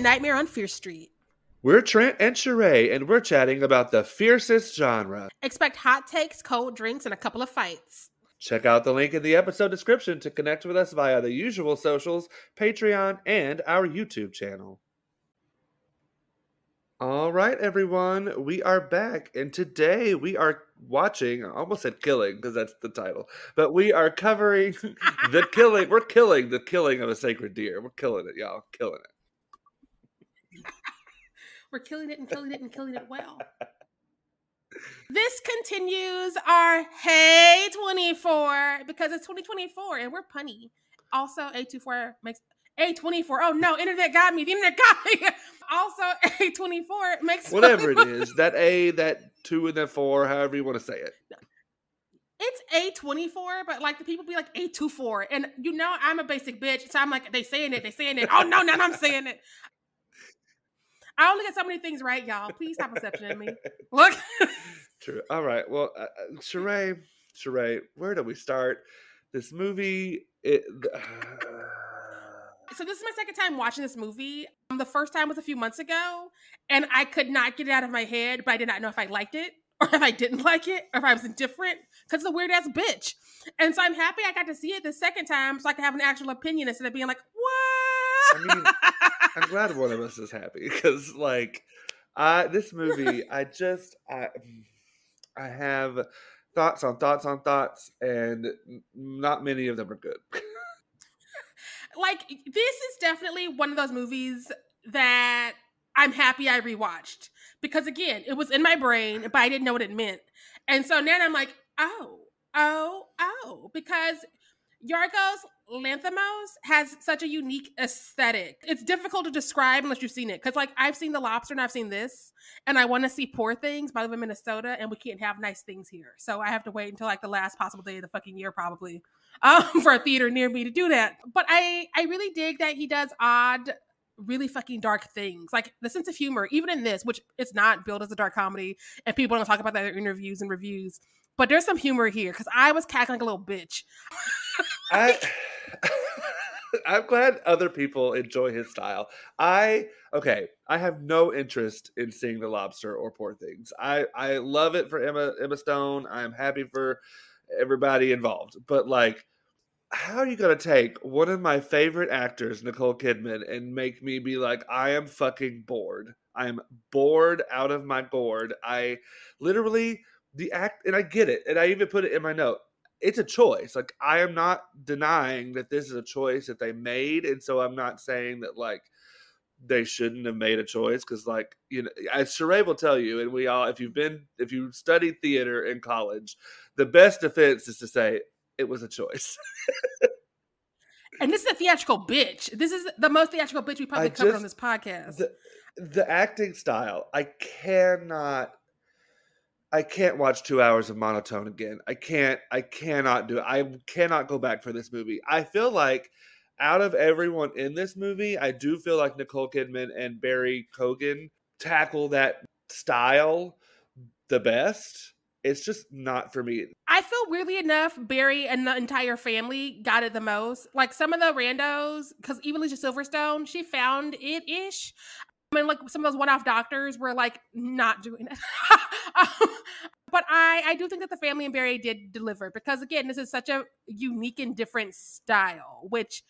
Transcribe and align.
Nightmare 0.00 0.36
on 0.36 0.46
Fierce 0.46 0.74
Street. 0.74 1.10
We're 1.62 1.82
Trent 1.82 2.16
and 2.20 2.34
Sharai, 2.34 2.94
and 2.94 3.06
we're 3.06 3.20
chatting 3.20 3.62
about 3.62 3.90
the 3.90 4.02
fiercest 4.02 4.74
genre. 4.74 5.28
Expect 5.42 5.76
hot 5.76 6.06
takes, 6.06 6.40
cold 6.40 6.74
drinks, 6.74 7.04
and 7.04 7.12
a 7.12 7.18
couple 7.18 7.42
of 7.42 7.50
fights. 7.50 8.08
Check 8.38 8.64
out 8.64 8.84
the 8.84 8.94
link 8.94 9.12
in 9.12 9.22
the 9.22 9.36
episode 9.36 9.70
description 9.70 10.18
to 10.20 10.30
connect 10.30 10.64
with 10.64 10.74
us 10.74 10.94
via 10.94 11.20
the 11.20 11.30
usual 11.30 11.76
socials, 11.76 12.30
Patreon, 12.58 13.18
and 13.26 13.60
our 13.66 13.86
YouTube 13.86 14.32
channel. 14.32 14.80
All 16.98 17.30
right, 17.30 17.58
everyone, 17.58 18.44
we 18.44 18.62
are 18.62 18.80
back, 18.80 19.30
and 19.34 19.52
today 19.52 20.14
we 20.14 20.36
are 20.38 20.62
watching. 20.88 21.44
I 21.44 21.50
almost 21.50 21.82
said 21.82 22.00
killing 22.00 22.36
because 22.36 22.54
that's 22.54 22.74
the 22.80 22.88
title, 22.88 23.28
but 23.54 23.74
we 23.74 23.92
are 23.92 24.08
covering 24.08 24.72
the 25.30 25.46
killing. 25.52 25.90
We're 25.90 26.00
killing 26.00 26.48
the 26.48 26.60
killing 26.60 27.02
of 27.02 27.10
a 27.10 27.14
sacred 27.14 27.52
deer. 27.52 27.82
We're 27.82 27.90
killing 27.90 28.26
it, 28.26 28.36
y'all. 28.36 28.64
Killing 28.72 29.00
it. 29.04 29.10
We're 31.72 31.78
killing 31.78 32.10
it 32.10 32.18
and 32.18 32.28
killing 32.28 32.52
it 32.52 32.60
and 32.60 32.72
killing 32.72 32.94
it 32.94 33.06
well. 33.08 33.38
This 35.08 35.40
continues 35.40 36.36
our 36.46 36.84
Hey 37.02 37.68
24 37.72 38.80
because 38.86 39.12
it's 39.12 39.26
2024 39.26 39.98
and 39.98 40.12
we're 40.12 40.22
punny. 40.22 40.70
Also, 41.12 41.42
A24 41.42 42.14
makes 42.22 42.40
A24. 42.78 43.38
Oh 43.42 43.52
no, 43.52 43.76
internet 43.76 44.12
got 44.12 44.34
me. 44.34 44.44
The 44.44 44.52
internet 44.52 44.78
got 44.78 44.96
me. 45.06 45.28
Also, 45.72 46.02
A24 46.40 47.22
makes 47.22 47.52
Whatever 47.52 47.92
it 47.92 47.98
is, 48.08 48.34
that 48.34 48.56
A, 48.56 48.90
that 48.90 49.20
two, 49.44 49.68
and 49.68 49.76
that 49.76 49.88
four, 49.88 50.26
however 50.26 50.56
you 50.56 50.64
want 50.64 50.76
to 50.76 50.84
say 50.84 50.94
it. 50.94 51.12
It's 52.40 53.00
A24, 53.00 53.62
but 53.68 53.80
like 53.80 53.98
the 53.98 54.04
people 54.04 54.24
be 54.24 54.34
like 54.34 54.52
A24. 54.54 55.26
And 55.30 55.46
you 55.62 55.70
know, 55.70 55.94
I'm 56.02 56.18
a 56.18 56.24
basic 56.24 56.60
bitch. 56.60 56.90
So 56.90 56.98
I'm 56.98 57.08
like, 57.08 57.30
they 57.30 57.44
saying 57.44 57.72
it, 57.72 57.84
they 57.84 57.92
saying 57.92 58.18
it. 58.18 58.28
Oh 58.32 58.42
no, 58.42 58.62
no, 58.62 58.72
I'm 58.80 58.94
saying 58.94 59.28
it. 59.28 59.40
I 61.20 61.30
only 61.30 61.44
get 61.44 61.54
so 61.54 61.64
many 61.64 61.78
things 61.78 62.02
right, 62.02 62.26
y'all. 62.26 62.50
Please 62.50 62.76
stop 62.76 62.96
exceptioning 62.96 63.38
me. 63.38 63.48
Look. 63.92 64.14
True. 65.02 65.20
All 65.28 65.42
right. 65.42 65.68
Well, 65.70 65.90
uh, 65.96 66.02
uh, 66.02 66.06
Sharai, 66.40 66.96
Sharai, 67.36 67.80
where 67.94 68.14
do 68.14 68.22
we 68.22 68.34
start? 68.34 68.78
This 69.34 69.52
movie, 69.52 70.26
it. 70.42 70.64
Uh, 70.94 70.98
so 72.74 72.84
this 72.84 72.98
is 72.98 73.04
my 73.04 73.12
second 73.14 73.34
time 73.34 73.58
watching 73.58 73.82
this 73.82 73.98
movie. 73.98 74.46
Um, 74.70 74.78
the 74.78 74.86
first 74.86 75.12
time 75.12 75.28
was 75.28 75.36
a 75.36 75.42
few 75.42 75.56
months 75.56 75.78
ago, 75.78 76.28
and 76.70 76.86
I 76.92 77.04
could 77.04 77.28
not 77.28 77.56
get 77.58 77.68
it 77.68 77.70
out 77.70 77.84
of 77.84 77.90
my 77.90 78.04
head, 78.04 78.40
but 78.46 78.52
I 78.52 78.56
did 78.56 78.68
not 78.68 78.80
know 78.80 78.88
if 78.88 78.98
I 78.98 79.04
liked 79.04 79.34
it 79.34 79.52
or 79.80 79.88
if 79.92 80.00
I 80.00 80.10
didn't 80.10 80.42
like 80.44 80.68
it 80.68 80.84
or 80.94 81.00
if 81.00 81.04
I 81.04 81.12
was 81.12 81.24
indifferent 81.24 81.78
because 82.08 82.22
it's 82.22 82.30
a 82.30 82.32
weird 82.32 82.50
ass 82.50 82.66
bitch. 82.68 83.14
And 83.58 83.74
so 83.74 83.82
I'm 83.82 83.94
happy 83.94 84.22
I 84.26 84.32
got 84.32 84.46
to 84.46 84.54
see 84.54 84.68
it 84.68 84.82
the 84.82 84.92
second 84.92 85.26
time 85.26 85.60
so 85.60 85.68
I 85.68 85.74
can 85.74 85.84
have 85.84 85.94
an 85.94 86.00
actual 86.00 86.30
opinion 86.30 86.68
instead 86.68 86.86
of 86.86 86.94
being 86.94 87.06
like, 87.06 87.18
what? 87.34 87.79
I 88.34 88.38
mean, 88.38 88.64
I'm 89.36 89.48
glad 89.48 89.76
one 89.76 89.92
of 89.92 90.00
us 90.00 90.18
is 90.18 90.30
happy 90.30 90.68
because, 90.68 91.14
like, 91.14 91.62
I 92.16 92.46
this 92.46 92.72
movie, 92.72 93.28
I 93.30 93.44
just 93.44 93.96
I 94.08 94.28
I 95.36 95.48
have 95.48 96.06
thoughts 96.54 96.84
on 96.84 96.98
thoughts 96.98 97.26
on 97.26 97.42
thoughts, 97.42 97.92
and 98.00 98.46
not 98.94 99.44
many 99.44 99.68
of 99.68 99.76
them 99.76 99.90
are 99.90 99.96
good. 99.96 100.18
like 102.00 102.28
this 102.28 102.74
is 102.74 102.96
definitely 103.00 103.48
one 103.48 103.70
of 103.70 103.76
those 103.76 103.92
movies 103.92 104.50
that 104.86 105.54
I'm 105.96 106.12
happy 106.12 106.48
I 106.48 106.60
rewatched 106.60 107.28
because 107.60 107.86
again, 107.86 108.24
it 108.26 108.34
was 108.34 108.50
in 108.50 108.62
my 108.62 108.76
brain, 108.76 109.22
but 109.22 109.36
I 109.36 109.48
didn't 109.48 109.64
know 109.64 109.72
what 109.72 109.82
it 109.82 109.94
meant. 109.94 110.20
And 110.68 110.86
so 110.86 111.00
now 111.00 111.18
I'm 111.20 111.32
like, 111.32 111.54
oh, 111.78 112.20
oh, 112.54 113.06
oh, 113.18 113.70
because 113.74 114.16
Yorgos 114.88 115.38
Lanthimos 115.72 116.56
has 116.64 116.96
such 117.00 117.22
a 117.22 117.28
unique 117.28 117.70
aesthetic. 117.78 118.58
It's 118.62 118.82
difficult 118.82 119.24
to 119.26 119.30
describe 119.30 119.84
unless 119.84 120.02
you've 120.02 120.10
seen 120.10 120.30
it. 120.30 120.42
Because 120.42 120.56
like 120.56 120.70
I've 120.76 120.96
seen 120.96 121.12
The 121.12 121.20
Lobster 121.20 121.54
and 121.54 121.60
I've 121.60 121.70
seen 121.70 121.90
this, 121.90 122.32
and 122.66 122.78
I 122.78 122.86
want 122.86 123.04
to 123.04 123.10
see 123.10 123.26
Poor 123.26 123.54
Things 123.54 123.92
by 123.92 124.06
the 124.06 124.12
in 124.12 124.20
Minnesota, 124.20 124.76
and 124.80 124.90
we 124.90 124.96
can't 124.96 125.20
have 125.20 125.38
nice 125.38 125.62
things 125.62 125.88
here. 125.88 126.14
So 126.18 126.40
I 126.40 126.48
have 126.48 126.64
to 126.64 126.70
wait 126.70 126.90
until 126.90 127.06
like 127.06 127.22
the 127.22 127.28
last 127.28 127.58
possible 127.58 127.84
day 127.84 127.96
of 127.96 128.02
the 128.02 128.08
fucking 128.08 128.36
year, 128.36 128.50
probably, 128.52 129.02
um, 129.42 129.80
for 129.82 129.92
a 129.92 129.98
theater 129.98 130.30
near 130.30 130.48
me 130.48 130.64
to 130.64 130.70
do 130.70 130.88
that. 130.88 131.18
But 131.32 131.46
I 131.48 131.86
I 131.96 132.02
really 132.04 132.32
dig 132.34 132.58
that 132.58 132.74
he 132.74 132.86
does 132.86 133.10
odd 133.20 133.72
really 134.16 134.48
fucking 134.48 134.80
dark 134.80 135.04
things. 135.12 135.50
Like 135.52 135.72
the 135.80 135.90
sense 135.90 136.08
of 136.08 136.16
humor, 136.16 136.48
even 136.50 136.70
in 136.70 136.82
this, 136.82 137.04
which 137.04 137.20
it's 137.38 137.54
not 137.54 137.84
built 137.84 138.02
as 138.02 138.10
a 138.10 138.16
dark 138.16 138.34
comedy, 138.34 138.76
and 139.06 139.14
people 139.14 139.36
don't 139.36 139.46
talk 139.46 139.60
about 139.60 139.74
that 139.74 139.86
in 139.86 139.98
interviews 139.98 140.40
and 140.40 140.50
reviews. 140.50 141.00
But 141.36 141.48
there's 141.48 141.64
some 141.64 141.78
humor 141.78 142.08
here 142.08 142.32
because 142.32 142.48
I 142.54 142.72
was 142.72 142.84
cackling 142.84 143.18
like 143.18 143.22
a 143.22 143.24
little 143.24 143.40
bitch. 143.40 143.84
I 144.92 145.18
I'm 146.86 147.06
glad 147.06 147.40
other 147.46 147.68
people 147.68 148.12
enjoy 148.14 148.52
his 148.52 148.70
style. 148.70 149.08
I 149.38 149.88
okay, 150.14 150.48
I 150.68 150.78
have 150.78 151.02
no 151.02 151.34
interest 151.34 151.90
in 151.96 152.12
seeing 152.12 152.38
The 152.40 152.48
Lobster 152.48 152.94
or 152.96 153.10
Poor 153.10 153.34
Things. 153.34 153.72
I 153.78 154.06
I 154.14 154.38
love 154.38 154.74
it 154.76 154.88
for 154.88 155.02
Emma 155.02 155.32
Emma 155.42 155.56
Stone. 155.56 156.06
I'm 156.10 156.32
happy 156.32 156.64
for 156.64 157.00
everybody 157.60 158.12
involved. 158.12 158.56
But 158.66 158.88
like 158.88 159.24
how 159.92 160.18
are 160.18 160.26
you 160.26 160.36
going 160.36 160.56
to 160.56 160.62
take 160.62 160.98
one 161.04 161.28
of 161.28 161.40
my 161.40 161.60
favorite 161.60 162.10
actors, 162.10 162.62
Nicole 162.62 162.94
Kidman, 162.94 163.50
and 163.50 163.74
make 163.74 164.02
me 164.02 164.18
be 164.20 164.36
like, 164.36 164.64
I 164.70 164.90
am 164.90 165.06
fucking 165.06 165.64
bored. 165.66 166.14
I'm 166.36 166.60
bored 166.92 167.42
out 167.50 167.70
of 167.72 167.84
my 167.84 168.02
gourd. 168.02 168.54
I 168.64 168.98
literally, 169.40 170.02
the 170.34 170.52
act, 170.52 170.86
and 170.86 170.94
I 170.94 171.02
get 171.02 171.28
it. 171.28 171.42
And 171.48 171.58
I 171.58 171.66
even 171.68 171.88
put 171.88 172.04
it 172.04 172.12
in 172.12 172.22
my 172.22 172.32
note 172.32 172.58
it's 173.00 173.18
a 173.18 173.24
choice. 173.24 173.74
Like 173.74 173.92
I 174.00 174.20
am 174.20 174.34
not 174.34 174.64
denying 174.84 175.52
that 175.54 175.70
this 175.70 175.86
is 175.86 175.94
a 175.94 176.02
choice 176.02 176.46
that 176.46 176.58
they 176.58 176.72
made, 176.72 177.24
and 177.24 177.42
so 177.42 177.60
I'm 177.60 177.74
not 177.74 178.00
saying 178.00 178.40
that 178.40 178.58
like 178.58 178.82
they 179.64 179.84
shouldn't 179.84 180.26
have 180.26 180.36
made 180.36 180.58
a 180.58 180.64
choice 180.64 181.02
because 181.04 181.26
like 181.26 181.54
you 181.68 181.82
know 181.82 181.90
as 182.12 182.30
Sharai 182.30 182.64
will 182.64 182.74
tell 182.74 182.98
you, 182.98 183.20
and 183.20 183.32
we 183.32 183.46
all 183.46 183.66
if 183.66 183.80
you've 183.80 183.94
been 183.94 184.26
if 184.38 184.52
you 184.52 184.72
studied 184.72 185.16
theater 185.22 185.64
in 185.64 185.80
college, 185.80 186.36
the 186.76 186.86
best 186.86 187.20
defense 187.20 187.68
is 187.68 187.78
to 187.78 187.86
say 187.86 188.20
it 188.58 188.68
was 188.68 188.82
a 188.82 188.88
choice. 188.88 189.38
and 191.20 191.32
this 191.32 191.44
is 191.44 191.52
a 191.52 191.54
theatrical 191.54 192.06
bitch. 192.06 192.50
This 192.56 192.72
is 192.72 192.86
the 192.98 193.08
most 193.08 193.32
theatrical 193.32 193.62
bitch 193.62 193.78
we 193.78 193.86
probably 193.86 194.10
covered 194.10 194.34
on 194.34 194.42
this 194.42 194.54
podcast. 194.54 195.16
The, 195.16 195.32
the 195.76 196.10
acting 196.10 196.52
style, 196.52 197.08
I 197.14 197.24
cannot 197.62 198.52
I 199.72 199.82
can't 199.82 200.18
watch 200.18 200.42
two 200.42 200.60
hours 200.60 200.90
of 200.90 200.96
monotone 200.96 201.46
again. 201.46 201.78
I 201.86 201.94
can't. 201.94 202.40
I 202.50 202.60
cannot 202.60 203.28
do 203.28 203.38
it. 203.38 203.44
I 203.46 203.64
cannot 203.86 204.26
go 204.26 204.38
back 204.38 204.62
for 204.62 204.72
this 204.72 204.92
movie. 204.92 205.20
I 205.28 205.44
feel 205.44 205.70
like 205.70 206.10
out 206.58 206.80
of 206.80 206.94
everyone 206.94 207.52
in 207.56 207.74
this 207.74 207.96
movie, 207.96 208.36
I 208.36 208.50
do 208.50 208.76
feel 208.78 208.96
like 208.96 209.16
Nicole 209.16 209.48
Kidman 209.48 209.88
and 209.96 210.20
Barry 210.20 210.68
Keoghan 210.76 211.28
tackle 211.60 212.08
that 212.08 212.36
style 212.68 213.56
the 214.28 214.40
best. 214.40 215.14
It's 215.42 215.64
just 215.64 215.86
not 215.90 216.34
for 216.34 216.42
me. 216.42 216.66
I 216.86 217.00
feel 217.00 217.24
weirdly 217.28 217.58
enough, 217.58 217.96
Barry 217.96 218.46
and 218.46 218.66
the 218.66 218.76
entire 218.76 219.16
family 219.16 219.80
got 219.82 220.02
it 220.02 220.12
the 220.12 220.20
most. 220.20 220.66
Like 220.74 220.92
some 220.92 221.14
of 221.14 221.20
the 221.20 221.32
randos, 221.32 222.08
because 222.20 222.38
even 222.42 222.60
Alicia 222.60 222.76
Silverstone, 222.76 223.46
she 223.46 223.62
found 223.62 224.16
it 224.20 224.46
ish. 224.46 224.92
I 225.52 225.56
mean, 225.56 225.66
like 225.66 225.78
some 225.88 226.04
of 226.04 226.12
those 226.12 226.18
one-off 226.18 226.44
doctors 226.44 226.96
were 226.98 227.12
like 227.12 227.40
not 227.52 228.02
doing 228.02 228.28
it. 228.30 228.38
um, 229.18 229.48
but 230.12 230.24
I, 230.28 230.62
I 230.66 230.74
do 230.76 230.88
think 230.88 231.00
that 231.00 231.10
the 231.10 231.16
family 231.16 231.44
and 231.44 231.52
Barry 231.52 231.78
did 231.78 232.12
deliver 232.12 232.50
because 232.52 232.82
again, 232.82 233.08
this 233.08 233.18
is 233.18 233.30
such 233.30 233.48
a 233.48 233.64
unique 233.86 234.38
and 234.38 234.54
different 234.54 234.94
style, 234.94 235.80
which 235.82 236.22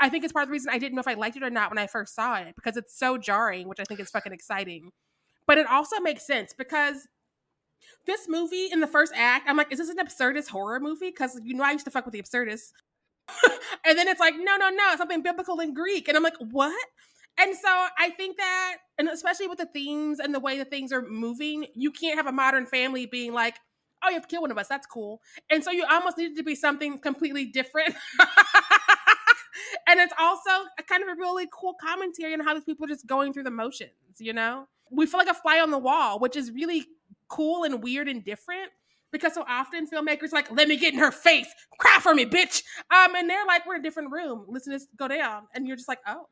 I 0.00 0.08
think 0.08 0.24
is 0.24 0.32
part 0.32 0.44
of 0.44 0.48
the 0.48 0.52
reason 0.52 0.70
I 0.72 0.78
didn't 0.78 0.94
know 0.94 1.00
if 1.00 1.08
I 1.08 1.14
liked 1.14 1.36
it 1.36 1.42
or 1.42 1.50
not 1.50 1.70
when 1.70 1.78
I 1.78 1.88
first 1.88 2.14
saw 2.14 2.36
it 2.36 2.54
because 2.54 2.76
it's 2.76 2.96
so 2.96 3.18
jarring, 3.18 3.68
which 3.68 3.80
I 3.80 3.84
think 3.84 3.98
is 3.98 4.10
fucking 4.10 4.32
exciting. 4.32 4.90
But 5.46 5.58
it 5.58 5.66
also 5.66 5.98
makes 6.00 6.24
sense 6.24 6.54
because 6.56 7.08
this 8.06 8.28
movie 8.28 8.68
in 8.70 8.80
the 8.80 8.86
first 8.86 9.12
act, 9.16 9.48
I'm 9.48 9.56
like, 9.56 9.72
is 9.72 9.78
this 9.78 9.88
an 9.88 9.96
absurdist 9.96 10.48
horror 10.48 10.78
movie? 10.78 11.10
Because 11.10 11.40
you 11.42 11.54
know 11.54 11.64
I 11.64 11.72
used 11.72 11.84
to 11.86 11.90
fuck 11.90 12.04
with 12.04 12.12
the 12.12 12.22
absurdists. 12.22 12.72
and 13.84 13.98
then 13.98 14.06
it's 14.08 14.20
like, 14.20 14.34
no, 14.36 14.56
no, 14.56 14.70
no, 14.70 14.94
something 14.96 15.22
biblical 15.22 15.58
in 15.60 15.74
Greek. 15.74 16.06
And 16.06 16.16
I'm 16.16 16.22
like, 16.22 16.36
what? 16.38 16.86
And 17.38 17.56
so 17.56 17.86
I 17.98 18.10
think 18.10 18.36
that, 18.36 18.76
and 18.98 19.08
especially 19.08 19.46
with 19.46 19.58
the 19.58 19.66
themes 19.66 20.18
and 20.18 20.34
the 20.34 20.40
way 20.40 20.58
that 20.58 20.70
things 20.70 20.92
are 20.92 21.02
moving, 21.02 21.66
you 21.74 21.92
can't 21.92 22.16
have 22.16 22.26
a 22.26 22.32
modern 22.32 22.66
family 22.66 23.06
being 23.06 23.32
like, 23.32 23.56
oh, 24.02 24.08
you 24.08 24.14
have 24.14 24.22
to 24.22 24.28
kill 24.28 24.42
one 24.42 24.50
of 24.50 24.58
us. 24.58 24.66
That's 24.68 24.86
cool. 24.86 25.20
And 25.50 25.62
so 25.62 25.70
you 25.70 25.84
almost 25.88 26.18
needed 26.18 26.36
to 26.36 26.42
be 26.42 26.54
something 26.56 26.98
completely 26.98 27.46
different. 27.46 27.94
and 29.88 30.00
it's 30.00 30.12
also 30.18 30.50
a 30.78 30.82
kind 30.82 31.02
of 31.02 31.08
a 31.08 31.14
really 31.14 31.48
cool 31.52 31.74
commentary 31.80 32.32
on 32.32 32.40
how 32.40 32.54
these 32.54 32.64
people 32.64 32.84
are 32.86 32.88
just 32.88 33.06
going 33.06 33.32
through 33.32 33.44
the 33.44 33.50
motions, 33.50 33.92
you 34.18 34.32
know? 34.32 34.66
We 34.90 35.06
feel 35.06 35.18
like 35.18 35.28
a 35.28 35.34
fly 35.34 35.60
on 35.60 35.70
the 35.70 35.78
wall, 35.78 36.18
which 36.18 36.36
is 36.36 36.50
really 36.50 36.86
cool 37.28 37.62
and 37.64 37.82
weird 37.82 38.08
and 38.08 38.24
different 38.24 38.70
because 39.12 39.34
so 39.34 39.44
often 39.48 39.86
filmmakers 39.86 40.32
like, 40.32 40.50
let 40.50 40.66
me 40.66 40.76
get 40.76 40.92
in 40.92 40.98
her 40.98 41.12
face, 41.12 41.48
cry 41.78 41.98
for 42.00 42.14
me, 42.14 42.26
bitch. 42.26 42.62
Um, 42.90 43.14
and 43.14 43.28
they're 43.28 43.46
like, 43.46 43.66
we're 43.66 43.76
in 43.76 43.80
a 43.80 43.84
different 43.84 44.12
room, 44.12 44.44
listen 44.48 44.72
to 44.72 44.78
this 44.78 44.88
go 44.98 45.08
down. 45.08 45.44
And 45.54 45.66
you're 45.66 45.76
just 45.76 45.88
like, 45.88 46.00
oh 46.06 46.26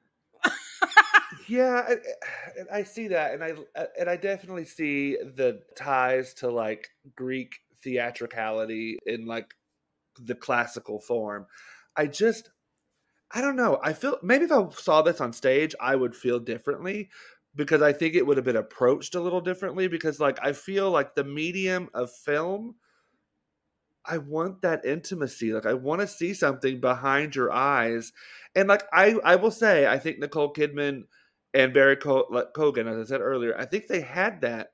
yeah, 1.48 1.88
I, 2.72 2.78
I, 2.78 2.82
see 2.82 3.08
that, 3.08 3.34
and 3.34 3.44
I 3.44 3.54
uh, 3.74 3.86
and 3.98 4.08
I 4.08 4.16
definitely 4.16 4.64
see 4.64 5.16
the 5.16 5.62
ties 5.76 6.34
to 6.34 6.50
like 6.50 6.88
Greek 7.14 7.54
theatricality 7.82 8.98
in 9.06 9.26
like 9.26 9.54
the 10.20 10.34
classical 10.34 11.00
form. 11.00 11.46
I 11.96 12.06
just 12.06 12.50
I 13.32 13.40
don't 13.40 13.56
know. 13.56 13.80
I 13.82 13.92
feel 13.92 14.18
maybe 14.22 14.44
if 14.44 14.52
I 14.52 14.68
saw 14.70 15.02
this 15.02 15.20
on 15.20 15.32
stage, 15.32 15.74
I 15.80 15.96
would 15.96 16.14
feel 16.14 16.38
differently 16.38 17.10
because 17.54 17.82
I 17.82 17.92
think 17.92 18.14
it 18.14 18.26
would 18.26 18.36
have 18.36 18.44
been 18.44 18.56
approached 18.56 19.14
a 19.14 19.20
little 19.20 19.40
differently 19.40 19.88
because 19.88 20.20
like 20.20 20.38
I 20.42 20.52
feel 20.52 20.90
like 20.90 21.14
the 21.14 21.24
medium 21.24 21.88
of 21.94 22.10
film 22.10 22.76
I 24.08 24.18
want 24.18 24.62
that 24.62 24.84
intimacy. 24.84 25.52
Like 25.52 25.66
I 25.66 25.74
want 25.74 26.00
to 26.00 26.06
see 26.06 26.34
something 26.34 26.80
behind 26.80 27.34
your 27.34 27.52
eyes. 27.52 28.12
And 28.54 28.68
like 28.68 28.84
I 28.92 29.16
I 29.24 29.36
will 29.36 29.50
say 29.50 29.86
I 29.86 29.98
think 29.98 30.18
Nicole 30.18 30.52
Kidman 30.52 31.04
and 31.54 31.72
Barry 31.72 31.96
Keoghan 31.96 32.86
as 32.88 32.98
I 32.98 33.08
said 33.08 33.20
earlier, 33.20 33.56
I 33.58 33.64
think 33.64 33.86
they 33.86 34.00
had 34.00 34.40
that. 34.42 34.72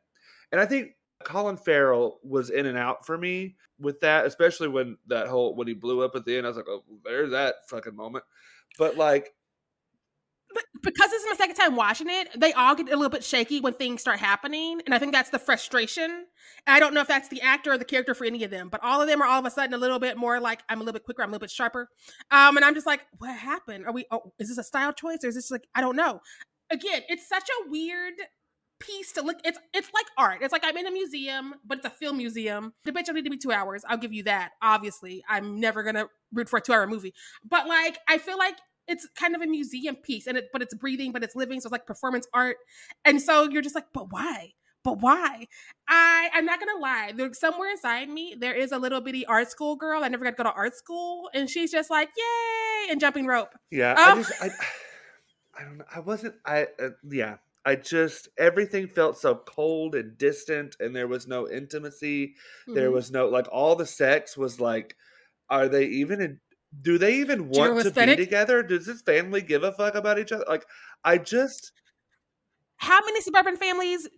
And 0.51 0.61
I 0.61 0.67
think 0.67 0.93
Colin 1.25 1.57
Farrell 1.57 2.19
was 2.23 2.51
in 2.51 2.67
and 2.67 2.77
out 2.77 3.07
for 3.07 3.17
me 3.17 3.57
with 3.79 4.01
that, 4.01 4.27
especially 4.27 4.69
when 4.69 4.97
that 5.07 5.29
whole 5.29 5.55
when 5.55 5.67
he 5.67 5.75
blew 5.75 6.03
up 6.03 6.15
at 6.15 6.25
the 6.25 6.37
end. 6.37 6.47
I 6.47 6.51
was 6.51 6.57
like, 6.57 6.69
oh, 6.69 6.85
there's 7.05 7.31
that 7.31 7.55
fucking 7.69 7.97
moment. 7.97 8.25
But 8.79 8.97
like, 8.97 9.35
because 10.83 11.11
this 11.11 11.23
is 11.23 11.29
my 11.31 11.37
second 11.37 11.57
time 11.57 11.77
watching 11.77 12.09
it, 12.11 12.29
they 12.39 12.53
all 12.53 12.75
get 12.75 12.89
a 12.89 12.97
little 12.97 13.09
bit 13.09 13.25
shaky 13.25 13.61
when 13.61 13.75
things 13.75 14.01
start 14.01 14.19
happening, 14.19 14.81
and 14.85 14.95
I 14.95 14.99
think 14.99 15.13
that's 15.13 15.31
the 15.31 15.39
frustration. 15.39 16.27
I 16.67 16.81
don't 16.81 16.95
know 16.95 17.01
if 17.01 17.09
that's 17.09 17.29
the 17.29 17.41
actor 17.41 17.73
or 17.73 17.79
the 17.79 17.85
character 17.85 18.15
for 18.15 18.25
any 18.25 18.45
of 18.45 18.51
them, 18.51 18.69
but 18.69 18.83
all 18.83 19.01
of 19.01 19.09
them 19.09 19.23
are 19.23 19.27
all 19.27 19.39
of 19.39 19.47
a 19.47 19.51
sudden 19.51 19.75
a 19.75 19.79
little 19.79 19.99
bit 19.99 20.17
more 20.17 20.41
like 20.41 20.63
I'm 20.69 20.79
a 20.79 20.81
little 20.81 20.95
bit 20.95 21.05
quicker, 21.05 21.23
I'm 21.23 21.31
a 21.31 21.33
little 21.33 21.41
bit 21.45 21.51
sharper, 21.51 21.89
um, 22.31 22.57
and 22.57 22.65
I'm 22.65 22.75
just 22.75 22.87
like, 22.87 23.01
what 23.19 23.37
happened? 23.37 23.87
Are 23.87 23.93
we? 23.93 24.07
Oh, 24.11 24.33
is 24.39 24.49
this 24.49 24.59
a 24.59 24.65
style 24.65 24.93
choice, 24.93 25.19
or 25.25 25.29
is 25.29 25.35
this 25.35 25.51
like 25.51 25.67
I 25.75 25.81
don't 25.81 25.97
know? 25.97 26.21
Again, 26.71 27.03
it's 27.09 27.29
such 27.29 27.49
a 27.49 27.71
weird 27.71 28.15
piece 28.83 29.13
to 29.13 29.23
look. 29.23 29.39
It's 29.45 29.59
it's 29.73 29.91
like 29.95 30.07
art. 30.19 30.39
It's 30.43 30.53
like 30.53 30.65
I'm 30.65 30.77
in 30.77 30.87
a 30.87 30.91
museum, 30.91 31.55
but 31.65 31.79
it's 31.79 31.87
a 31.87 31.91
film 31.91 32.19
museum. 32.19 32.75
The 32.85 32.93
bitch 32.93 33.07
will 33.07 33.15
need 33.15 33.25
to 33.25 33.31
be 33.31 33.39
two 33.39 33.53
hours. 33.53 33.85
I'll 33.89 33.97
give 33.97 34.13
you 34.13 34.25
that. 34.25 34.51
Obviously, 34.61 35.25
I'm 35.29 35.61
never 35.61 35.83
gonna 35.83 36.07
root 36.33 36.49
for 36.49 36.59
a 36.59 36.61
two 36.61 36.73
hour 36.73 36.87
movie. 36.87 37.15
But 37.49 37.69
like, 37.69 37.99
I 38.09 38.19
feel 38.19 38.39
like 38.39 38.57
it's 38.89 39.09
kind 39.17 39.35
of 39.35 39.43
a 39.43 39.47
museum 39.47 39.97
piece, 39.97 40.27
and 40.27 40.37
it 40.37 40.49
but 40.53 40.63
it's 40.63 40.75
breathing, 40.75 41.13
but 41.13 41.23
it's 41.23 41.37
living. 41.37 41.61
So 41.61 41.67
it's 41.67 41.73
like 41.73 41.87
performance 41.87 42.27
art. 42.33 42.57
And 43.05 43.21
so 43.21 43.49
you're 43.49 43.63
just 43.63 43.75
like, 43.75 43.87
but 43.93 44.11
why? 44.11 44.53
But 44.85 45.01
why? 45.01 45.47
I 45.89 46.31
I'm 46.35 46.45
not 46.45 46.59
gonna 46.59 46.81
lie. 46.81 47.13
There's 47.15 47.39
somewhere 47.39 47.71
inside 47.71 48.09
me 48.09 48.35
there 48.39 48.55
is 48.55 48.73
a 48.73 48.79
little 48.79 49.01
bitty 49.01 49.25
art 49.27 49.51
school 49.51 49.77
girl. 49.77 50.03
I 50.03 50.09
never 50.09 50.25
got 50.25 50.33
to 50.33 50.37
go 50.37 50.43
to 50.45 50.53
art 50.53 50.75
school, 50.77 51.31
and 51.35 51.49
she's 51.49 51.71
just 51.71 51.91
like, 51.91 52.11
yay, 52.17 52.91
and 52.91 53.01
jumping 53.01 53.27
rope. 53.27 53.55
Yeah, 53.71 53.93
um, 53.93 54.19
I 54.19 54.23
just 54.23 54.33
I, 54.43 54.47
I 55.61 55.65
don't 55.65 55.79
know. 55.79 55.85
I 55.95 56.01
wasn't. 56.01 56.35
I 56.45 56.67
uh, 56.83 56.91
yeah. 57.09 57.37
I 57.65 57.77
just 57.77 58.29
everything 58.39 58.89
felt 58.89 59.19
so 59.19 59.37
cold 59.37 59.95
and 59.95 60.19
distant, 60.19 60.77
and 60.81 60.97
there 60.97 61.07
was 61.07 61.29
no 61.29 61.49
intimacy. 61.49 62.29
Mm-hmm. 62.29 62.75
There 62.75 62.91
was 62.91 63.13
no 63.13 63.29
like 63.29 63.47
all 63.53 63.77
the 63.77 63.87
sex 63.87 64.37
was 64.37 64.59
like, 64.59 64.97
are 65.49 65.69
they 65.69 65.85
even 65.85 66.21
in? 66.21 66.41
Do 66.81 66.99
they 66.99 67.17
even 67.17 67.49
want 67.49 67.83
to 67.83 67.91
be 67.91 68.17
together? 68.17 68.63
Does 68.63 68.87
this 68.87 69.03
family 69.03 69.43
give 69.43 69.63
a 69.63 69.73
fuck 69.73 69.95
about 69.95 70.19
each 70.19 70.33
other? 70.33 70.45
Like, 70.49 70.65
I 71.05 71.19
just. 71.19 71.73
How 72.77 73.01
many 73.05 73.21
suburban 73.21 73.57
families 73.57 74.09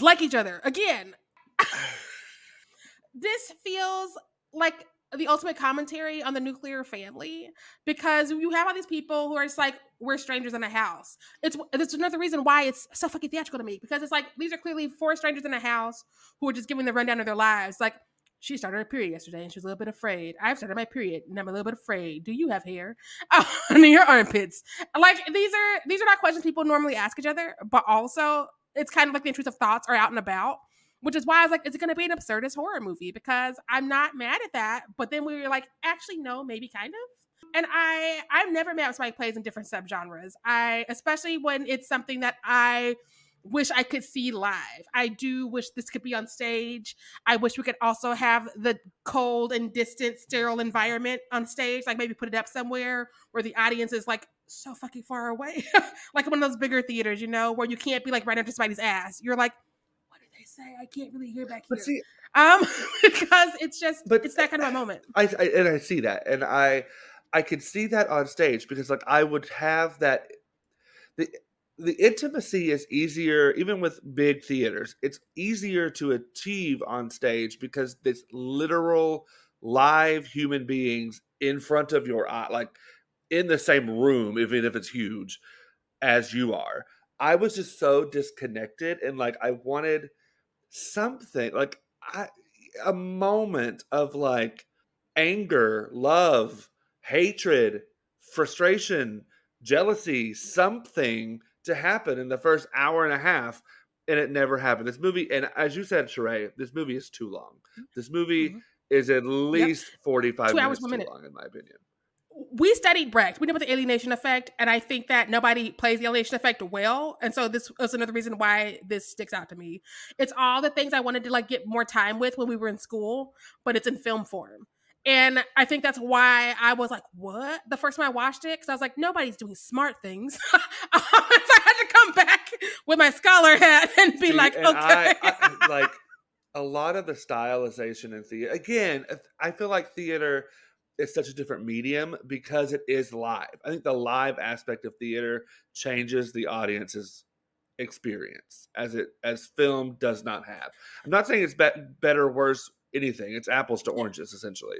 like 0.00 0.22
each 0.22 0.34
other? 0.34 0.60
Again, 0.64 1.14
this 3.14 3.52
feels 3.64 4.12
like 4.52 4.86
the 5.16 5.28
ultimate 5.28 5.56
commentary 5.56 6.22
on 6.22 6.34
the 6.34 6.40
nuclear 6.40 6.84
family 6.84 7.50
because 7.84 8.30
you 8.30 8.50
have 8.50 8.66
all 8.66 8.74
these 8.74 8.86
people 8.86 9.28
who 9.28 9.36
are 9.36 9.44
just 9.44 9.58
like 9.58 9.74
we're 10.00 10.18
strangers 10.18 10.52
in 10.52 10.62
a 10.62 10.68
house. 10.68 11.16
It's 11.42 11.56
it's 11.72 11.94
another 11.94 12.18
reason 12.18 12.44
why 12.44 12.64
it's 12.64 12.86
so 12.92 13.08
fucking 13.08 13.30
theatrical 13.30 13.58
to 13.58 13.64
me 13.64 13.78
because 13.80 14.02
it's 14.02 14.12
like 14.12 14.26
these 14.38 14.52
are 14.52 14.58
clearly 14.58 14.88
four 14.88 15.16
strangers 15.16 15.44
in 15.44 15.54
a 15.54 15.60
house 15.60 16.04
who 16.40 16.48
are 16.48 16.52
just 16.52 16.68
giving 16.68 16.84
the 16.84 16.92
rundown 16.92 17.20
of 17.20 17.26
their 17.26 17.36
lives. 17.36 17.78
Like 17.80 17.94
she 18.40 18.56
started 18.56 18.78
her 18.78 18.84
period 18.84 19.12
yesterday 19.12 19.42
and 19.42 19.52
she 19.52 19.58
was 19.58 19.64
a 19.64 19.68
little 19.68 19.78
bit 19.78 19.88
afraid. 19.88 20.36
I've 20.40 20.58
started 20.58 20.74
my 20.74 20.84
period 20.84 21.22
and 21.28 21.38
I'm 21.38 21.48
a 21.48 21.52
little 21.52 21.64
bit 21.64 21.74
afraid. 21.74 22.24
Do 22.24 22.32
you 22.32 22.48
have 22.50 22.64
hair 22.64 22.96
oh, 23.32 23.58
under 23.70 23.86
your 23.86 24.04
armpits? 24.04 24.62
Like 24.98 25.18
these 25.32 25.52
are 25.52 25.80
these 25.86 26.00
are 26.00 26.06
not 26.06 26.18
questions 26.18 26.44
people 26.44 26.64
normally 26.64 26.96
ask 26.96 27.18
each 27.18 27.26
other, 27.26 27.54
but 27.68 27.84
also 27.86 28.46
it's 28.74 28.90
kind 28.90 29.08
of 29.08 29.14
like 29.14 29.22
the 29.22 29.30
intrusive 29.30 29.56
thoughts 29.56 29.88
are 29.88 29.94
out 29.94 30.10
and 30.10 30.18
about 30.18 30.58
which 31.00 31.14
is 31.14 31.24
why 31.24 31.40
I 31.40 31.42
was 31.42 31.50
like, 31.50 31.66
is 31.66 31.74
it 31.74 31.78
going 31.78 31.90
to 31.90 31.94
be 31.94 32.04
an 32.04 32.10
absurdist 32.10 32.56
horror 32.56 32.80
movie? 32.80 33.12
Because 33.12 33.60
I'm 33.70 33.86
not 33.86 34.16
mad 34.16 34.40
at 34.44 34.52
that. 34.54 34.86
But 34.96 35.10
then 35.10 35.24
we 35.24 35.40
were 35.40 35.48
like, 35.48 35.68
actually, 35.84 36.16
no, 36.16 36.42
maybe 36.42 36.68
kind 36.68 36.88
of. 36.88 37.54
And 37.54 37.66
I, 37.70 38.22
I'm 38.30 38.52
never 38.52 38.74
mad 38.74 38.86
when 38.86 38.94
somebody 38.94 39.12
plays 39.12 39.36
in 39.36 39.42
different 39.42 39.68
subgenres. 39.68 40.32
I, 40.44 40.84
especially 40.88 41.38
when 41.38 41.66
it's 41.66 41.86
something 41.86 42.20
that 42.20 42.36
I 42.44 42.96
wish 43.50 43.70
I 43.70 43.82
could 43.82 44.04
see 44.04 44.30
live. 44.30 44.54
I 44.94 45.08
do 45.08 45.46
wish 45.46 45.70
this 45.70 45.90
could 45.90 46.02
be 46.02 46.14
on 46.14 46.26
stage. 46.26 46.96
I 47.26 47.36
wish 47.36 47.56
we 47.56 47.64
could 47.64 47.76
also 47.80 48.12
have 48.12 48.48
the 48.56 48.78
cold 49.04 49.52
and 49.52 49.72
distant, 49.72 50.18
sterile 50.18 50.60
environment 50.60 51.20
on 51.32 51.46
stage. 51.46 51.84
Like 51.86 51.98
maybe 51.98 52.14
put 52.14 52.28
it 52.28 52.34
up 52.34 52.48
somewhere 52.48 53.10
where 53.30 53.42
the 53.42 53.54
audience 53.56 53.92
is 53.92 54.06
like 54.06 54.26
so 54.46 54.74
fucking 54.74 55.02
far 55.02 55.28
away, 55.28 55.64
like 56.14 56.26
one 56.26 56.42
of 56.42 56.48
those 56.48 56.56
bigger 56.56 56.82
theaters, 56.82 57.20
you 57.20 57.26
know, 57.26 57.52
where 57.52 57.68
you 57.68 57.76
can't 57.76 58.04
be 58.04 58.10
like 58.10 58.26
right 58.26 58.38
under 58.38 58.50
somebody's 58.50 58.78
ass. 58.78 59.20
You're 59.22 59.36
like 59.36 59.52
what 60.08 60.20
did 60.20 60.28
they 60.38 60.44
say. 60.44 60.76
I 60.80 60.86
can't 60.86 61.12
really 61.12 61.30
hear 61.30 61.46
back 61.46 61.64
here. 61.68 61.78
See, 61.78 62.02
um, 62.34 62.60
because 63.02 63.50
it's 63.60 63.80
just, 63.80 64.04
but 64.06 64.24
it's 64.24 64.34
that 64.36 64.50
kind 64.50 64.62
of 64.62 64.68
a 64.68 64.72
moment. 64.72 65.02
I, 65.14 65.28
I 65.38 65.44
and 65.56 65.68
I 65.68 65.78
see 65.78 66.00
that, 66.00 66.26
and 66.26 66.44
I 66.44 66.84
I 67.32 67.42
could 67.42 67.62
see 67.62 67.86
that 67.88 68.08
on 68.08 68.26
stage 68.26 68.68
because 68.68 68.90
like 68.90 69.02
I 69.06 69.24
would 69.24 69.48
have 69.50 69.98
that 69.98 70.28
the 71.16 71.28
the 71.78 71.94
intimacy 71.94 72.70
is 72.70 72.86
easier 72.90 73.52
even 73.52 73.80
with 73.80 74.00
big 74.14 74.44
theaters. 74.44 74.96
It's 75.02 75.20
easier 75.36 75.90
to 75.90 76.12
achieve 76.12 76.82
on 76.86 77.10
stage 77.10 77.58
because 77.60 77.96
it's 78.04 78.24
literal 78.32 79.26
live 79.60 80.26
human 80.26 80.66
beings 80.66 81.20
in 81.40 81.60
front 81.60 81.92
of 81.92 82.06
your 82.06 82.28
eye, 82.30 82.48
like 82.50 82.70
in 83.30 83.46
the 83.46 83.58
same 83.58 83.90
room, 83.90 84.38
even 84.38 84.64
if 84.64 84.74
it's 84.76 84.88
huge, 84.88 85.38
as 86.00 86.32
you 86.32 86.54
are. 86.54 86.84
I 87.18 87.36
was 87.36 87.54
just 87.54 87.78
so 87.78 88.04
disconnected 88.04 89.00
and 89.00 89.18
like 89.18 89.36
I 89.42 89.52
wanted 89.52 90.10
something 90.70 91.52
like 91.54 91.80
I, 92.02 92.28
a 92.84 92.92
moment 92.92 93.84
of 93.92 94.14
like 94.14 94.66
anger, 95.16 95.88
love, 95.92 96.70
hatred, 97.02 97.82
frustration, 98.32 99.24
jealousy, 99.62 100.34
something 100.34 101.40
to 101.66 101.74
happen 101.74 102.18
in 102.18 102.28
the 102.28 102.38
first 102.38 102.66
hour 102.74 103.04
and 103.04 103.12
a 103.12 103.18
half, 103.18 103.62
and 104.08 104.18
it 104.18 104.30
never 104.30 104.58
happened. 104.58 104.88
This 104.88 104.98
movie, 104.98 105.30
and 105.30 105.48
as 105.56 105.76
you 105.76 105.84
said, 105.84 106.06
Sharai, 106.06 106.50
this 106.56 106.74
movie 106.74 106.96
is 106.96 107.10
too 107.10 107.30
long. 107.30 107.56
This 107.94 108.10
movie 108.10 108.50
mm-hmm. 108.50 108.58
is 108.90 109.10
at 109.10 109.24
least 109.24 109.86
yep. 109.90 110.00
forty-five 110.02 110.50
Two 110.50 110.56
minutes 110.56 110.68
hours, 110.68 110.78
too 110.78 110.88
minute. 110.88 111.08
long, 111.08 111.24
in 111.24 111.32
my 111.32 111.44
opinion 111.44 111.76
we 112.52 112.74
studied 112.74 113.10
Brecht. 113.10 113.40
We 113.40 113.46
know 113.46 113.52
about 113.52 113.66
the 113.66 113.72
alienation 113.72 114.12
effect, 114.12 114.50
and 114.58 114.68
I 114.68 114.78
think 114.78 115.06
that 115.06 115.30
nobody 115.30 115.70
plays 115.70 116.00
the 116.00 116.06
alienation 116.06 116.36
effect 116.36 116.62
well. 116.62 117.16
And 117.22 117.32
so 117.34 117.48
this 117.48 117.70
was 117.78 117.94
another 117.94 118.12
reason 118.12 118.36
why 118.36 118.78
this 118.86 119.08
sticks 119.08 119.32
out 119.32 119.48
to 119.50 119.56
me. 119.56 119.82
It's 120.18 120.32
all 120.36 120.60
the 120.60 120.70
things 120.70 120.92
I 120.92 121.00
wanted 121.00 121.24
to 121.24 121.30
like 121.30 121.48
get 121.48 121.66
more 121.66 121.84
time 121.84 122.18
with 122.18 122.36
when 122.36 122.48
we 122.48 122.56
were 122.56 122.68
in 122.68 122.78
school, 122.78 123.32
but 123.64 123.76
it's 123.76 123.86
in 123.86 123.96
film 123.96 124.24
form. 124.24 124.66
And 125.06 125.44
I 125.56 125.64
think 125.64 125.84
that's 125.84 125.98
why 125.98 126.54
I 126.60 126.74
was 126.74 126.90
like, 126.90 127.04
"What?" 127.14 127.62
The 127.68 127.76
first 127.76 127.96
time 127.96 128.06
I 128.06 128.08
watched 128.10 128.44
it, 128.44 128.58
because 128.58 128.68
I 128.68 128.72
was 128.72 128.80
like, 128.80 128.98
"Nobody's 128.98 129.36
doing 129.36 129.54
smart 129.54 130.02
things." 130.02 130.34
so 130.34 130.58
I 130.92 131.50
had 131.64 131.86
to 131.86 131.92
come 131.94 132.12
back 132.12 132.50
with 132.86 132.98
my 132.98 133.10
scholar 133.10 133.56
hat 133.56 133.90
and 133.98 134.18
be 134.18 134.32
like, 134.32 134.56
and 134.56 134.66
"Okay." 134.66 135.14
I, 135.22 135.56
I, 135.62 135.66
like 135.68 135.92
a 136.56 136.62
lot 136.62 136.96
of 136.96 137.06
the 137.06 137.12
stylization 137.12 138.14
in 138.14 138.24
theater. 138.24 138.52
Again, 138.52 139.06
I 139.40 139.52
feel 139.52 139.68
like 139.68 139.94
theater 139.94 140.46
is 140.98 141.14
such 141.14 141.28
a 141.28 141.34
different 141.34 141.64
medium 141.64 142.16
because 142.26 142.72
it 142.72 142.80
is 142.88 143.12
live. 143.12 143.60
I 143.64 143.70
think 143.70 143.84
the 143.84 143.92
live 143.92 144.38
aspect 144.38 144.86
of 144.86 144.94
theater 144.98 145.44
changes 145.74 146.32
the 146.32 146.46
audience's 146.46 147.24
experience 147.78 148.68
as 148.76 148.94
it 148.94 149.08
as 149.22 149.50
film 149.56 149.96
does 150.00 150.24
not 150.24 150.46
have. 150.46 150.70
I'm 151.04 151.10
not 151.10 151.26
saying 151.26 151.44
it's 151.44 151.54
be- 151.54 151.68
better, 152.00 152.30
worse, 152.32 152.70
anything. 152.94 153.34
It's 153.34 153.48
apples 153.48 153.82
to 153.84 153.90
oranges 153.90 154.32
essentially. 154.32 154.78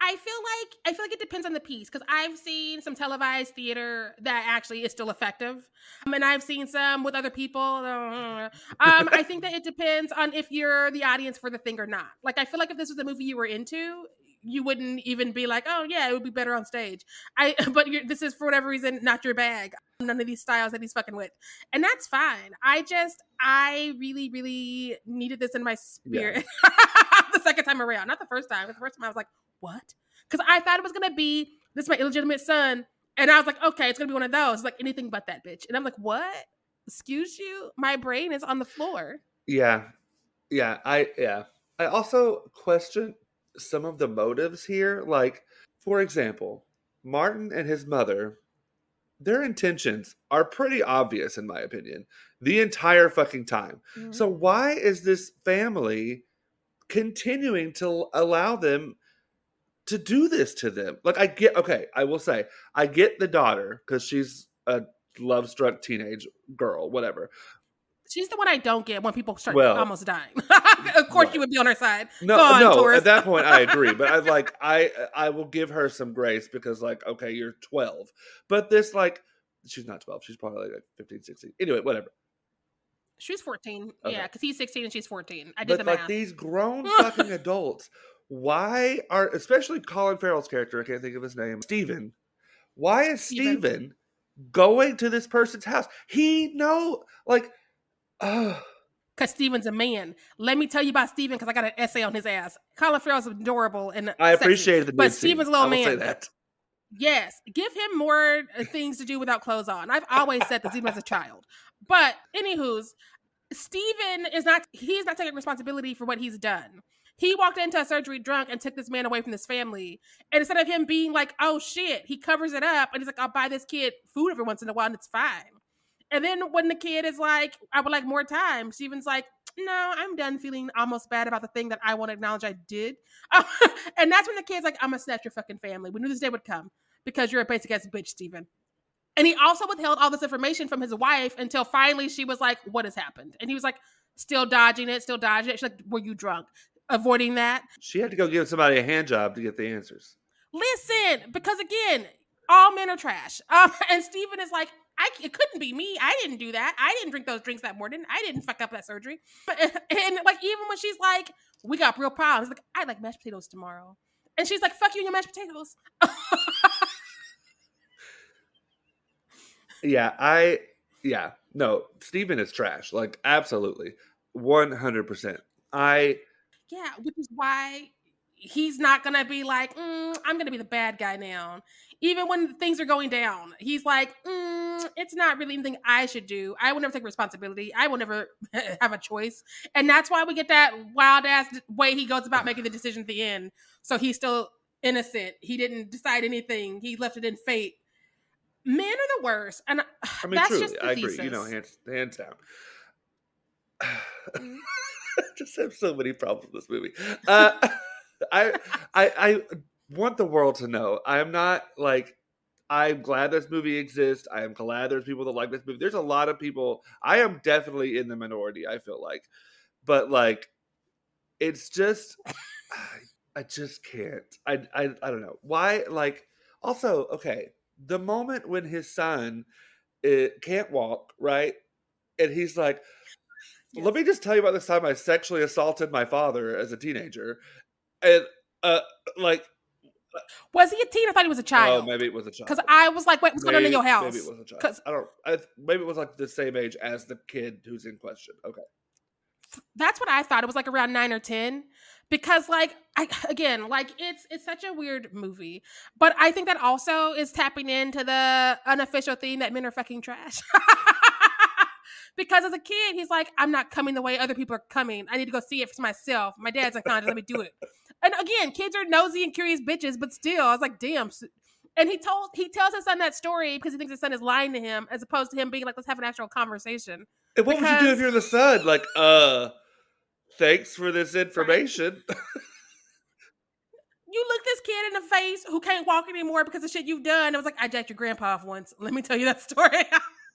I 0.00 0.16
feel 0.16 0.34
like 0.34 0.76
I 0.86 0.92
feel 0.96 1.04
like 1.04 1.12
it 1.12 1.20
depends 1.20 1.46
on 1.46 1.52
the 1.52 1.60
piece 1.60 1.88
because 1.88 2.06
I've 2.08 2.36
seen 2.36 2.82
some 2.82 2.94
televised 2.94 3.54
theater 3.54 4.14
that 4.22 4.44
actually 4.46 4.82
is 4.84 4.92
still 4.92 5.10
effective, 5.10 5.68
um, 6.06 6.14
and 6.14 6.24
I've 6.24 6.42
seen 6.42 6.66
some 6.66 7.02
with 7.04 7.14
other 7.14 7.30
people. 7.30 7.56
Um, 8.78 9.08
I 9.10 9.22
think 9.22 9.42
that 9.42 9.52
it 9.52 9.64
depends 9.64 10.12
on 10.12 10.32
if 10.32 10.50
you're 10.50 10.90
the 10.90 11.04
audience 11.04 11.38
for 11.38 11.50
the 11.50 11.58
thing 11.58 11.80
or 11.80 11.86
not. 11.86 12.06
Like 12.22 12.38
I 12.38 12.44
feel 12.44 12.58
like 12.58 12.70
if 12.70 12.76
this 12.76 12.88
was 12.88 12.98
a 12.98 13.04
movie 13.04 13.24
you 13.24 13.36
were 13.36 13.46
into, 13.46 14.04
you 14.46 14.62
wouldn't 14.62 15.00
even 15.04 15.32
be 15.32 15.46
like, 15.46 15.64
oh 15.66 15.86
yeah, 15.88 16.08
it 16.08 16.12
would 16.12 16.22
be 16.22 16.30
better 16.30 16.54
on 16.54 16.64
stage. 16.64 17.04
I 17.36 17.54
but 17.72 17.88
this 18.06 18.22
is 18.22 18.34
for 18.34 18.46
whatever 18.46 18.68
reason 18.68 19.00
not 19.02 19.24
your 19.24 19.34
bag. 19.34 19.72
None 20.00 20.20
of 20.20 20.26
these 20.26 20.40
styles 20.40 20.72
that 20.72 20.80
he's 20.80 20.92
fucking 20.92 21.16
with, 21.16 21.30
and 21.72 21.82
that's 21.82 22.06
fine. 22.06 22.52
I 22.62 22.82
just 22.82 23.22
I 23.40 23.94
really 23.98 24.30
really 24.30 24.96
needed 25.06 25.40
this 25.40 25.54
in 25.54 25.64
my 25.64 25.74
spirit 25.74 26.44
yeah. 26.64 26.70
the 27.32 27.40
second 27.40 27.64
time 27.64 27.82
around, 27.82 28.08
not 28.08 28.18
the 28.18 28.26
first 28.26 28.48
time. 28.50 28.68
The 28.68 28.74
first 28.74 28.96
time 28.96 29.04
I 29.04 29.08
was 29.08 29.16
like, 29.16 29.28
what? 29.60 29.94
Because 30.28 30.44
I 30.48 30.60
thought 30.60 30.78
it 30.78 30.82
was 30.82 30.92
gonna 30.92 31.14
be 31.14 31.58
this 31.74 31.84
is 31.84 31.88
my 31.88 31.96
illegitimate 31.96 32.40
son, 32.40 32.86
and 33.16 33.30
I 33.30 33.36
was 33.36 33.46
like, 33.46 33.62
okay, 33.62 33.88
it's 33.90 33.98
gonna 33.98 34.08
be 34.08 34.14
one 34.14 34.22
of 34.22 34.32
those, 34.32 34.64
like 34.64 34.76
anything 34.80 35.10
but 35.10 35.26
that 35.26 35.44
bitch. 35.44 35.66
And 35.68 35.76
I'm 35.76 35.84
like, 35.84 35.98
what? 35.98 36.44
Excuse 36.86 37.38
you? 37.38 37.70
My 37.76 37.96
brain 37.96 38.32
is 38.32 38.42
on 38.42 38.58
the 38.58 38.64
floor. 38.64 39.16
Yeah, 39.46 39.88
yeah, 40.50 40.78
I 40.84 41.08
yeah. 41.18 41.44
I 41.78 41.86
also 41.86 42.50
question 42.54 43.14
some 43.58 43.84
of 43.84 43.98
the 43.98 44.08
motives 44.08 44.64
here. 44.64 45.02
Like, 45.06 45.42
for 45.80 46.00
example, 46.00 46.64
Martin 47.04 47.52
and 47.54 47.68
his 47.68 47.86
mother, 47.86 48.38
their 49.20 49.42
intentions 49.42 50.16
are 50.30 50.44
pretty 50.44 50.82
obvious, 50.82 51.38
in 51.38 51.46
my 51.46 51.60
opinion, 51.60 52.06
the 52.40 52.60
entire 52.60 53.10
fucking 53.10 53.46
time. 53.46 53.80
Mhm. 53.96 54.14
So 54.14 54.26
why 54.28 54.72
is 54.72 55.02
this 55.02 55.32
family 55.44 56.24
continuing 56.88 57.72
to 57.74 58.06
allow 58.14 58.56
them 58.56 58.96
to 59.86 59.98
do 59.98 60.28
this 60.28 60.54
to 60.54 60.70
them? 60.70 60.98
Like 61.04 61.18
I 61.18 61.26
get 61.26 61.56
okay, 61.56 61.86
I 61.94 62.04
will 62.04 62.18
say, 62.18 62.44
I 62.74 62.86
get 62.86 63.18
the 63.18 63.28
daughter 63.28 63.82
because 63.86 64.04
she's 64.04 64.46
a 64.66 64.82
love 65.18 65.48
struck 65.48 65.82
teenage 65.82 66.26
girl, 66.56 66.90
whatever. 66.90 67.30
She's 68.08 68.28
the 68.28 68.36
one 68.36 68.46
I 68.46 68.56
don't 68.58 68.86
get 68.86 69.02
when 69.02 69.12
people 69.12 69.36
start 69.36 69.56
Well, 69.56 69.76
almost 69.76 70.04
dying. 70.04 70.30
of 70.96 71.08
course, 71.08 71.34
you 71.34 71.40
would 71.40 71.50
be 71.50 71.58
on 71.58 71.66
her 71.66 71.74
side. 71.74 72.08
No, 72.22 72.40
on, 72.40 72.60
no. 72.60 72.88
At 72.90 73.02
that 73.04 73.24
point, 73.24 73.46
I 73.46 73.60
agree. 73.60 73.92
But 73.94 74.08
I 74.08 74.18
like 74.20 74.54
I 74.60 74.92
I 75.14 75.30
will 75.30 75.46
give 75.46 75.70
her 75.70 75.88
some 75.88 76.12
grace 76.12 76.48
because 76.48 76.80
like 76.80 77.04
okay, 77.06 77.32
you're 77.32 77.56
12, 77.62 78.08
but 78.48 78.70
this 78.70 78.94
like 78.94 79.22
she's 79.66 79.86
not 79.86 80.00
12. 80.02 80.22
She's 80.24 80.36
probably 80.36 80.68
like 80.68 80.84
15, 80.98 81.22
16. 81.24 81.52
Anyway, 81.60 81.80
whatever. 81.80 82.08
She's 83.18 83.40
14. 83.40 83.92
Okay. 84.04 84.14
Yeah, 84.14 84.24
because 84.24 84.40
he's 84.42 84.58
16 84.58 84.84
and 84.84 84.92
she's 84.92 85.06
14. 85.06 85.52
I 85.56 85.64
did 85.64 85.78
But 85.78 85.84
the 85.84 85.90
like 85.90 86.00
math. 86.00 86.08
these 86.08 86.32
grown 86.32 86.86
fucking 86.98 87.32
adults, 87.32 87.88
why 88.28 89.00
are 89.10 89.28
especially 89.28 89.80
Colin 89.80 90.18
Farrell's 90.18 90.48
character? 90.48 90.80
I 90.80 90.84
can't 90.84 91.02
think 91.02 91.16
of 91.16 91.22
his 91.22 91.36
name. 91.36 91.62
Steven. 91.62 92.12
Why 92.74 93.04
is 93.04 93.22
Steven. 93.22 93.60
Steven 93.60 93.94
going 94.52 94.96
to 94.98 95.08
this 95.10 95.26
person's 95.26 95.64
house? 95.64 95.86
He 96.08 96.52
know 96.54 97.04
like. 97.26 97.50
Uh, 98.20 98.58
Because 99.16 99.30
Steven's 99.30 99.66
a 99.66 99.72
man. 99.72 100.14
Let 100.38 100.58
me 100.58 100.66
tell 100.66 100.82
you 100.82 100.90
about 100.90 101.08
Steven 101.10 101.36
because 101.36 101.48
I 101.48 101.52
got 101.54 101.64
an 101.64 101.72
essay 101.78 102.02
on 102.02 102.14
his 102.14 102.26
ass. 102.26 102.58
Colin 102.78 103.00
Farrell's 103.00 103.26
adorable 103.26 103.90
and 103.90 104.14
I 104.18 104.32
sexy. 104.32 104.44
appreciated 104.44 104.86
the 104.88 104.92
But. 104.92 105.12
Steven's 105.12 105.48
a 105.48 105.50
little 105.52 105.66
I 105.66 105.68
will 105.70 105.84
say 105.84 105.90
man. 105.90 105.98
that. 106.00 106.28
Yes, 106.98 107.40
give 107.52 107.72
him 107.72 107.98
more 107.98 108.42
uh, 108.58 108.64
things 108.64 108.98
to 108.98 109.04
do 109.04 109.18
without 109.18 109.40
clothes 109.42 109.68
on. 109.68 109.90
I've 109.90 110.04
always 110.10 110.46
said 110.46 110.62
this 110.62 110.74
even 110.76 110.88
as 110.88 110.96
a 110.96 111.02
child. 111.02 111.44
But 111.86 112.14
anywho's, 112.36 112.94
Steven 113.52 114.26
is 114.34 114.44
not 114.44 114.66
he's 114.72 115.04
not 115.04 115.16
taking 115.16 115.34
responsibility 115.34 115.94
for 115.94 116.04
what 116.04 116.18
he's 116.18 116.38
done. 116.38 116.82
He 117.16 117.34
walked 117.34 117.58
into 117.58 117.80
a 117.80 117.84
surgery 117.84 118.18
drunk 118.18 118.48
and 118.50 118.60
took 118.60 118.76
this 118.76 118.90
man 118.90 119.06
away 119.06 119.22
from 119.22 119.32
his 119.32 119.46
family. 119.46 120.00
And 120.32 120.40
instead 120.40 120.58
of 120.58 120.66
him 120.66 120.84
being 120.84 121.12
like, 121.12 121.34
oh 121.40 121.58
shit, 121.58 122.04
he 122.06 122.18
covers 122.18 122.52
it 122.52 122.62
up 122.62 122.90
and 122.92 123.00
he's 123.00 123.06
like, 123.06 123.18
I'll 123.18 123.28
buy 123.28 123.48
this 123.48 123.64
kid 123.64 123.94
food 124.12 124.30
every 124.30 124.44
once 124.44 124.62
in 124.62 124.68
a 124.68 124.72
while 124.72 124.86
and 124.86 124.94
it's 124.94 125.06
fine. 125.06 125.44
And 126.10 126.24
then 126.24 126.52
when 126.52 126.68
the 126.68 126.74
kid 126.74 127.04
is 127.04 127.18
like, 127.18 127.56
I 127.72 127.80
would 127.80 127.90
like 127.90 128.04
more 128.04 128.22
time, 128.22 128.70
Steven's 128.70 129.06
like, 129.06 129.24
no, 129.58 129.94
I'm 129.96 130.16
done 130.16 130.38
feeling 130.38 130.68
almost 130.76 131.08
bad 131.08 131.26
about 131.26 131.40
the 131.40 131.48
thing 131.48 131.70
that 131.70 131.80
I 131.82 131.94
want 131.94 132.10
to 132.10 132.12
acknowledge 132.12 132.44
I 132.44 132.52
did. 132.68 132.96
and 133.96 134.12
that's 134.12 134.28
when 134.28 134.36
the 134.36 134.42
kid's 134.42 134.64
like, 134.64 134.76
I'm 134.80 134.90
gonna 134.90 134.98
snatch 134.98 135.24
your 135.24 135.32
fucking 135.32 135.58
family. 135.58 135.90
We 135.90 136.00
knew 136.00 136.08
this 136.08 136.20
day 136.20 136.28
would 136.28 136.44
come 136.44 136.70
because 137.04 137.32
you're 137.32 137.40
a 137.40 137.46
basic 137.46 137.70
ass 137.70 137.86
bitch, 137.92 138.08
Steven. 138.08 138.46
And 139.16 139.26
he 139.26 139.34
also 139.34 139.66
withheld 139.66 139.98
all 139.98 140.10
this 140.10 140.22
information 140.22 140.68
from 140.68 140.82
his 140.82 140.94
wife 140.94 141.34
until 141.38 141.64
finally 141.64 142.08
she 142.08 142.26
was 142.26 142.40
like, 142.40 142.58
What 142.70 142.84
has 142.84 142.94
happened? 142.94 143.36
And 143.40 143.48
he 143.48 143.54
was 143.54 143.64
like, 143.64 143.76
Still 144.16 144.44
dodging 144.44 144.88
it, 144.90 145.02
still 145.02 145.18
dodging 145.18 145.50
it. 145.50 145.58
She's 145.58 145.70
like, 145.70 145.80
Were 145.88 146.00
you 146.00 146.14
drunk? 146.14 146.46
Avoiding 146.88 147.34
that. 147.34 147.62
She 147.80 147.98
had 148.00 148.10
to 148.10 148.16
go 148.16 148.28
give 148.28 148.48
somebody 148.48 148.78
a 148.78 148.82
hand 148.82 149.08
job 149.08 149.34
to 149.34 149.42
get 149.42 149.56
the 149.56 149.66
answers. 149.66 150.16
Listen, 150.52 151.30
because 151.32 151.58
again, 151.58 152.06
all 152.48 152.72
men 152.74 152.90
are 152.90 152.96
trash. 152.96 153.40
Um, 153.50 153.72
and 153.90 154.02
Steven 154.02 154.40
is 154.40 154.50
like, 154.52 154.68
I, 154.98 155.10
it 155.22 155.32
couldn't 155.32 155.60
be 155.60 155.72
me. 155.72 155.96
I 156.00 156.16
didn't 156.22 156.38
do 156.38 156.52
that. 156.52 156.74
I 156.78 156.94
didn't 156.98 157.10
drink 157.10 157.26
those 157.26 157.42
drinks 157.42 157.62
that 157.62 157.76
morning. 157.76 158.02
I 158.10 158.22
didn't 158.24 158.42
fuck 158.42 158.60
up 158.60 158.70
that 158.70 158.86
surgery. 158.86 159.20
But, 159.46 159.58
and 159.60 160.18
like, 160.24 160.38
even 160.42 160.68
when 160.68 160.78
she's 160.78 160.98
like, 161.00 161.30
we 161.64 161.76
got 161.76 161.98
real 161.98 162.10
problems, 162.10 162.48
like, 162.48 162.62
I'd 162.76 162.88
like 162.88 163.02
mashed 163.02 163.18
potatoes 163.18 163.46
tomorrow. 163.46 163.96
And 164.38 164.46
she's 164.46 164.62
like, 164.62 164.74
fuck 164.74 164.94
you 164.94 165.00
and 165.00 165.06
your 165.06 165.12
mashed 165.12 165.28
potatoes. 165.28 165.76
Yeah, 169.82 170.12
I 170.18 170.60
yeah, 171.02 171.32
no, 171.54 171.84
Steven 172.00 172.38
is 172.38 172.52
trash. 172.52 172.92
Like 172.92 173.18
absolutely. 173.24 173.94
100%. 174.36 175.38
I 175.72 176.18
Yeah, 176.70 176.90
which 177.02 177.14
is 177.16 177.28
why 177.34 177.90
he's 178.36 178.78
not 178.78 179.02
gonna 179.02 179.24
be 179.24 179.42
like, 179.42 179.74
mm, 179.76 180.16
I'm 180.24 180.38
gonna 180.38 180.50
be 180.50 180.58
the 180.58 180.64
bad 180.64 180.98
guy 180.98 181.16
now. 181.16 181.62
Even 182.02 182.28
when 182.28 182.56
things 182.56 182.78
are 182.80 182.84
going 182.84 183.08
down, 183.08 183.54
he's 183.58 183.84
like, 183.84 184.14
mm, 184.26 184.84
it's 184.96 185.14
not 185.14 185.38
really 185.38 185.54
anything 185.54 185.76
I 185.84 186.06
should 186.06 186.26
do. 186.26 186.54
I 186.60 186.72
will 186.72 186.80
never 186.80 186.92
take 186.92 187.04
responsibility. 187.04 187.72
I 187.74 187.86
will 187.86 187.96
never 187.96 188.28
have 188.80 188.92
a 188.92 188.98
choice, 188.98 189.42
and 189.74 189.88
that's 189.88 190.10
why 190.10 190.24
we 190.24 190.34
get 190.34 190.48
that 190.48 190.72
wild 190.94 191.24
ass 191.24 191.46
way 191.68 191.94
he 191.94 192.04
goes 192.04 192.26
about 192.26 192.44
making 192.44 192.64
the 192.64 192.70
decision 192.70 193.02
at 193.02 193.08
the 193.08 193.22
end. 193.22 193.52
So 193.82 193.98
he's 193.98 194.16
still 194.16 194.50
innocent. 194.82 195.34
He 195.40 195.56
didn't 195.56 195.90
decide 195.90 196.24
anything. 196.24 196.80
He 196.80 196.96
left 196.96 197.16
it 197.16 197.24
in 197.24 197.36
fate. 197.36 197.74
Men 198.64 198.92
are 198.92 199.20
the 199.20 199.24
worst, 199.24 199.62
and 199.66 199.80
I 199.80 200.26
mean 200.26 200.34
that's 200.34 200.48
truly, 200.48 200.62
just 200.62 200.74
the 200.74 200.84
I 200.84 200.92
agree. 200.92 201.16
You 201.22 201.30
know, 201.30 201.44
hands 201.44 201.78
hands 201.88 202.16
down. 202.18 202.34
I 205.18 205.22
just 205.38 205.56
have 205.56 205.74
so 205.74 205.94
many 205.94 206.12
problems 206.12 206.52
with 206.52 206.62
this 206.62 206.70
movie. 206.70 206.92
Uh, 207.26 207.52
I, 208.32 208.54
I, 208.94 209.12
I 209.18 209.40
want 209.90 210.16
the 210.16 210.24
world 210.24 210.56
to 210.56 210.68
know 210.68 211.00
I 211.06 211.18
am 211.18 211.30
not 211.32 211.64
like. 211.78 212.16
I'm 212.68 213.00
glad 213.00 213.30
this 213.30 213.48
movie 213.48 213.76
exists. 213.76 214.26
I 214.34 214.42
am 214.42 214.52
glad 214.52 214.90
there's 214.90 215.04
people 215.04 215.24
that 215.26 215.30
like 215.30 215.52
this 215.52 215.62
movie. 215.64 215.78
There's 215.78 215.94
a 215.94 216.00
lot 216.00 216.28
of 216.28 216.40
people. 216.40 216.82
I 217.00 217.18
am 217.18 217.40
definitely 217.44 217.96
in 217.96 218.08
the 218.08 218.16
minority. 218.16 218.66
I 218.66 218.80
feel 218.80 219.00
like, 219.00 219.22
but 219.84 220.10
like, 220.10 220.48
it's 221.38 221.68
just, 221.68 222.16
I, 222.26 222.98
I 223.36 223.42
just 223.44 223.84
can't. 223.84 224.24
I, 224.46 224.62
I, 224.74 224.90
I 225.00 225.10
don't 225.12 225.22
know 225.22 225.38
why. 225.42 225.84
Like, 225.88 226.26
also, 226.60 227.06
okay, 227.12 227.50
the 227.84 228.00
moment 228.00 228.48
when 228.48 228.64
his 228.64 228.92
son 228.92 229.44
it, 230.02 230.42
can't 230.42 230.70
walk, 230.70 231.12
right, 231.20 231.54
and 232.18 232.32
he's 232.32 232.56
like, 232.56 232.80
let 233.84 233.94
me 233.94 234.04
just 234.04 234.22
tell 234.22 234.34
you 234.34 234.40
about 234.40 234.52
this 234.54 234.66
time 234.66 234.84
I 234.84 234.94
sexually 234.94 235.42
assaulted 235.42 235.90
my 235.92 236.04
father 236.04 236.56
as 236.56 236.72
a 236.72 236.76
teenager. 236.76 237.38
And 238.02 238.24
uh 238.62 238.80
like 239.16 239.44
Was 240.54 240.70
he 240.70 240.80
a 240.80 240.86
teen? 240.86 241.08
I 241.08 241.12
thought 241.12 241.24
he 241.24 241.28
was 241.28 241.38
a 241.38 241.42
child. 241.42 241.68
oh 241.68 241.76
child. 241.78 241.86
maybe 241.88 242.06
it 242.06 242.12
was 242.12 242.26
a 242.26 242.30
child. 242.30 242.48
Because 242.48 242.64
I 242.68 242.88
was 242.88 243.06
like, 243.06 243.22
wait, 243.22 243.32
what's 243.34 243.44
going 243.44 243.56
on 243.56 243.64
in 243.64 243.72
your 243.72 243.84
house? 243.84 244.04
Maybe 244.14 244.24
it 244.24 244.30
was 244.30 244.40
a 244.40 244.44
child. 244.44 244.60
'Cause- 244.62 244.80
I 244.86 244.90
don't 244.90 245.06
I, 245.26 245.38
maybe 245.58 245.82
it 245.82 245.86
was 245.86 245.96
like 245.96 246.16
the 246.16 246.28
same 246.28 246.56
age 246.56 246.76
as 246.82 247.04
the 247.06 247.18
kid 247.28 247.60
who's 247.64 247.84
in 247.86 247.96
question. 247.98 248.34
Okay. 248.44 248.62
that's 249.76 250.00
what 250.00 250.08
I 250.08 250.22
thought. 250.22 250.42
It 250.42 250.46
was 250.46 250.56
like 250.56 250.68
around 250.68 250.92
nine 250.92 251.12
or 251.12 251.18
ten. 251.20 251.64
Because 252.08 252.48
like 252.48 252.74
I 252.96 253.08
again, 253.28 253.68
like 253.68 253.90
it's 253.98 254.26
it's 254.30 254.44
such 254.44 254.62
a 254.62 254.72
weird 254.72 255.12
movie. 255.12 255.62
But 255.98 256.14
I 256.18 256.30
think 256.30 256.46
that 256.46 256.56
also 256.56 257.12
is 257.12 257.32
tapping 257.32 257.68
into 257.68 258.04
the 258.04 258.58
unofficial 258.64 259.16
theme 259.16 259.40
that 259.40 259.52
men 259.52 259.66
are 259.66 259.72
fucking 259.72 260.02
trash. 260.02 260.40
because 262.16 262.44
as 262.44 262.52
a 262.52 262.58
kid, 262.58 262.94
he's 262.94 263.10
like, 263.10 263.30
I'm 263.38 263.50
not 263.50 263.70
coming 263.70 263.94
the 263.94 264.02
way 264.02 264.18
other 264.18 264.34
people 264.34 264.56
are 264.56 264.62
coming. 264.70 265.06
I 265.10 265.16
need 265.16 265.26
to 265.26 265.30
go 265.30 265.40
see 265.40 265.62
it 265.62 265.70
for 265.70 265.82
myself. 265.82 266.34
My 266.38 266.50
dad's 266.50 266.76
unconscious, 266.76 267.06
let 267.06 267.16
me 267.16 267.22
do 267.22 267.40
it. 267.40 267.52
And 268.02 268.14
again, 268.20 268.52
kids 268.52 268.76
are 268.76 268.84
nosy 268.84 269.22
and 269.22 269.34
curious 269.34 269.60
bitches, 269.60 269.98
but 269.98 270.12
still, 270.12 270.44
I 270.44 270.52
was 270.52 270.60
like, 270.60 270.78
damn. 270.78 271.10
And 271.76 271.90
he 271.90 271.98
told 271.98 272.30
he 272.34 272.48
tells 272.48 272.74
his 272.74 272.84
son 272.84 272.98
that 272.98 273.14
story 273.14 273.56
because 273.58 273.72
he 273.72 273.78
thinks 273.78 273.92
his 273.92 274.00
son 274.00 274.12
is 274.12 274.22
lying 274.22 274.52
to 274.54 274.60
him, 274.60 274.86
as 274.90 275.02
opposed 275.02 275.30
to 275.32 275.36
him 275.36 275.50
being 275.50 275.64
like, 275.64 275.76
let's 275.76 275.86
have 275.86 275.98
an 275.98 276.04
actual 276.04 276.28
conversation. 276.28 277.06
And 277.36 277.46
what 277.46 277.60
would 277.60 277.68
you 277.68 277.80
do 277.80 277.92
if 277.92 277.98
you're 277.98 278.10
the 278.10 278.22
son? 278.22 278.64
Like, 278.64 278.84
uh 278.96 279.50
thanks 280.38 280.74
for 280.74 280.90
this 280.92 281.14
information. 281.14 282.02
you 284.08 284.24
look 284.28 284.44
this 284.44 284.60
kid 284.60 284.86
in 284.86 285.02
the 285.02 285.08
face 285.08 285.44
who 285.48 285.60
can't 285.60 285.86
walk 285.86 286.06
anymore 286.08 286.44
because 286.44 286.64
of 286.64 286.70
shit 286.70 286.86
you've 286.86 287.02
done. 287.04 287.34
I 287.34 287.38
was 287.38 287.44
like 287.44 287.56
I 287.58 287.68
jacked 287.68 287.90
your 287.90 287.96
grandpa 287.96 288.34
off 288.34 288.44
once. 288.44 288.72
Let 288.78 288.94
me 288.94 289.02
tell 289.02 289.16
you 289.16 289.26
that 289.26 289.42
story. 289.42 289.68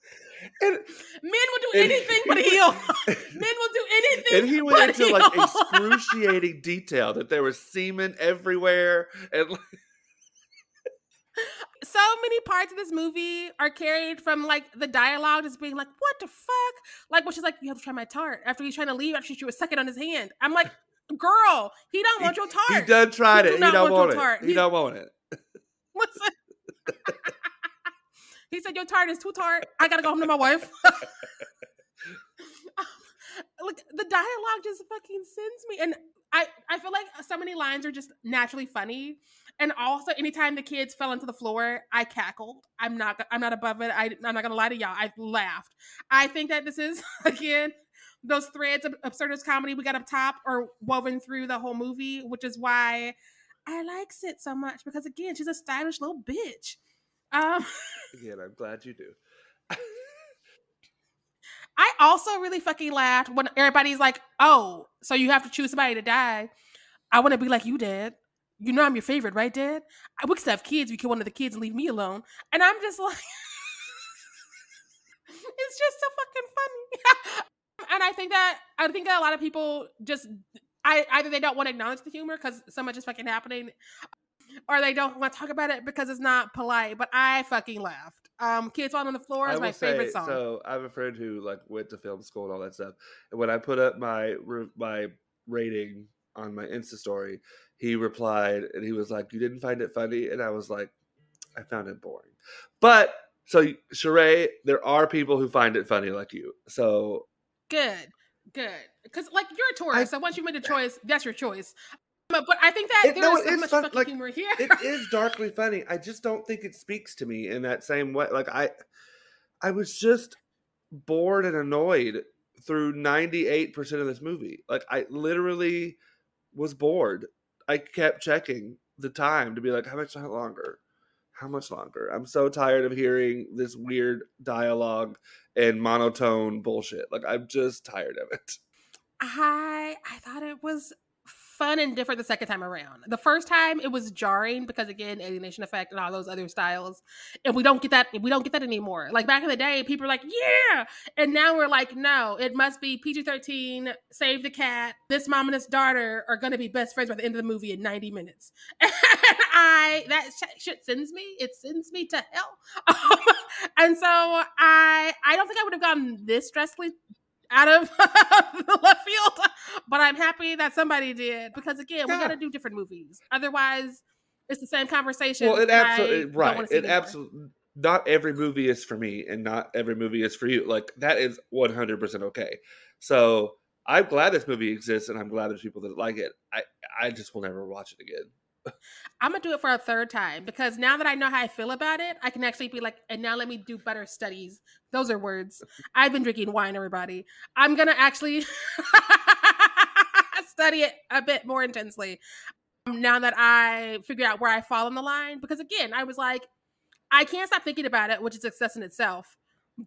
and, 0.60 0.78
Men 1.22 1.46
will 1.52 1.72
do 1.72 1.78
anything 1.78 2.20
but 2.26 2.38
heal. 2.38 2.72
Men 3.06 3.54
will 3.58 3.72
do 3.74 3.84
anything. 3.96 4.38
and 4.40 4.48
he 4.48 4.62
went 4.62 4.98
into 4.98 5.12
like 5.12 5.32
excruciating 5.36 6.60
detail 6.62 7.12
that 7.14 7.28
there 7.28 7.42
was 7.42 7.58
semen 7.60 8.14
everywhere 8.18 9.08
and 9.32 9.50
like, 9.50 9.60
so 11.84 11.98
many 12.22 12.40
parts 12.40 12.72
of 12.72 12.78
this 12.78 12.92
movie 12.92 13.48
are 13.58 13.70
carried 13.70 14.20
from 14.20 14.44
like 14.46 14.64
the 14.76 14.86
dialogue 14.86 15.44
just 15.44 15.60
being 15.60 15.76
like, 15.76 15.88
"What 15.98 16.16
the 16.20 16.26
fuck?" 16.26 16.74
Like 17.10 17.24
when 17.24 17.32
she's 17.34 17.42
like, 17.42 17.54
"You 17.62 17.68
have 17.70 17.78
to 17.78 17.84
try 17.84 17.92
my 17.92 18.04
tart." 18.04 18.40
After 18.44 18.64
he's 18.64 18.74
trying 18.74 18.88
to 18.88 18.94
leave, 18.94 19.14
after 19.14 19.34
she 19.34 19.44
was 19.44 19.58
sucking 19.58 19.78
on 19.78 19.86
his 19.86 19.96
hand, 19.96 20.32
I'm 20.40 20.52
like, 20.52 20.70
"Girl, 21.16 21.72
he 21.90 22.02
don't 22.02 22.22
want 22.22 22.36
your 22.36 22.46
tart. 22.48 22.64
he 22.68 22.74
tart." 22.74 22.86
done 22.86 23.10
tried 23.10 23.44
He 23.46 23.50
do 23.52 23.56
it. 23.56 23.64
He 23.64 23.70
don't 23.72 23.90
want 23.90 23.92
your 23.92 23.98
want 24.06 24.12
tart. 24.12 24.40
He 24.42 24.46
He- 24.48 24.54
don't 24.54 24.72
want 24.72 24.96
it. 24.96 25.08
Listen. 25.96 26.34
He 28.52 28.60
said, 28.60 28.76
Your 28.76 28.84
tart 28.84 29.08
is 29.08 29.18
too 29.18 29.32
tart. 29.32 29.66
I 29.80 29.88
gotta 29.88 30.02
go 30.02 30.10
home 30.10 30.20
to 30.20 30.26
my 30.26 30.36
wife. 30.36 30.70
like 33.64 33.82
the 33.90 34.04
dialogue 34.08 34.62
just 34.62 34.84
fucking 34.88 35.22
sends 35.24 35.64
me. 35.68 35.78
And 35.80 35.94
I, 36.32 36.46
I 36.70 36.78
feel 36.78 36.92
like 36.92 37.06
so 37.26 37.36
many 37.36 37.54
lines 37.54 37.84
are 37.84 37.90
just 37.90 38.12
naturally 38.22 38.66
funny. 38.66 39.16
And 39.58 39.72
also 39.78 40.12
anytime 40.16 40.54
the 40.54 40.62
kids 40.62 40.94
fell 40.94 41.12
into 41.12 41.26
the 41.26 41.32
floor, 41.32 41.80
I 41.92 42.04
cackled. 42.04 42.64
I'm 42.78 42.96
not 42.96 43.26
I'm 43.30 43.40
not 43.40 43.52
above 43.52 43.80
it. 43.80 43.90
I, 43.94 44.10
I'm 44.24 44.34
not 44.34 44.42
gonna 44.42 44.54
lie 44.54 44.68
to 44.68 44.76
y'all. 44.76 44.94
I 44.96 45.12
laughed. 45.16 45.74
I 46.10 46.26
think 46.26 46.50
that 46.50 46.64
this 46.64 46.78
is 46.78 47.02
again 47.24 47.72
those 48.24 48.46
threads 48.46 48.84
of 48.84 48.94
absurdist 49.04 49.44
comedy 49.44 49.74
we 49.74 49.82
got 49.82 49.96
up 49.96 50.06
top 50.08 50.36
are 50.46 50.66
woven 50.80 51.18
through 51.20 51.46
the 51.48 51.58
whole 51.58 51.74
movie, 51.74 52.20
which 52.20 52.44
is 52.44 52.58
why 52.58 53.14
I 53.66 53.82
likes 53.82 54.22
it 54.24 54.40
so 54.40 54.54
much 54.54 54.84
because 54.84 55.06
again, 55.06 55.34
she's 55.34 55.48
a 55.48 55.54
stylish 55.54 56.00
little 56.00 56.22
bitch. 56.22 56.76
Um, 57.32 57.64
again, 58.14 58.38
I'm 58.42 58.54
glad 58.56 58.84
you 58.84 58.94
do. 58.94 59.12
I 61.78 61.90
also 62.00 62.38
really 62.38 62.60
fucking 62.60 62.92
laughed 62.92 63.30
when 63.30 63.48
everybody's 63.56 63.98
like, 63.98 64.20
"Oh, 64.38 64.88
so 65.02 65.14
you 65.14 65.30
have 65.30 65.44
to 65.44 65.50
choose 65.50 65.70
somebody 65.70 65.94
to 65.94 66.02
die." 66.02 66.50
I 67.10 67.20
want 67.20 67.32
to 67.32 67.38
be 67.38 67.48
like 67.48 67.64
you, 67.64 67.78
Dad. 67.78 68.14
You 68.58 68.72
know 68.72 68.84
I'm 68.84 68.94
your 68.94 69.02
favorite, 69.02 69.34
right, 69.34 69.52
Dad? 69.52 69.82
I 70.22 70.26
we 70.26 70.34
could 70.34 70.44
have 70.46 70.62
kids. 70.62 70.90
You 70.90 70.96
kill 70.96 71.10
one 71.10 71.18
of 71.18 71.24
the 71.24 71.30
kids 71.30 71.54
and 71.54 71.62
leave 71.62 71.74
me 71.74 71.88
alone. 71.88 72.22
And 72.52 72.62
I'm 72.62 72.80
just 72.80 73.00
like, 73.00 73.16
it's 75.28 75.78
just 75.78 76.00
so 76.00 76.06
fucking 76.16 76.48
funny. 76.56 77.42
and 77.94 78.02
I 78.02 78.12
think 78.12 78.30
that 78.30 78.58
I 78.78 78.88
think 78.88 79.06
that 79.06 79.18
a 79.18 79.22
lot 79.22 79.32
of 79.32 79.40
people 79.40 79.88
just 80.04 80.26
I 80.84 81.06
either 81.12 81.30
they 81.30 81.40
don't 81.40 81.56
want 81.56 81.68
to 81.68 81.70
acknowledge 81.70 82.00
the 82.04 82.10
humor 82.10 82.36
because 82.36 82.62
so 82.68 82.82
much 82.82 82.96
is 82.96 83.04
fucking 83.04 83.26
happening, 83.26 83.70
or 84.68 84.80
they 84.80 84.92
don't 84.92 85.18
want 85.18 85.32
to 85.32 85.38
talk 85.38 85.50
about 85.50 85.70
it 85.70 85.84
because 85.84 86.08
it's 86.08 86.20
not 86.20 86.54
polite. 86.54 86.98
But 86.98 87.08
I 87.12 87.42
fucking 87.44 87.80
laughed. 87.80 88.28
Um, 88.38 88.70
"Kids 88.70 88.92
Falling 88.92 89.08
on 89.08 89.12
the 89.12 89.20
Floor" 89.20 89.50
is 89.50 89.60
my 89.60 89.72
favorite 89.72 90.12
song. 90.12 90.26
So 90.26 90.60
I 90.64 90.72
have 90.72 90.82
a 90.82 90.90
friend 90.90 91.16
who 91.16 91.40
like 91.40 91.60
went 91.68 91.90
to 91.90 91.98
film 91.98 92.22
school 92.22 92.44
and 92.44 92.52
all 92.52 92.60
that 92.60 92.74
stuff. 92.74 92.94
And 93.30 93.38
when 93.38 93.50
I 93.50 93.58
put 93.58 93.78
up 93.78 93.98
my 93.98 94.34
my 94.76 95.06
rating 95.46 96.06
on 96.36 96.54
my 96.54 96.64
Insta 96.64 96.96
story, 96.96 97.40
he 97.76 97.96
replied 97.96 98.62
and 98.74 98.84
he 98.84 98.92
was 98.92 99.10
like, 99.10 99.32
"You 99.32 99.40
didn't 99.40 99.60
find 99.60 99.80
it 99.80 99.94
funny," 99.94 100.28
and 100.28 100.42
I 100.42 100.50
was 100.50 100.70
like, 100.70 100.90
"I 101.56 101.62
found 101.62 101.88
it 101.88 102.00
boring." 102.00 102.32
But 102.80 103.14
so 103.46 103.66
Sharai, 103.94 104.48
there 104.64 104.84
are 104.84 105.06
people 105.06 105.38
who 105.38 105.48
find 105.48 105.76
it 105.76 105.88
funny 105.88 106.10
like 106.10 106.32
you. 106.32 106.54
So 106.68 107.26
good, 107.68 108.08
good, 108.52 108.70
because 109.02 109.26
like 109.32 109.46
you're 109.56 109.70
a 109.72 109.76
tourist, 109.76 110.14
I, 110.14 110.16
so 110.16 110.18
once 110.18 110.36
you 110.36 110.44
made 110.44 110.56
a 110.56 110.60
choice, 110.72 110.98
that's 111.04 111.24
your 111.24 111.34
choice. 111.34 111.74
But, 112.32 112.58
I 112.62 112.70
think 112.70 112.90
that 112.90 113.04
it, 113.06 113.14
there 113.14 113.22
no, 113.22 113.36
is 113.36 113.44
so 113.44 113.56
much 113.56 113.70
fun, 113.70 113.90
like, 113.92 114.06
humor 114.06 114.28
here. 114.28 114.50
it 114.58 114.70
is 114.82 115.08
darkly 115.10 115.50
funny. 115.50 115.84
I 115.88 115.98
just 115.98 116.22
don't 116.22 116.46
think 116.46 116.64
it 116.64 116.74
speaks 116.74 117.14
to 117.16 117.26
me 117.26 117.48
in 117.48 117.62
that 117.62 117.84
same 117.84 118.12
way. 118.12 118.26
Like 118.32 118.48
I, 118.48 118.70
I 119.62 119.70
was 119.70 119.98
just 119.98 120.36
bored 120.90 121.44
and 121.44 121.56
annoyed 121.56 122.22
through 122.66 122.94
98% 122.94 123.76
of 124.00 124.06
this 124.06 124.20
movie. 124.20 124.64
Like 124.68 124.84
I 124.90 125.06
literally 125.10 125.96
was 126.54 126.74
bored. 126.74 127.26
I 127.68 127.78
kept 127.78 128.22
checking 128.22 128.76
the 128.98 129.08
time 129.08 129.54
to 129.54 129.60
be 129.60 129.70
like, 129.70 129.86
how 129.86 129.96
much 129.96 130.14
longer? 130.16 130.78
How 131.32 131.48
much 131.48 131.70
longer? 131.70 132.08
I'm 132.08 132.26
so 132.26 132.48
tired 132.48 132.84
of 132.84 132.92
hearing 132.92 133.48
this 133.54 133.74
weird 133.74 134.22
dialogue 134.42 135.18
and 135.56 135.80
monotone 135.80 136.60
bullshit. 136.60 137.06
Like 137.10 137.22
I'm 137.26 137.48
just 137.48 137.84
tired 137.84 138.18
of 138.18 138.28
it. 138.30 138.58
I 139.20 139.96
I 140.08 140.18
thought 140.18 140.42
it 140.42 140.62
was 140.62 140.92
fun 141.62 141.78
and 141.78 141.94
different 141.94 142.18
the 142.18 142.24
second 142.24 142.48
time 142.48 142.64
around. 142.64 143.04
The 143.06 143.16
first 143.16 143.46
time 143.46 143.78
it 143.78 143.92
was 143.92 144.10
jarring 144.10 144.66
because 144.66 144.88
again, 144.88 145.20
alienation 145.20 145.62
effect 145.62 145.92
and 145.92 146.00
all 146.00 146.10
those 146.10 146.26
other 146.26 146.48
styles. 146.48 147.02
And 147.44 147.54
we 147.54 147.62
don't 147.62 147.80
get 147.80 147.92
that 147.92 148.08
we 148.20 148.30
don't 148.30 148.42
get 148.42 148.52
that 148.52 148.64
anymore. 148.64 149.10
Like 149.12 149.28
back 149.28 149.44
in 149.44 149.48
the 149.48 149.56
day, 149.56 149.84
people 149.84 150.04
are 150.04 150.08
like, 150.08 150.24
yeah. 150.24 150.84
And 151.16 151.32
now 151.32 151.56
we're 151.56 151.68
like, 151.68 151.94
no, 151.94 152.36
it 152.40 152.56
must 152.56 152.80
be 152.80 152.96
PG-13, 152.96 153.94
save 154.10 154.42
the 154.42 154.50
cat. 154.50 154.96
This 155.08 155.28
mom 155.28 155.46
and 155.46 155.54
this 155.54 155.66
daughter 155.66 156.24
are 156.28 156.36
gonna 156.36 156.58
be 156.58 156.66
best 156.66 156.94
friends 156.94 157.10
by 157.10 157.14
the 157.14 157.24
end 157.24 157.36
of 157.36 157.42
the 157.42 157.48
movie 157.48 157.70
in 157.70 157.80
90 157.80 158.10
minutes. 158.10 158.50
I 158.82 160.04
that 160.08 160.30
shit 160.58 160.84
sends 160.84 161.12
me, 161.12 161.22
it 161.38 161.54
sends 161.54 161.92
me 161.92 162.06
to 162.08 162.24
hell. 162.32 162.58
and 163.78 163.96
so 163.96 164.04
I 164.04 165.12
I 165.24 165.36
don't 165.36 165.46
think 165.46 165.60
I 165.60 165.64
would 165.64 165.74
have 165.74 165.82
gotten 165.82 166.26
this 166.26 166.50
stressfully 166.50 166.90
out 167.52 167.68
of 167.68 167.90
the 168.66 168.78
left 168.82 169.04
field, 169.04 169.46
but 169.88 170.00
I'm 170.00 170.16
happy 170.16 170.56
that 170.56 170.74
somebody 170.74 171.12
did 171.14 171.52
because 171.54 171.78
again, 171.78 172.06
yeah. 172.08 172.16
we 172.16 172.20
got 172.20 172.28
to 172.28 172.36
do 172.36 172.50
different 172.50 172.76
movies. 172.76 173.20
Otherwise, 173.30 174.02
it's 174.48 174.60
the 174.60 174.66
same 174.66 174.86
conversation. 174.86 175.48
Well, 175.48 175.58
it 175.58 175.70
absolutely 175.70 176.24
right. 176.26 176.70
It 176.70 176.84
absolutely 176.84 177.48
not 177.74 178.06
every 178.06 178.34
movie 178.34 178.68
is 178.68 178.84
for 178.84 178.96
me, 178.96 179.24
and 179.28 179.42
not 179.42 179.70
every 179.74 179.94
movie 179.94 180.22
is 180.22 180.36
for 180.36 180.46
you. 180.46 180.66
Like 180.66 180.90
that 180.98 181.18
is 181.18 181.40
100 181.50 182.00
percent 182.00 182.22
okay. 182.24 182.58
So 182.98 183.54
I'm 183.86 184.06
glad 184.06 184.30
this 184.32 184.46
movie 184.46 184.70
exists, 184.70 185.08
and 185.08 185.18
I'm 185.18 185.28
glad 185.28 185.48
there's 185.48 185.62
people 185.62 185.82
that 185.82 185.96
like 185.96 186.18
it. 186.18 186.32
I 186.52 186.62
I 187.00 187.10
just 187.10 187.34
will 187.34 187.42
never 187.42 187.66
watch 187.66 187.94
it 187.98 188.02
again. 188.02 188.30
I'm 189.20 189.32
gonna 189.32 189.40
do 189.40 189.52
it 189.52 189.60
for 189.60 189.70
a 189.70 189.78
third 189.78 190.10
time 190.10 190.44
because 190.44 190.78
now 190.78 190.96
that 190.96 191.06
I 191.06 191.14
know 191.14 191.30
how 191.30 191.40
I 191.40 191.48
feel 191.48 191.70
about 191.70 192.00
it, 192.00 192.16
I 192.22 192.30
can 192.30 192.44
actually 192.44 192.68
be 192.68 192.80
like, 192.80 192.96
and 193.08 193.22
now 193.22 193.36
let 193.36 193.48
me 193.48 193.56
do 193.56 193.78
better 193.78 194.06
studies. 194.06 194.60
Those 194.92 195.10
are 195.10 195.18
words. 195.18 195.62
I've 195.94 196.12
been 196.12 196.22
drinking 196.22 196.52
wine, 196.52 196.76
everybody. 196.76 197.26
I'm 197.56 197.74
gonna 197.74 197.94
actually 197.96 198.44
study 200.48 200.82
it 200.82 200.94
a 201.10 201.22
bit 201.22 201.46
more 201.46 201.62
intensely 201.62 202.20
um, 202.86 203.00
now 203.00 203.18
that 203.18 203.34
I 203.36 203.98
figure 204.06 204.26
out 204.26 204.40
where 204.40 204.50
I 204.52 204.60
fall 204.60 204.86
on 204.86 204.94
the 204.94 205.02
line. 205.02 205.40
Because 205.40 205.60
again, 205.60 205.92
I 205.94 206.04
was 206.04 206.18
like, 206.18 206.46
I 207.10 207.24
can't 207.24 207.48
stop 207.48 207.62
thinking 207.62 207.86
about 207.86 208.10
it, 208.10 208.22
which 208.22 208.34
is 208.34 208.42
success 208.42 208.76
in 208.76 208.82
itself 208.82 209.36